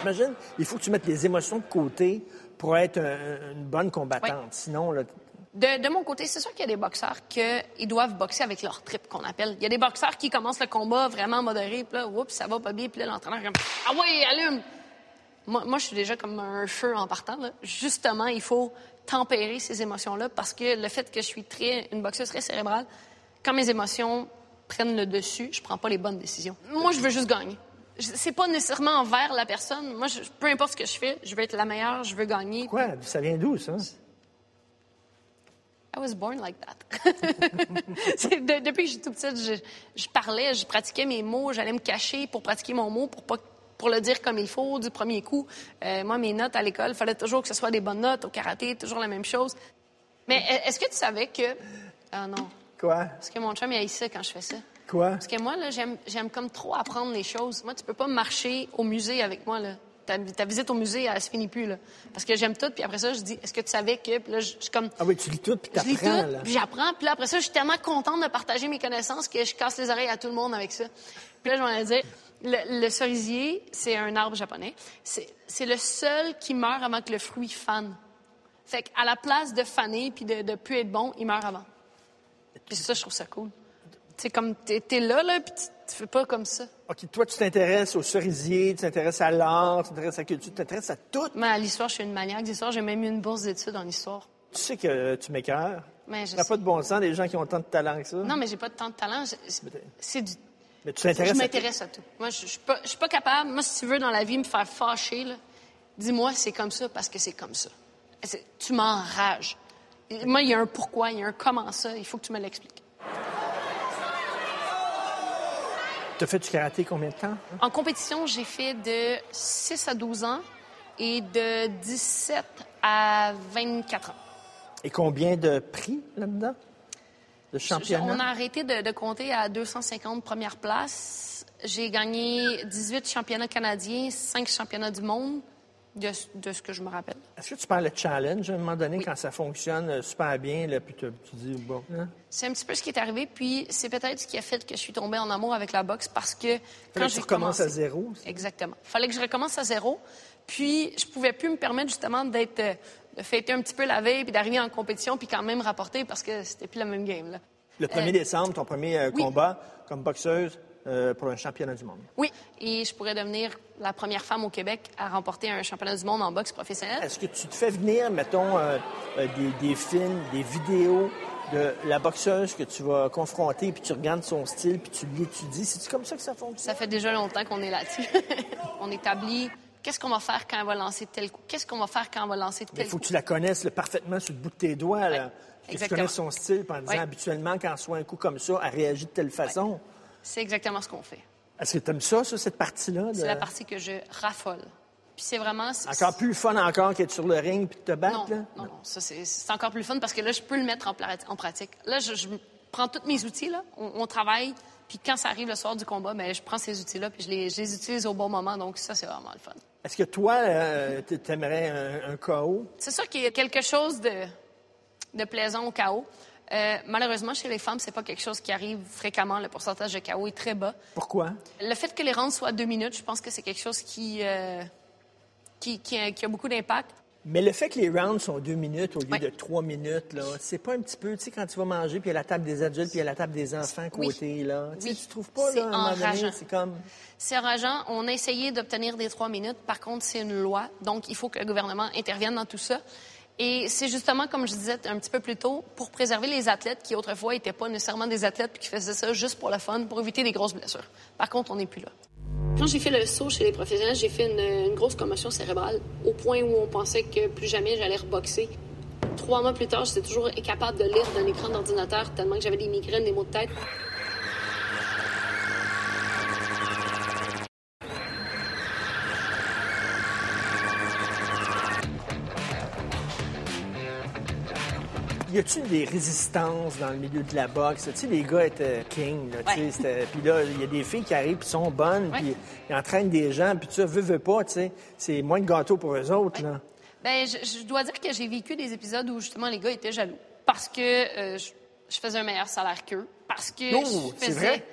Imagine, 0.03 0.35
il 0.59 0.65
faut 0.67 0.77
que 0.77 0.83
tu 0.83 0.91
mettes 0.91 1.07
les 1.07 1.25
émotions 1.25 1.57
de 1.59 1.65
côté 1.71 2.23
pour 2.59 2.77
être 2.77 2.99
un- 2.99 3.53
une 3.53 3.65
bonne 3.65 3.91
combattante. 3.91 4.49
Sinon, 4.53 4.93
là, 4.93 5.03
De, 5.55 5.81
de 5.81 5.89
mon 5.89 6.03
côté, 6.03 6.27
c'est 6.27 6.41
sûr 6.41 6.51
qu'il 6.51 6.61
y 6.61 6.65
a 6.65 6.67
des 6.67 6.77
boxeurs 6.77 7.17
qui 7.29 7.41
doivent 7.87 8.15
boxer 8.15 8.43
avec 8.43 8.61
leur 8.63 8.83
trip, 8.83 9.09
qu'on 9.09 9.23
appelle. 9.23 9.55
Il 9.59 9.63
y 9.63 9.67
a 9.67 9.69
des 9.69 9.79
boxeurs 9.79 10.17
qui 10.19 10.29
commencent 10.29 10.59
le 10.59 10.67
combat 10.67 11.07
vraiment 11.07 11.45
modéré, 11.45 11.85
puis 11.85 11.97
là, 11.97 12.09
oups, 12.09 12.35
ça 12.35 12.49
va 12.49 12.59
pas 12.59 12.73
bien, 12.73 12.89
puis 12.89 12.99
là, 13.01 13.07
l'entraîneur 13.07 13.41
comme 13.41 13.53
«Ah 13.89 13.93
ouais, 13.93 14.25
allume!» 14.31 14.61
Moi, 15.47 15.65
moi, 15.67 15.79
je 15.79 15.87
suis 15.87 15.97
déjà 15.97 16.17
comme 16.17 16.39
un 16.39 16.67
feu 16.67 16.97
en 16.97 17.07
partant. 17.07 17.37
là. 17.37 17.51
Justement, 17.63 18.27
il 18.27 18.41
faut 18.41 18.73
tempérer 19.07 19.59
ces 19.59 19.83
émotions-là 19.83 20.29
parce 20.31 20.55
que 20.55 20.81
le 20.81 20.89
fait 20.89 21.11
que 21.11 21.21
je 21.21 21.27
suis 21.27 21.45
très, 21.45 21.89
une 21.93 22.03
boxeuse 22.03 22.29
très 22.29 22.41
cérébrale, 22.41 22.87
quand 23.45 23.53
mes 23.53 23.69
émotions 23.69 24.29
prennent 24.69 24.97
le 24.97 25.05
dessus, 25.07 25.51
je 25.53 25.61
prends 25.61 25.77
pas 25.77 25.91
les 25.91 25.99
bonnes 25.99 26.19
décisions. 26.19 26.57
Moi, 26.73 26.93
je 26.93 27.01
veux 27.01 27.11
juste 27.11 27.29
gagner. 27.29 27.59
C'est 27.99 28.33
pas 28.33 28.49
nécessairement 28.49 28.93
envers 28.93 29.33
la 29.35 29.45
personne. 29.47 29.95
Moi, 29.95 30.07
je- 30.09 30.23
peu 30.41 30.47
importe 30.47 30.73
ce 30.73 30.77
que 30.77 30.87
je 30.87 30.99
fais, 30.99 31.19
je 31.23 31.37
veux 31.37 31.43
être 31.43 31.55
la 31.57 31.65
meilleure, 31.67 32.03
je 32.05 32.15
veux 32.17 32.25
gagner. 32.25 32.67
quoi? 32.67 32.87
Ça 33.03 33.21
vient 33.21 33.37
d'où, 33.37 33.57
ça? 33.59 33.77
I 35.97 36.01
was 36.01 36.13
born 36.15 36.41
like 36.41 36.57
that. 36.61 36.75
De- 38.41 38.61
depuis 38.65 38.85
que 38.87 38.91
j'étais 38.91 39.03
tout 39.05 39.13
petite, 39.13 39.37
je, 39.37 39.55
je 40.03 40.09
parlais, 40.09 40.53
je 40.55 40.67
pratiquais 40.67 41.05
mes 41.07 41.23
mots, 41.23 41.53
j'allais 41.53 41.73
me 41.73 41.79
cacher 41.79 42.27
pour 42.27 42.43
pratiquer 42.43 42.75
mon 42.75 42.91
mot, 42.91 43.07
pour 43.07 43.23
pas 43.23 43.37
pour 43.85 43.91
le 43.91 44.01
dire 44.01 44.23
comme 44.23 44.39
il 44.39 44.49
faut 44.49 44.79
du 44.79 44.89
premier 44.89 45.21
coup. 45.21 45.47
Euh, 45.85 46.05
moi, 46.05 46.17
mes 46.17 46.33
notes 46.33 46.57
à 46.57 46.63
l'école, 46.63 46.93
il 46.93 46.95
fallait 46.95 47.15
toujours 47.15 47.43
que 47.43 47.49
ce 47.49 47.53
soit 47.53 47.71
des 47.71 47.83
bonnes 47.83 48.01
notes. 48.01 48.25
Au 48.25 48.31
karaté, 48.31 48.75
toujours 48.77 48.99
la 48.99 49.09
même 49.09 49.27
chose. 49.27 49.55
Mais 50.27 50.39
e- 50.39 50.67
est-ce 50.69 50.81
que 50.81 50.87
tu 50.87 50.97
savais 50.97 51.27
que... 51.27 51.43
Ah 52.11 52.27
non. 52.27 52.49
Quoi? 52.81 53.05
Parce 53.05 53.29
que 53.29 53.39
mon 53.39 53.55
chum, 53.55 53.71
il 53.73 53.77
haïssait 53.77 54.09
quand 54.09 54.23
je 54.23 54.31
fais 54.31 54.41
ça. 54.41 54.57
Quoi? 54.89 55.11
Parce 55.11 55.27
que 55.27 55.39
moi, 55.39 55.55
là, 55.59 55.69
j'aime, 55.69 55.99
j'aime 56.07 56.31
comme 56.31 56.49
trop 56.49 56.75
apprendre 56.75 57.13
les 57.13 57.23
choses. 57.23 57.63
Moi, 57.63 57.75
tu 57.75 57.85
peux 57.85 57.93
pas 57.93 58.07
marcher 58.07 58.71
au 58.73 58.85
musée 58.85 59.23
avec 59.23 59.47
moi, 59.47 59.59
là. 59.61 59.75
Ta, 60.07 60.19
ta 60.19 60.47
visite 60.47 60.71
au 60.71 60.75
musée, 60.75 61.05
elle 61.05 61.21
se 61.21 61.29
finit 61.29 61.49
plus, 61.49 61.67
là. 61.67 61.77
Parce 62.15 62.25
que 62.25 62.37
j'aime 62.37 62.57
tout, 62.57 62.71
puis 62.71 62.85
après 62.85 62.99
ça, 62.99 63.13
je 63.13 63.21
dis, 63.21 63.39
est-ce 63.43 63.53
que 63.53 63.61
tu 63.61 63.71
savais 63.71 63.99
que... 63.99 64.17
Puis 64.19 64.33
là, 64.33 64.41
je 64.41 64.57
suis 64.59 64.71
comme... 64.73 64.89
Ah 64.99 65.05
oui, 65.05 65.15
tu 65.15 65.29
lis 65.29 65.39
tout 65.41 65.59
puis 65.59 65.71
Je 65.75 65.81
lis 65.87 65.97
t'apprends, 65.97 66.23
tout, 66.25 66.31
là. 66.33 66.39
puis 66.43 66.53
j'apprends. 66.53 66.93
Puis 66.95 67.05
là, 67.05 67.13
après 67.13 67.27
ça, 67.27 67.37
je 67.37 67.43
suis 67.43 67.53
tellement 67.53 67.77
contente 67.83 68.23
de 68.23 68.29
partager 68.29 68.67
mes 68.67 68.79
connaissances 68.79 69.29
que 69.29 69.45
je 69.45 69.55
casse 69.55 69.77
les 69.77 69.91
oreilles 69.91 70.09
à 70.09 70.17
tout 70.17 70.29
le 70.29 70.35
monde 70.35 70.55
avec 70.55 70.73
ça. 70.73 70.85
Puis 71.43 71.53
là, 71.53 71.59
je 71.59 71.63
vais 71.79 71.85
dire, 71.85 72.03
le, 72.45 72.81
le 72.81 72.89
cerisier, 72.91 73.65
c'est 73.73 73.97
un 73.97 74.15
arbre 74.17 74.37
japonais. 74.37 74.75
C'est 75.03 75.67
le 75.67 75.77
seul 75.77 76.37
qui 76.39 76.55
meurt 76.55 76.83
avant 76.83 77.01
que 77.03 77.11
le 77.13 77.19
fruit 77.19 77.49
fane. 77.49 77.97
Fait 78.67 78.83
qu'à 78.83 79.05
la 79.05 79.17
place 79.17 79.53
de 79.55 79.65
faner 79.65 80.11
puis 80.11 80.25
de, 80.25 80.43
de 80.43 80.55
plus 80.55 80.77
être 80.79 80.91
bon, 80.93 81.13
il 81.19 81.27
meurt 81.27 81.45
avant. 81.45 81.65
Puis 82.67 82.77
ça, 82.77 82.95
je 82.95 83.01
trouve 83.01 83.13
ça 83.13 83.27
cool. 83.27 83.51
C'est 84.17 84.31
comme, 84.31 84.55
t'es 84.55 84.83
es 84.93 85.01
là, 85.01 85.23
là, 85.25 85.41
puis 85.41 85.53
tu- 85.89 85.95
fais 85.97 86.07
pas 86.07 86.25
comme 86.25 86.45
ça. 86.45 86.65
OK, 86.89 87.11
toi, 87.11 87.27
tu 87.27 87.37
t'intéresses 87.37 87.97
aux 87.97 88.03
cerisiers, 88.03 88.75
tu 88.75 88.83
t'intéresses 88.83 89.21
à 89.21 89.31
l'art, 89.31 89.83
tu 89.83 89.89
t'intéresses 89.91 90.19
à 90.19 90.21
la 90.23 90.25
culture, 90.25 90.51
tu 90.53 90.55
t'intéresses 90.57 90.89
à 90.91 90.97
tout. 90.97 91.29
Mais 91.35 91.49
à 91.49 91.59
l'histoire, 91.59 91.89
je 91.89 91.95
suis 91.95 92.05
une 92.05 92.13
maniaque 92.13 92.45
d'histoire. 92.45 92.71
J'ai 92.71 92.81
même 92.81 93.03
eu 93.03 93.09
une 93.09 93.21
bourse 93.21 93.43
d'études 93.43 93.75
en 93.77 93.87
histoire. 93.87 94.29
Tu 94.53 94.61
sais 94.61 94.77
que 94.77 95.17
tu 95.17 95.33
m'écœures. 95.33 95.83
Mais 96.07 96.27
je 96.27 96.37
pas 96.37 96.57
de 96.57 96.63
bon 96.63 96.81
sens, 96.83 97.01
des 97.01 97.13
gens 97.13 97.27
qui 97.27 97.37
ont 97.37 97.45
tant 97.47 97.59
de 97.59 97.65
talent 97.65 98.01
que 98.01 98.07
ça. 98.09 98.17
Non, 98.19 98.37
mais 98.37 98.47
j'ai 98.47 98.57
pas 98.57 98.71
tant 98.71 98.89
de 98.91 98.95
talent. 98.95 99.25
C'est 99.99 100.23
du. 100.23 100.33
Mais 100.85 100.93
tu 100.93 101.03
Je 101.03 101.09
t'intéresses 101.09 101.31
à 101.31 101.33
tout. 101.35 101.39
m'intéresse 101.39 101.83
à 101.83 101.87
tout. 101.87 102.03
Moi, 102.19 102.31
je 102.31 102.41
je 102.43 102.47
suis 102.47 102.59
pas, 102.59 102.79
je 102.83 102.89
suis 102.89 102.99
pas 102.99 103.09
capable. 103.09 103.51
Moi, 103.51 103.63
si 103.63 103.81
tu 103.81 103.87
veux, 103.87 103.99
dans 103.99 104.11
la 104.11 104.25
vie, 104.25 104.37
me 104.39 104.45
faire 104.45 104.67
fâcher, 104.69 105.25
dis-moi, 105.97 106.33
c'est 106.35 106.53
comme 106.53 106.71
ça 106.71 106.89
parce 106.89 107.09
que 107.09 107.19
c'est 107.19 107.33
comme 107.33 107.55
ça. 107.55 107.71
Tu 108.59 108.73
m'enrages. 108.73 109.57
Moi, 110.27 110.43
il 110.43 110.49
y 110.49 110.55
a 110.55 110.59
un 110.61 110.67
pourquoi, 110.67 111.11
il 111.11 111.19
y 111.21 111.23
a 111.23 111.27
un 111.27 111.33
comment 111.33 111.71
ça. 111.73 111.97
Il 111.97 112.05
faut 112.05 112.19
que 112.19 112.27
tu 112.27 112.33
me 112.33 112.39
l'expliques. 112.39 112.83
Tu 116.19 116.25
as 116.25 116.27
fait 116.29 116.39
du 116.39 116.49
karaté 116.49 116.85
combien 116.85 117.09
de 117.09 117.15
temps? 117.15 117.27
hein? 117.33 117.59
En 117.61 117.71
compétition, 117.71 118.27
j'ai 118.27 118.45
fait 118.45 118.75
de 118.75 119.17
6 119.33 119.89
à 119.89 119.95
12 119.95 120.23
ans 120.25 120.41
et 120.99 121.21
de 121.21 121.67
17 121.83 122.45
à 122.83 123.33
24 123.51 124.11
ans. 124.11 124.15
Et 124.85 124.91
combien 124.91 125.37
de 125.37 125.59
prix 125.59 126.01
là-dedans? 126.17 126.55
De 127.55 127.59
championnat? 127.61 128.05
On 128.05 128.19
a 128.19 128.25
arrêté 128.25 128.65
de, 128.65 128.83
de 128.83 128.91
compter 128.91 129.33
à 129.33 129.49
250 129.49 130.25
premières 130.25 130.57
places. 130.57 131.47
J'ai 131.63 131.89
gagné 131.89 132.65
18 132.65 133.09
championnats 133.09 133.47
canadiens, 133.47 134.11
5 134.11 134.49
championnats 134.49 134.91
du 134.91 135.03
monde, 135.03 135.41
de, 135.95 136.11
de 136.35 136.53
ce 136.53 136.61
que 136.61 136.73
je 136.73 136.83
me 136.83 136.89
rappelle. 136.89 137.15
Est-ce 137.39 137.51
que 137.51 137.55
tu 137.55 137.67
parles 137.69 137.89
de 137.89 137.97
challenge 137.97 138.51
à 138.51 138.55
un 138.55 138.59
moment 138.59 138.75
donné 138.75 139.01
quand 139.05 139.15
ça 139.15 139.31
fonctionne 139.31 139.89
euh, 139.89 140.03
super 140.03 140.37
bien, 140.41 140.67
là, 140.67 140.81
puis 140.81 140.95
tu, 140.95 141.07
tu 141.31 141.37
dis, 141.37 141.55
bon, 141.55 141.85
hein? 141.97 142.09
C'est 142.29 142.49
un 142.49 142.53
petit 142.53 142.65
peu 142.65 142.75
ce 142.75 142.83
qui 142.83 142.89
est 142.89 142.99
arrivé, 142.99 143.29
puis 143.33 143.69
c'est 143.71 143.89
peut-être 143.89 144.19
ce 144.19 144.27
qui 144.27 144.37
a 144.37 144.43
fait 144.43 144.67
que 144.67 144.75
je 144.75 144.81
suis 144.81 144.93
tombée 144.93 145.19
en 145.19 145.31
amour 145.31 145.55
avec 145.55 145.71
la 145.71 145.85
boxe 145.85 146.09
parce 146.09 146.35
que 146.35 146.49
Fallait 146.49 146.61
quand 146.95 147.07
que 147.07 147.13
tu 147.13 147.21
recommences 147.21 147.59
commencé... 147.59 147.63
à 147.63 147.69
zéro. 147.69 148.13
Exactement. 148.27 148.77
Fallait 148.83 149.07
que 149.07 149.15
je 149.15 149.21
recommence 149.21 149.57
à 149.59 149.63
zéro, 149.63 150.01
puis 150.49 150.93
je 150.99 151.07
pouvais 151.07 151.33
plus 151.33 151.51
me 151.51 151.57
permettre 151.57 151.91
justement 151.91 152.25
d'être 152.25 152.59
euh, 152.59 152.75
de 153.17 153.23
fêter 153.23 153.53
un 153.53 153.61
petit 153.63 153.75
peu 153.75 153.85
la 153.87 154.01
veille 154.01 154.25
puis 154.25 154.33
d'arriver 154.33 154.61
en 154.61 154.69
compétition 154.69 155.17
puis 155.17 155.27
quand 155.27 155.43
même 155.43 155.61
rapporter 155.61 156.05
parce 156.05 156.23
que 156.23 156.43
c'était 156.43 156.67
plus 156.67 156.79
la 156.79 156.85
même 156.85 157.05
game 157.05 157.31
là. 157.31 157.39
Le 157.81 157.87
1er 157.89 158.09
Euh, 158.09 158.13
décembre, 158.13 158.53
ton 158.55 158.65
premier 158.65 158.97
euh, 158.99 159.11
oui. 159.15 159.23
combat 159.23 159.59
comme 159.89 160.03
boxeuse 160.03 160.59
euh, 160.87 161.13
pour 161.15 161.29
un 161.29 161.37
championnat 161.37 161.75
du 161.75 161.85
monde. 161.85 161.99
Oui, 162.17 162.31
et 162.61 162.85
je 162.85 162.95
pourrais 162.95 163.15
devenir 163.15 163.51
la 163.81 163.93
première 163.93 164.23
femme 164.25 164.45
au 164.45 164.51
Québec 164.51 164.81
à 164.99 165.09
remporter 165.09 165.51
un 165.51 165.63
championnat 165.63 165.97
du 165.97 166.05
monde 166.05 166.23
en 166.23 166.31
boxe 166.31 166.53
professionnelle. 166.53 167.03
Est-ce 167.03 167.19
que 167.19 167.27
tu 167.27 167.47
te 167.49 167.55
fais 167.55 167.71
venir, 167.71 168.11
mettons, 168.11 168.59
des, 169.17 169.67
des 169.69 169.75
films, 169.75 170.21
des 170.33 170.43
vidéos 170.43 171.11
de 171.53 171.75
la 171.87 171.99
boxeuse 171.99 172.55
que 172.55 172.63
tu 172.63 172.83
vas 172.85 173.09
confronter, 173.09 173.73
puis 173.73 173.83
tu 173.83 173.93
regardes 173.93 174.23
son 174.23 174.45
style, 174.47 174.79
puis 174.79 174.91
tu 174.91 175.07
l'étudies? 175.19 175.65
C'est-tu 175.65 175.89
comme 175.91 176.05
ça 176.05 176.17
que 176.17 176.23
ça 176.23 176.35
fonctionne? 176.35 176.59
Ça 176.59 176.75
fait 176.75 176.87
déjà 176.87 177.13
longtemps 177.13 177.45
qu'on 177.45 177.61
est 177.63 177.71
là-dessus. 177.71 178.05
On 178.81 178.91
établit 178.91 179.51
qu'est-ce 179.85 180.01
qu'on 180.01 180.09
va 180.09 180.19
faire 180.19 180.49
quand 180.49 180.59
elle 180.59 180.67
va 180.67 180.75
lancer 180.75 181.07
tel 181.07 181.31
coup, 181.31 181.41
qu'est-ce 181.47 181.65
qu'on 181.67 181.79
va 181.79 181.87
faire 181.87 182.11
quand 182.11 182.25
elle 182.25 182.29
va 182.31 182.37
lancer 182.37 182.65
Il 182.69 182.77
tel 182.77 182.87
faut 182.87 182.97
coup? 182.97 183.03
que 183.03 183.07
tu 183.09 183.13
la 183.13 183.23
connaisses 183.23 183.63
là, 183.63 183.71
parfaitement 183.71 184.19
sur 184.19 184.35
le 184.35 184.41
bout 184.41 184.51
de 184.51 184.55
tes 184.57 184.75
doigts. 184.75 185.09
Là. 185.09 185.31
Que 185.69 185.77
tu 185.77 185.89
connaisses 185.89 186.13
son 186.13 186.31
style 186.31 186.65
en 186.69 186.81
disant 186.81 186.93
Ouais. 186.93 186.99
habituellement, 186.99 187.57
quand 187.59 187.77
soit 187.77 187.99
un 187.99 188.03
coup 188.05 188.17
comme 188.17 188.39
ça, 188.41 188.61
elle 188.65 188.75
réagit 188.75 189.05
de 189.07 189.11
telle 189.11 189.31
façon. 189.31 189.79
C'est 190.23 190.41
exactement 190.43 190.81
ce 190.81 190.89
qu'on 190.89 191.03
fait. 191.03 191.21
Est-ce 191.61 191.75
que 191.75 191.79
tu 191.85 191.91
aimes 191.93 192.01
ça, 192.01 192.25
ça, 192.25 192.37
cette 192.37 192.59
partie-là? 192.59 193.13
de- 193.13 193.15
C'est 193.15 193.27
la 193.27 193.37
partie 193.37 193.65
que 193.65 193.79
je 193.79 193.93
raffole. 194.21 194.59
Puis 195.17 195.25
c'est 195.25 195.39
vraiment 195.39 195.71
Encore 195.89 196.17
plus 196.17 196.35
fun 196.35 196.57
encore 196.57 196.93
qu'être 196.93 197.13
sur 197.13 197.27
le 197.27 197.37
ring 197.37 197.69
puis 197.69 197.79
de 197.79 197.85
te 197.85 197.93
battre? 197.93 198.29
Non, 198.29 198.37
là? 198.37 198.43
non, 198.57 198.65
non, 198.65 198.71
ça 198.83 199.01
c'est 199.01 199.51
encore 199.51 199.71
plus 199.71 199.85
fun 199.85 200.01
parce 200.01 200.13
que 200.13 200.21
là, 200.21 200.33
je 200.33 200.43
peux 200.43 200.57
le 200.59 200.65
mettre 200.65 200.89
en, 200.89 201.37
pratique. 201.37 201.71
Là, 201.87 202.01
je, 202.01 202.15
je 202.15 202.27
prends 202.73 202.89
tous 202.89 203.07
mes 203.07 203.25
outils, 203.25 203.49
là, 203.49 203.63
on, 203.77 203.93
on 203.95 204.07
travaille, 204.09 204.53
puis 204.89 204.99
quand 205.05 205.17
ça 205.17 205.29
arrive 205.29 205.49
le 205.49 205.55
soir 205.55 205.77
du 205.77 205.85
combat, 205.85 206.15
ben, 206.15 206.35
je 206.35 206.43
prends 206.43 206.59
ces 206.59 206.81
outils-là, 206.81 207.11
puis 207.11 207.23
je 207.23 207.29
les, 207.29 207.51
je 207.51 207.61
les 207.61 207.75
utilise 207.75 208.07
au 208.07 208.15
bon 208.15 208.29
moment, 208.29 208.57
donc 208.57 208.79
ça, 208.79 208.95
c'est 208.95 209.07
vraiment 209.07 209.33
le 209.33 209.39
fun. 209.39 209.53
Est-ce 209.85 209.97
que 209.97 210.03
toi, 210.03 210.35
euh, 210.35 211.03
tu 211.07 211.19
aimerais 211.31 211.69
un, 211.69 212.13
un 212.13 212.17
KO? 212.17 212.67
C'est 212.79 212.91
sûr 212.91 213.09
qu'il 213.09 213.23
y 213.23 213.27
a 213.27 213.31
quelque 213.31 213.61
chose 213.63 214.01
de, 214.01 214.25
de 215.15 215.25
plaisant 215.25 215.65
au 215.65 215.71
chaos. 215.71 216.07
Euh, 216.53 216.77
malheureusement, 216.87 217.35
chez 217.35 217.49
les 217.49 217.59
femmes, 217.59 217.79
c'est 217.79 217.93
pas 217.93 218.03
quelque 218.03 218.21
chose 218.21 218.41
qui 218.41 218.53
arrive 218.53 218.79
fréquemment. 218.89 219.39
Le 219.39 219.49
pourcentage 219.49 219.93
de 219.93 219.99
chaos 219.99 220.27
est 220.27 220.37
très 220.37 220.55
bas. 220.55 220.75
Pourquoi? 220.95 221.33
Le 221.61 221.75
fait 221.75 221.95
que 221.95 222.03
les 222.03 222.13
rounds 222.13 222.35
soient 222.35 222.53
deux 222.53 222.67
minutes, 222.67 222.97
je 222.97 223.03
pense 223.03 223.21
que 223.21 223.31
c'est 223.31 223.43
quelque 223.43 223.61
chose 223.61 223.81
qui, 223.81 224.21
euh, 224.23 224.63
qui, 225.59 225.81
qui 225.81 225.99
a, 225.99 226.13
qui 226.13 226.25
a 226.25 226.29
beaucoup 226.29 226.49
d'impact. 226.49 226.91
Mais 227.27 227.41
le 227.41 227.53
fait 227.53 227.71
que 227.71 227.79
les 227.79 227.89
rounds 227.89 228.23
sont 228.23 228.39
deux 228.39 228.55
minutes 228.55 228.97
au 228.97 229.01
lieu 229.01 229.19
de 229.19 229.31
trois 229.31 229.63
minutes, 229.63 230.13
là, 230.13 230.23
c'est 230.41 230.59
pas 230.59 230.75
un 230.75 230.81
petit 230.81 230.97
peu, 230.97 231.17
tu 231.17 231.25
sais, 231.25 231.31
quand 231.31 231.47
tu 231.47 231.59
vas 231.59 231.65
manger, 231.65 231.99
puis 232.01 232.11
il 232.11 232.13
y 232.13 232.17
a 232.17 232.21
la 232.21 232.25
table 232.25 232.45
des 232.45 232.63
adultes, 232.63 232.91
puis 232.91 232.99
il 232.99 232.99
y 232.99 233.03
a 233.03 233.05
la 233.05 233.15
table 233.15 233.33
des 233.33 233.55
enfants 233.55 233.83
à 233.83 233.89
Oui. 233.97 234.09
côté, 234.09 234.45
là. 234.45 234.73
Tu 234.79 234.89
sais, 234.89 234.95
tu 234.95 235.07
trouves 235.07 235.31
pas, 235.31 235.51
là, 235.55 235.63
à 235.63 235.67
un 235.67 235.71
moment 235.71 236.13
donné, 236.13 236.31
c'est 236.33 236.49
comme... 236.49 236.75
C'est 237.17 237.39
enrageant. 237.39 237.85
On 237.89 238.07
a 238.09 238.13
essayé 238.13 238.53
d'obtenir 238.53 238.99
des 238.99 239.09
trois 239.09 239.31
minutes. 239.31 239.57
Par 239.67 239.81
contre, 239.81 240.05
c'est 240.05 240.21
une 240.21 240.39
loi. 240.43 240.69
Donc, 240.83 241.09
il 241.09 241.17
faut 241.17 241.31
que 241.31 241.39
le 241.39 241.47
gouvernement 241.47 241.89
intervienne 241.97 242.35
dans 242.35 242.45
tout 242.45 242.59
ça. 242.59 242.81
Et 243.39 243.69
c'est 243.69 243.89
justement, 243.89 244.27
comme 244.29 244.47
je 244.47 244.53
disais 244.53 244.79
un 244.87 244.99
petit 244.99 245.11
peu 245.11 245.21
plus 245.21 245.37
tôt, 245.37 245.65
pour 245.77 245.91
préserver 245.91 246.27
les 246.27 246.49
athlètes 246.49 246.83
qui, 246.85 246.95
autrefois, 246.95 247.33
n'étaient 247.33 247.53
pas 247.53 247.69
nécessairement 247.69 248.07
des 248.07 248.25
athlètes 248.25 248.53
puis 248.53 248.61
qui 248.61 248.69
faisaient 248.69 248.93
ça 248.93 249.13
juste 249.13 249.39
pour 249.41 249.51
le 249.51 249.59
fun, 249.59 249.83
pour 249.87 249.99
éviter 250.01 250.23
des 250.23 250.31
grosses 250.33 250.55
blessures. 250.55 250.89
Par 251.19 251.31
contre, 251.31 251.51
on 251.51 251.57
n'est 251.57 251.67
plus 251.67 251.81
là. 251.81 251.89
Quand 252.59 252.67
j'ai 252.69 252.79
fait 252.79 252.91
le 252.91 253.05
saut 253.05 253.31
chez 253.31 253.45
les 253.45 253.53
professionnels, 253.53 253.97
j'ai 253.97 254.09
fait 254.09 254.31
une, 254.31 254.75
grosse 254.75 254.95
commotion 254.95 255.31
cérébrale 255.31 255.81
au 256.05 256.13
point 256.13 256.41
où 256.41 256.55
on 256.63 256.67
pensait 256.67 257.03
que 257.03 257.29
plus 257.29 257.47
jamais 257.47 257.77
j'allais 257.77 257.97
reboxer. 257.97 258.49
Trois 259.17 259.43
mois 259.43 259.53
plus 259.53 259.67
tard, 259.67 259.85
j'étais 259.85 260.03
toujours 260.03 260.27
incapable 260.27 260.79
de 260.79 260.85
lire 260.85 261.07
d'un 261.15 261.27
écran 261.27 261.49
d'ordinateur 261.49 262.11
tellement 262.15 262.37
que 262.37 262.43
j'avais 262.43 262.57
des 262.57 262.69
migraines, 262.69 263.05
des 263.05 263.13
maux 263.13 263.25
de 263.25 263.31
tête. 263.31 263.51
Y 275.35 275.39
a-t-il 275.41 275.67
des 275.69 275.85
résistances 275.85 276.79
dans 276.79 276.91
le 276.91 276.97
milieu 276.97 277.23
de 277.23 277.35
la 277.35 277.49
boxe? 277.49 277.85
Tu 277.93 277.97
sais, 277.97 278.07
les 278.07 278.23
gars 278.23 278.47
étaient 278.47 278.85
king, 278.89 279.31
là, 279.33 279.39
tu 279.55 279.73
sais, 279.73 280.07
Puis 280.13 280.23
là, 280.23 280.43
il 280.45 280.61
y 280.61 280.65
a 280.65 280.67
des 280.69 280.85
filles 280.85 281.03
qui 281.03 281.13
arrivent, 281.15 281.39
puis 281.39 281.49
sont 281.49 281.71
bonnes, 281.73 282.11
Ouais. 282.13 282.21
puis 282.21 282.37
ils 282.71 282.75
entraînent 282.77 283.11
des 283.11 283.33
gens, 283.33 283.57
puis 283.57 283.67
tu 283.67 283.75
sais, 283.75 283.85
veux, 283.85 284.01
veux 284.01 284.19
pas, 284.21 284.45
tu 284.45 284.53
sais. 284.53 284.73
C'est 284.97 285.23
moins 285.23 285.41
de 285.41 285.47
gâteau 285.47 285.77
pour 285.77 285.95
eux 285.97 286.11
autres, 286.13 286.41
là. 286.43 286.61
Ben, 287.03 287.27
je, 287.27 287.39
je 287.45 287.65
dois 287.65 287.83
dire 287.85 288.01
que 288.01 288.13
j'ai 288.13 288.29
vécu 288.29 288.55
des 288.57 288.73
épisodes 288.73 289.11
où 289.11 289.21
justement 289.21 289.49
les 289.49 289.59
gars 289.59 289.71
étaient 289.73 289.93
jaloux 289.93 290.17
parce 290.47 290.69
que 290.69 290.81
euh, 290.81 291.37
je, 291.37 291.51
je 291.89 291.99
faisais 292.01 292.19
un 292.19 292.23
meilleur 292.23 292.49
salaire 292.49 292.85
qu'eux, 292.87 293.07
parce 293.29 293.51
que 293.51 293.75
Oh, 293.75 294.13
je 294.21 294.25
faisais. 294.27 294.39
vrai? 294.47 294.67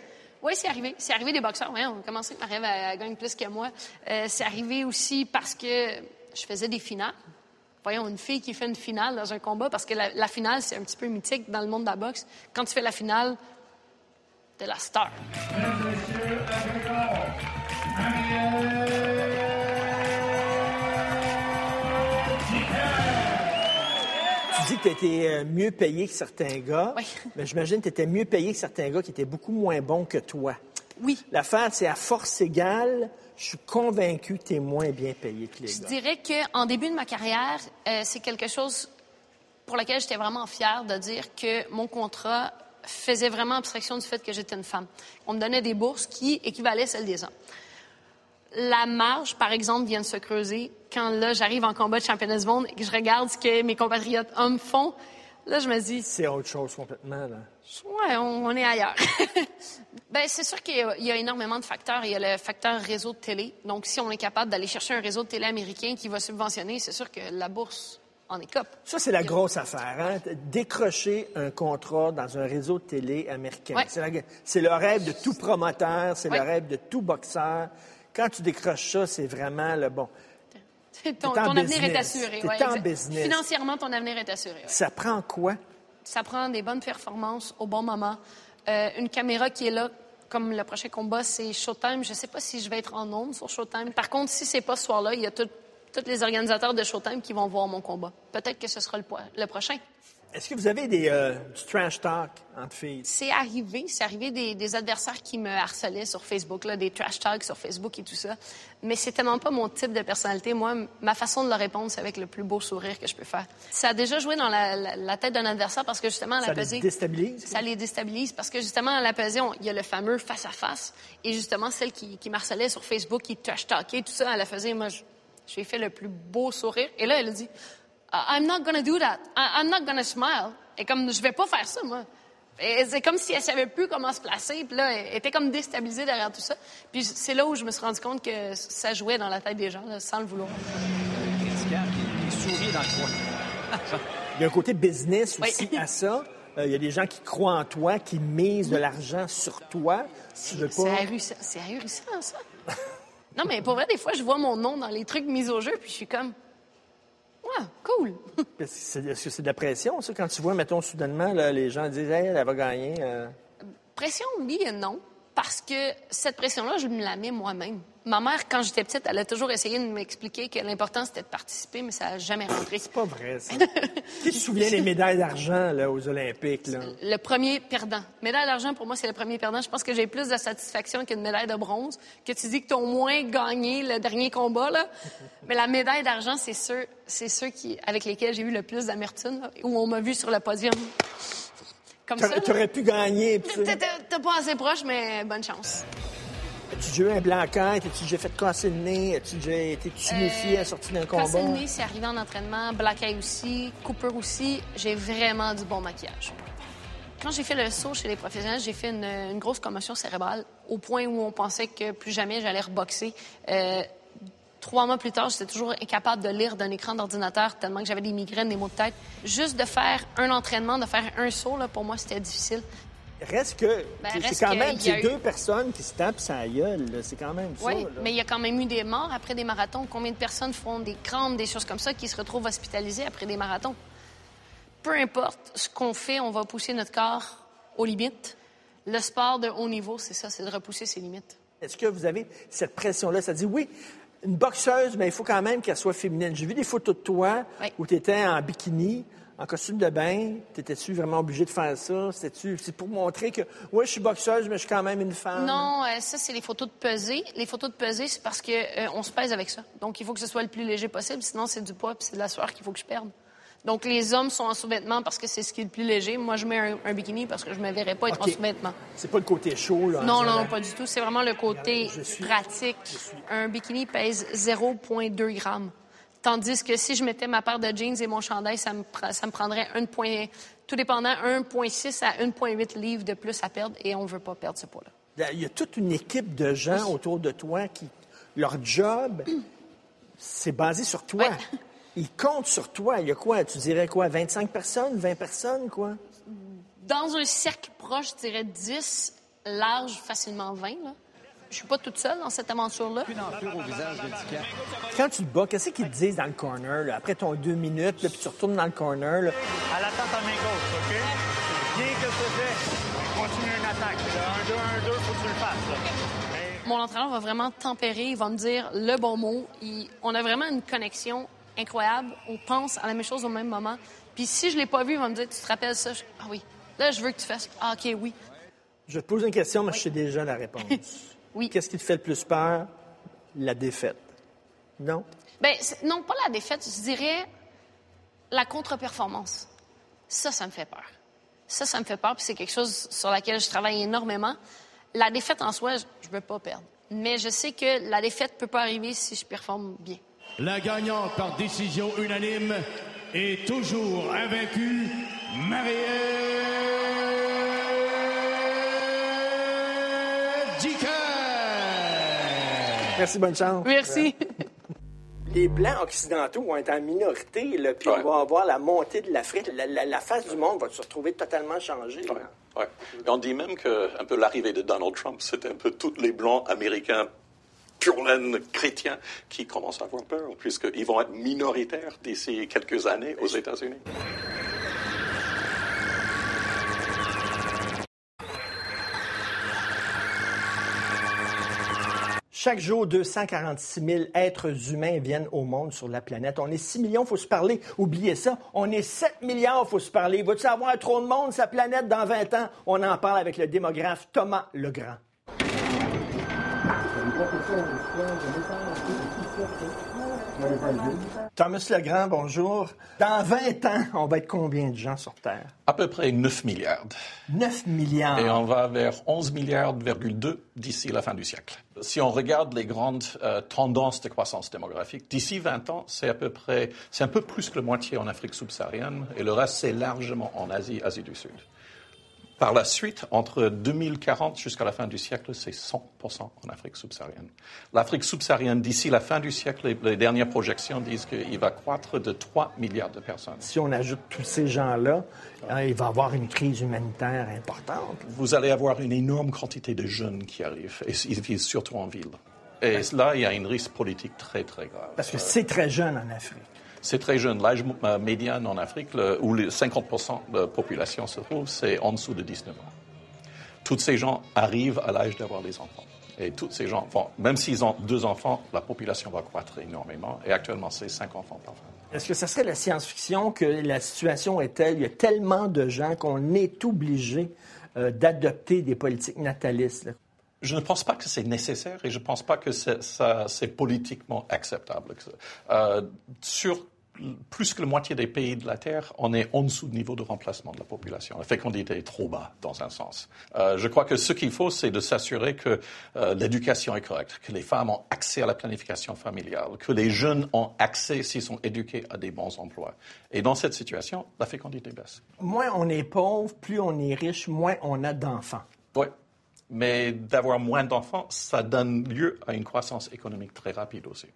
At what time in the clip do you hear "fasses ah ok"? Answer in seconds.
327.25-327.93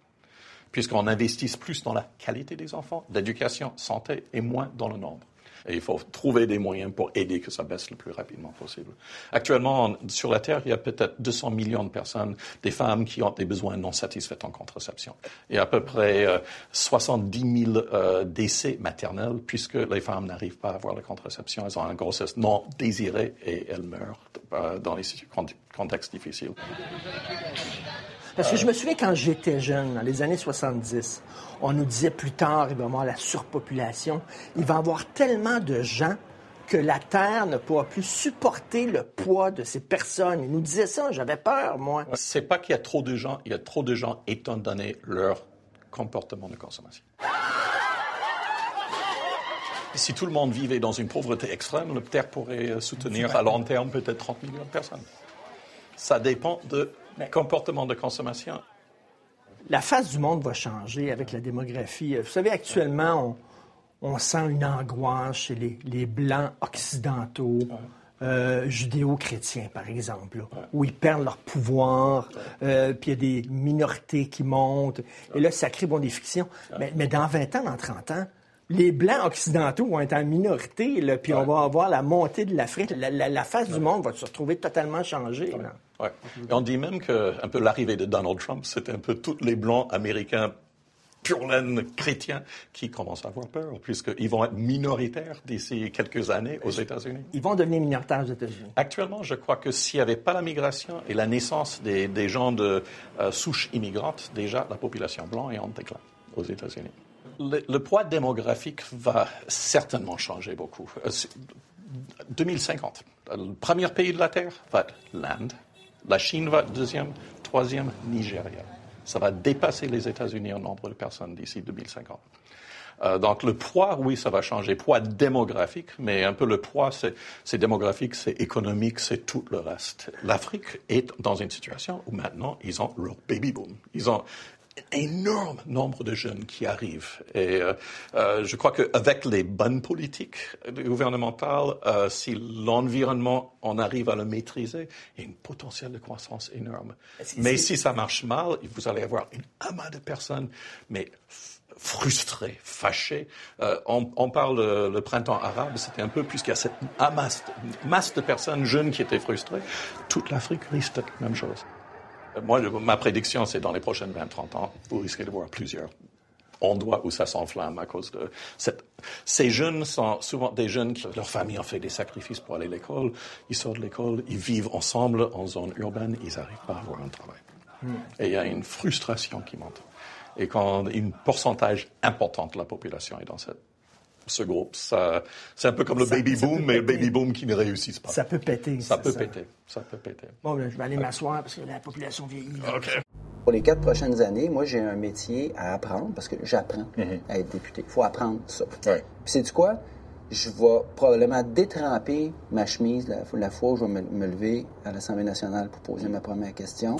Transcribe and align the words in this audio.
puisqu'on 0.72 1.06
investisse 1.06 1.56
plus 1.56 1.82
dans 1.82 1.94
la 1.94 2.08
qualité 2.18 2.56
des 2.56 2.74
enfants, 2.74 3.04
l'éducation, 3.12 3.72
santé, 3.76 4.24
et 4.32 4.40
moins 4.40 4.70
dans 4.76 4.88
le 4.88 4.96
nombre. 4.96 5.26
Et 5.68 5.74
il 5.74 5.80
faut 5.80 5.98
trouver 6.12 6.46
des 6.46 6.58
moyens 6.58 6.92
pour 6.94 7.10
aider 7.14 7.40
que 7.40 7.50
ça 7.50 7.64
baisse 7.64 7.90
le 7.90 7.96
plus 7.96 8.12
rapidement 8.12 8.52
possible. 8.58 8.92
Actuellement, 9.32 9.96
sur 10.08 10.30
la 10.30 10.40
Terre, 10.40 10.62
il 10.64 10.68
y 10.68 10.72
a 10.72 10.76
peut-être 10.76 11.20
200 11.20 11.50
millions 11.50 11.84
de 11.84 11.88
personnes, 11.88 12.36
des 12.62 12.70
femmes 12.70 13.04
qui 13.04 13.22
ont 13.22 13.30
des 13.30 13.44
besoins 13.44 13.76
non 13.76 13.92
satisfaits 13.92 14.44
en 14.44 14.50
contraception. 14.50 15.14
A 15.52 15.60
à 15.60 15.66
peu 15.66 15.82
près 15.82 16.26
euh, 16.26 16.38
70 16.72 17.64
000 17.64 17.78
euh, 17.92 18.24
décès 18.24 18.78
maternels 18.80 19.40
puisque 19.44 19.74
les 19.74 20.00
femmes 20.00 20.26
n'arrivent 20.26 20.58
pas 20.58 20.70
à 20.70 20.74
avoir 20.74 20.94
la 20.94 21.02
contraception. 21.02 21.64
Elles 21.66 21.78
ont 21.78 21.90
une 21.90 21.96
grossesse 21.96 22.36
non 22.36 22.64
désirée 22.78 23.34
et 23.44 23.66
elles 23.68 23.82
meurent 23.82 24.20
euh, 24.52 24.78
dans 24.78 24.94
les 24.94 25.02
contextes 25.74 26.12
difficiles. 26.12 26.52
Parce 28.36 28.50
que 28.50 28.58
je 28.58 28.66
me 28.66 28.74
souviens 28.74 28.94
quand 28.94 29.14
j'étais 29.14 29.60
jeune, 29.60 29.94
dans 29.94 30.02
les 30.02 30.20
années 30.20 30.36
70, 30.36 31.22
on 31.62 31.72
nous 31.72 31.86
disait 31.86 32.10
plus 32.10 32.32
tard, 32.32 32.68
il 32.70 32.76
va 32.76 32.84
y 32.84 32.86
avoir 32.86 33.06
la 33.06 33.16
surpopulation. 33.16 34.20
Il 34.56 34.64
va 34.66 34.74
y 34.74 34.76
avoir 34.76 35.06
tellement 35.06 35.58
de 35.58 35.80
gens 35.80 36.16
que 36.66 36.76
la 36.76 36.98
Terre 36.98 37.46
ne 37.46 37.56
pourra 37.56 37.84
plus 37.84 38.02
supporter 38.02 38.84
le 38.84 39.04
poids 39.04 39.50
de 39.50 39.64
ces 39.64 39.80
personnes. 39.80 40.42
Ils 40.42 40.50
nous 40.50 40.60
disaient 40.60 40.86
ça, 40.86 41.12
j'avais 41.12 41.38
peur, 41.38 41.78
moi. 41.78 42.04
C'est 42.12 42.42
pas 42.42 42.58
qu'il 42.58 42.72
y 42.72 42.78
a 42.78 42.82
trop 42.82 43.00
de 43.00 43.16
gens, 43.16 43.38
il 43.46 43.52
y 43.52 43.54
a 43.54 43.58
trop 43.58 43.82
de 43.82 43.94
gens 43.94 44.22
étant 44.26 44.58
donné 44.58 44.96
leur 45.04 45.46
comportement 45.90 46.50
de 46.50 46.56
consommation. 46.56 47.04
Si 49.94 50.12
tout 50.12 50.26
le 50.26 50.32
monde 50.32 50.52
vivait 50.52 50.78
dans 50.78 50.92
une 50.92 51.08
pauvreté 51.08 51.50
extrême, 51.50 51.94
la 51.94 52.02
Terre 52.02 52.28
pourrait 52.28 52.82
soutenir 52.82 53.34
à 53.34 53.42
long 53.42 53.62
terme 53.62 53.88
peut-être 53.88 54.18
30 54.18 54.42
millions 54.42 54.64
de 54.64 54.68
personnes. 54.68 55.00
Ça 55.96 56.20
dépend 56.20 56.60
de 56.64 56.92
comportement 57.30 57.86
de 57.86 57.94
consommation. 57.94 58.60
La 59.68 59.80
face 59.80 60.10
du 60.10 60.18
monde 60.18 60.42
va 60.42 60.52
changer 60.52 61.10
avec 61.10 61.32
la 61.32 61.40
démographie. 61.40 62.16
Vous 62.16 62.28
savez, 62.28 62.50
actuellement, 62.50 63.36
on, 64.02 64.12
on 64.12 64.18
sent 64.18 64.50
une 64.50 64.64
angoisse 64.64 65.36
chez 65.36 65.54
les, 65.54 65.78
les 65.84 66.06
Blancs 66.06 66.52
occidentaux. 66.60 67.60
Euh, 68.22 68.66
judéo-chrétiens, 68.66 69.68
par 69.74 69.90
exemple, 69.90 70.38
là, 70.38 70.44
où 70.72 70.84
ils 70.84 70.94
perdent 70.94 71.24
leur 71.24 71.36
pouvoir, 71.36 72.30
euh, 72.62 72.94
puis 72.94 73.10
il 73.10 73.14
y 73.14 73.40
a 73.40 73.42
des 73.42 73.48
minorités 73.50 74.30
qui 74.30 74.42
montent, 74.42 75.02
et 75.34 75.40
là, 75.40 75.50
ça 75.50 75.68
crée 75.68 75.86
bon, 75.86 75.98
des 75.98 76.08
fictions. 76.08 76.48
Mais, 76.78 76.94
mais, 76.96 77.08
dans 77.08 77.26
20 77.26 77.56
ans, 77.56 77.64
dans 77.64 77.76
30 77.76 78.10
ans, 78.12 78.24
les 78.70 78.90
Blancs 78.90 79.22
occidentaux 79.22 79.86
vont 79.86 80.00
être 80.00 80.14
en 80.14 80.24
minorité, 80.24 81.18
puis 81.18 81.34
on 81.34 81.44
va 81.44 81.64
avoir 81.64 81.90
la 81.90 82.00
montée 82.00 82.46
de 82.46 82.56
l'Afrique. 82.56 82.90
La, 82.96 83.10
la, 83.10 83.28
la, 83.28 83.44
face 83.44 83.68
du 83.68 83.80
monde 83.80 84.02
va 84.02 84.14
se 84.14 84.24
retrouver 84.24 84.56
totalement 84.56 85.02
changée. 85.02 85.50
Là. 85.50 85.74
Ouais. 86.00 86.12
Et 86.48 86.52
on 86.52 86.60
dit 86.60 86.78
même 86.78 87.00
que 87.00 87.34
un 87.42 87.48
peu 87.48 87.60
l'arrivée 87.60 87.96
de 87.96 88.04
Donald 88.04 88.38
Trump, 88.38 88.64
c'était 88.64 88.92
un 88.92 88.98
peu 88.98 89.14
tous 89.14 89.36
les 89.40 89.56
blancs 89.56 89.88
américains 89.92 90.52
pur 91.26 91.46
laine 91.46 91.84
chrétiens 91.96 92.42
qui 92.72 92.88
commencent 92.88 93.24
à 93.24 93.28
avoir 93.28 93.48
peur, 93.48 93.80
puisqu'ils 93.82 94.28
vont 94.28 94.44
être 94.44 94.52
minoritaires 94.52 95.40
d'ici 95.44 95.90
quelques 95.90 96.30
années 96.30 96.60
aux 96.62 96.70
États-Unis. 96.70 97.24
Ils 97.32 97.42
vont 97.42 97.56
devenir 97.56 97.80
minoritaires 97.80 98.22
aux 98.22 98.32
États-Unis. 98.32 98.70
Actuellement, 98.76 99.24
je 99.24 99.34
crois 99.34 99.56
que 99.56 99.72
s'il 99.72 99.98
n'y 99.98 100.02
avait 100.02 100.16
pas 100.16 100.32
la 100.32 100.42
migration 100.42 101.02
et 101.08 101.14
la 101.14 101.26
naissance 101.26 101.82
des, 101.82 102.06
des 102.06 102.28
gens 102.28 102.52
de 102.52 102.84
euh, 103.18 103.32
souche 103.32 103.68
immigrante, 103.72 104.30
déjà 104.34 104.66
la 104.70 104.76
population 104.76 105.26
blanche 105.26 105.54
est 105.54 105.58
en 105.58 105.68
déclin 105.68 105.98
aux 106.36 106.44
États-Unis. 106.44 106.90
Le, 107.40 107.60
le, 107.68 107.78
poids 107.80 108.04
démographique 108.04 108.82
va 108.92 109.26
certainement 109.48 110.16
changer 110.16 110.54
beaucoup. 110.54 110.88
Euh, 111.04 111.10
2050, 112.30 113.04
le 113.32 113.52
premier 113.54 113.88
pays 113.88 114.12
de 114.12 114.18
la 114.18 114.28
Terre 114.28 114.52
va 114.70 114.80
être 114.80 114.94
l'Inde, 115.12 115.52
la 116.08 116.18
Chine 116.18 116.48
va 116.48 116.62
deuxième, 116.62 117.12
troisième, 117.42 117.92
Nigeria. 118.08 118.62
Ça 119.04 119.18
va 119.18 119.30
dépasser 119.30 119.86
les 119.86 120.08
États-Unis 120.08 120.52
en 120.52 120.58
nombre 120.58 120.88
de 120.88 120.94
personnes 120.94 121.34
d'ici 121.34 121.62
2050. 121.62 122.18
Euh, 123.02 123.18
donc 123.18 123.42
le 123.42 123.54
poids, 123.54 123.98
oui, 124.00 124.16
ça 124.16 124.30
va 124.30 124.42
changer. 124.42 124.74
Poids 124.74 125.00
démographique, 125.00 125.90
mais 125.98 126.24
un 126.24 126.32
peu 126.32 126.46
le 126.46 126.60
poids, 126.60 126.90
c'est 127.44 127.58
démographique, 127.58 128.14
c'est 128.14 128.40
économique, 128.40 129.00
c'est 129.00 129.26
tout 129.26 129.44
le 129.50 129.58
reste. 129.58 130.10
L'Afrique 130.24 130.80
est 130.88 131.12
dans 131.20 131.34
une 131.34 131.50
situation 131.50 132.02
où 132.06 132.12
maintenant, 132.12 132.58
ils 132.64 132.80
ont 132.80 132.94
leur 132.96 133.16
baby 133.28 133.52
boom. 133.52 133.76
Ils 133.94 134.10
ont 134.10 134.24
énorme 134.92 135.58
nombre 135.66 136.04
de 136.04 136.14
jeunes 136.14 136.44
qui 136.44 136.66
arrivent. 136.66 137.22
Et 137.34 137.60
euh, 137.60 137.72
euh, 138.14 138.44
je 138.44 138.56
crois 138.56 138.72
qu'avec 138.72 139.24
les 139.24 139.42
bonnes 139.42 139.82
politiques 139.82 140.36
gouvernementales, 140.70 141.74
euh, 141.86 142.08
si 142.08 142.34
l'environnement, 142.34 143.56
on 143.62 143.78
arrive 143.78 144.08
à 144.08 144.16
le 144.16 144.24
maîtriser, 144.24 144.88
il 145.16 145.24
y 145.24 145.26
a 145.26 145.30
un 145.30 145.34
potentiel 145.42 145.92
de 145.92 145.98
croissance 145.98 146.50
énorme. 146.54 146.94
Mais 147.38 147.56
si 147.56 147.76
ça 147.76 147.92
marche 147.92 148.24
mal, 148.24 148.58
vous 148.74 148.88
allez 148.88 149.02
avoir 149.02 149.28
une 149.32 149.42
amas 149.60 149.90
de 149.90 149.98
personnes, 149.98 150.48
mais 150.90 151.10
frustrées, 151.76 152.58
fâchées. 152.62 153.28
Euh, 153.60 153.78
on, 153.86 154.10
on, 154.16 154.30
parle 154.30 154.56
le, 154.56 154.90
le 154.90 155.00
printemps 155.02 155.40
arabe, 155.40 155.76
c'était 155.76 156.02
un 156.02 156.08
peu 156.08 156.24
puisqu'il 156.24 156.50
y 156.50 156.52
a 156.52 156.56
cette 156.56 156.72
masse, 157.14 157.44
masse 157.84 158.14
de 158.14 158.20
personnes 158.20 158.64
jeunes 158.64 158.90
qui 158.90 159.02
étaient 159.02 159.20
frustrées. 159.20 159.60
Toute 160.08 160.30
l'Afrique 160.30 160.64
risque 160.70 160.96
la 160.96 161.02
même 161.20 161.34
chose. 161.34 161.64
Moi, 162.42 162.60
ma 162.80 162.96
prédiction, 162.96 163.46
c'est 163.46 163.60
dans 163.60 163.72
les 163.72 163.80
prochaines 163.80 164.12
20-30 164.12 164.56
ans, 164.56 164.72
vous 164.90 164.98
risquez 164.98 165.24
de 165.24 165.30
voir 165.30 165.48
plusieurs 165.48 165.88
endroits 166.60 167.04
où 167.04 167.10
ça 167.10 167.26
s'enflamme 167.26 167.78
à 167.78 167.86
cause 167.86 168.10
de 168.10 168.30
cette... 168.56 168.84
Ces 169.24 169.50
jeunes 169.50 169.84
sont 169.84 170.20
souvent 170.20 170.52
des 170.52 170.68
jeunes 170.68 170.94
qui, 170.94 171.06
leur 171.14 171.28
famille 171.28 171.58
a 171.58 171.62
fait 171.62 171.78
des 171.78 171.88
sacrifices 171.88 172.40
pour 172.40 172.56
aller 172.56 172.66
à 172.66 172.70
l'école. 172.70 173.12
Ils 173.50 173.56
sortent 173.56 173.76
de 173.76 173.82
l'école, 173.82 174.24
ils 174.28 174.38
vivent 174.38 174.68
ensemble 174.72 175.28
en 175.34 175.46
zone 175.46 175.72
urbaine, 175.76 176.16
ils 176.22 176.34
n'arrivent 176.36 176.66
pas 176.66 176.74
à 176.74 176.78
avoir 176.80 177.02
un 177.02 177.08
travail. 177.08 177.38
Et 178.18 178.26
il 178.26 178.32
y 178.32 178.36
a 178.36 178.44
une 178.44 178.62
frustration 178.62 179.40
qui 179.42 179.56
monte. 179.56 179.82
Et 180.36 180.48
quand 180.48 180.88
une 180.88 181.12
pourcentage 181.12 181.88
important 182.02 182.46
de 182.46 182.58
la 182.58 182.64
population 182.64 183.18
est 183.20 183.26
dans 183.26 183.38
cette, 183.38 183.60
ce 184.26 184.42
groupe, 184.42 184.74
ça, 184.76 185.22
c'est 185.54 185.68
un 185.68 185.72
peu 185.72 185.84
comme 185.84 185.98
le 185.98 186.06
Ça- 186.06 186.16
baby 186.16 186.36
ça 186.36 186.46
boom, 186.46 186.64
mais 186.64 186.74
le 186.76 186.82
baby 186.82 187.10
boom 187.10 187.32
qui 187.32 187.46
ne 187.46 187.54
réussit 187.54 188.00
pas. 188.00 188.10
Ça 188.10 188.24
peut 188.24 188.38
péter. 188.38 188.80
Ça 188.80 188.98
peut 188.98 189.12
péter. 189.12 189.46
Ça 189.66 189.80
peut 189.80 189.96
péter. 189.96 190.28
Bon, 190.42 190.54
ben, 190.54 190.68
je 190.70 190.76
vais 190.76 190.84
aller 190.84 190.96
m'asseoir 190.96 191.42
parce 191.42 191.54
que 191.56 191.60
la 191.62 191.78
population 191.80 192.26
vieillit. 192.26 192.60
là. 192.60 192.78
Pour 193.44 193.52
les 193.52 193.62
quatre 193.62 193.80
prochaines 193.80 194.20
années, 194.22 194.48
moi, 194.48 194.64
j'ai 194.64 194.80
un 194.80 194.96
métier 194.96 195.52
à 195.56 195.74
apprendre 195.74 196.10
parce 196.14 196.26
que 196.28 196.36
j'apprends 196.42 196.86
à 197.28 197.38
être 197.38 197.50
député. 197.52 197.84
Il 197.86 197.90
faut 197.92 198.02
apprendre 198.02 198.40
ça. 198.48 198.64
Puis, 198.66 198.90
c'est 199.24 199.42
du 199.42 199.52
quoi? 199.52 199.80
Je 200.32 200.50
vais 200.50 200.80
probablement 200.96 201.44
détremper 201.44 202.32
ma 202.50 202.66
chemise 202.66 203.06
la, 203.08 203.18
la 203.34 203.50
fois 203.50 203.72
où 203.72 203.76
je 203.76 203.84
vais 203.84 203.90
me, 203.90 204.00
me 204.02 204.26
lever 204.26 204.66
à 204.84 204.90
l'Assemblée 204.90 205.22
nationale 205.22 205.68
pour 205.68 205.80
poser 205.82 206.08
ma 206.08 206.18
première 206.20 206.52
question. 206.52 206.96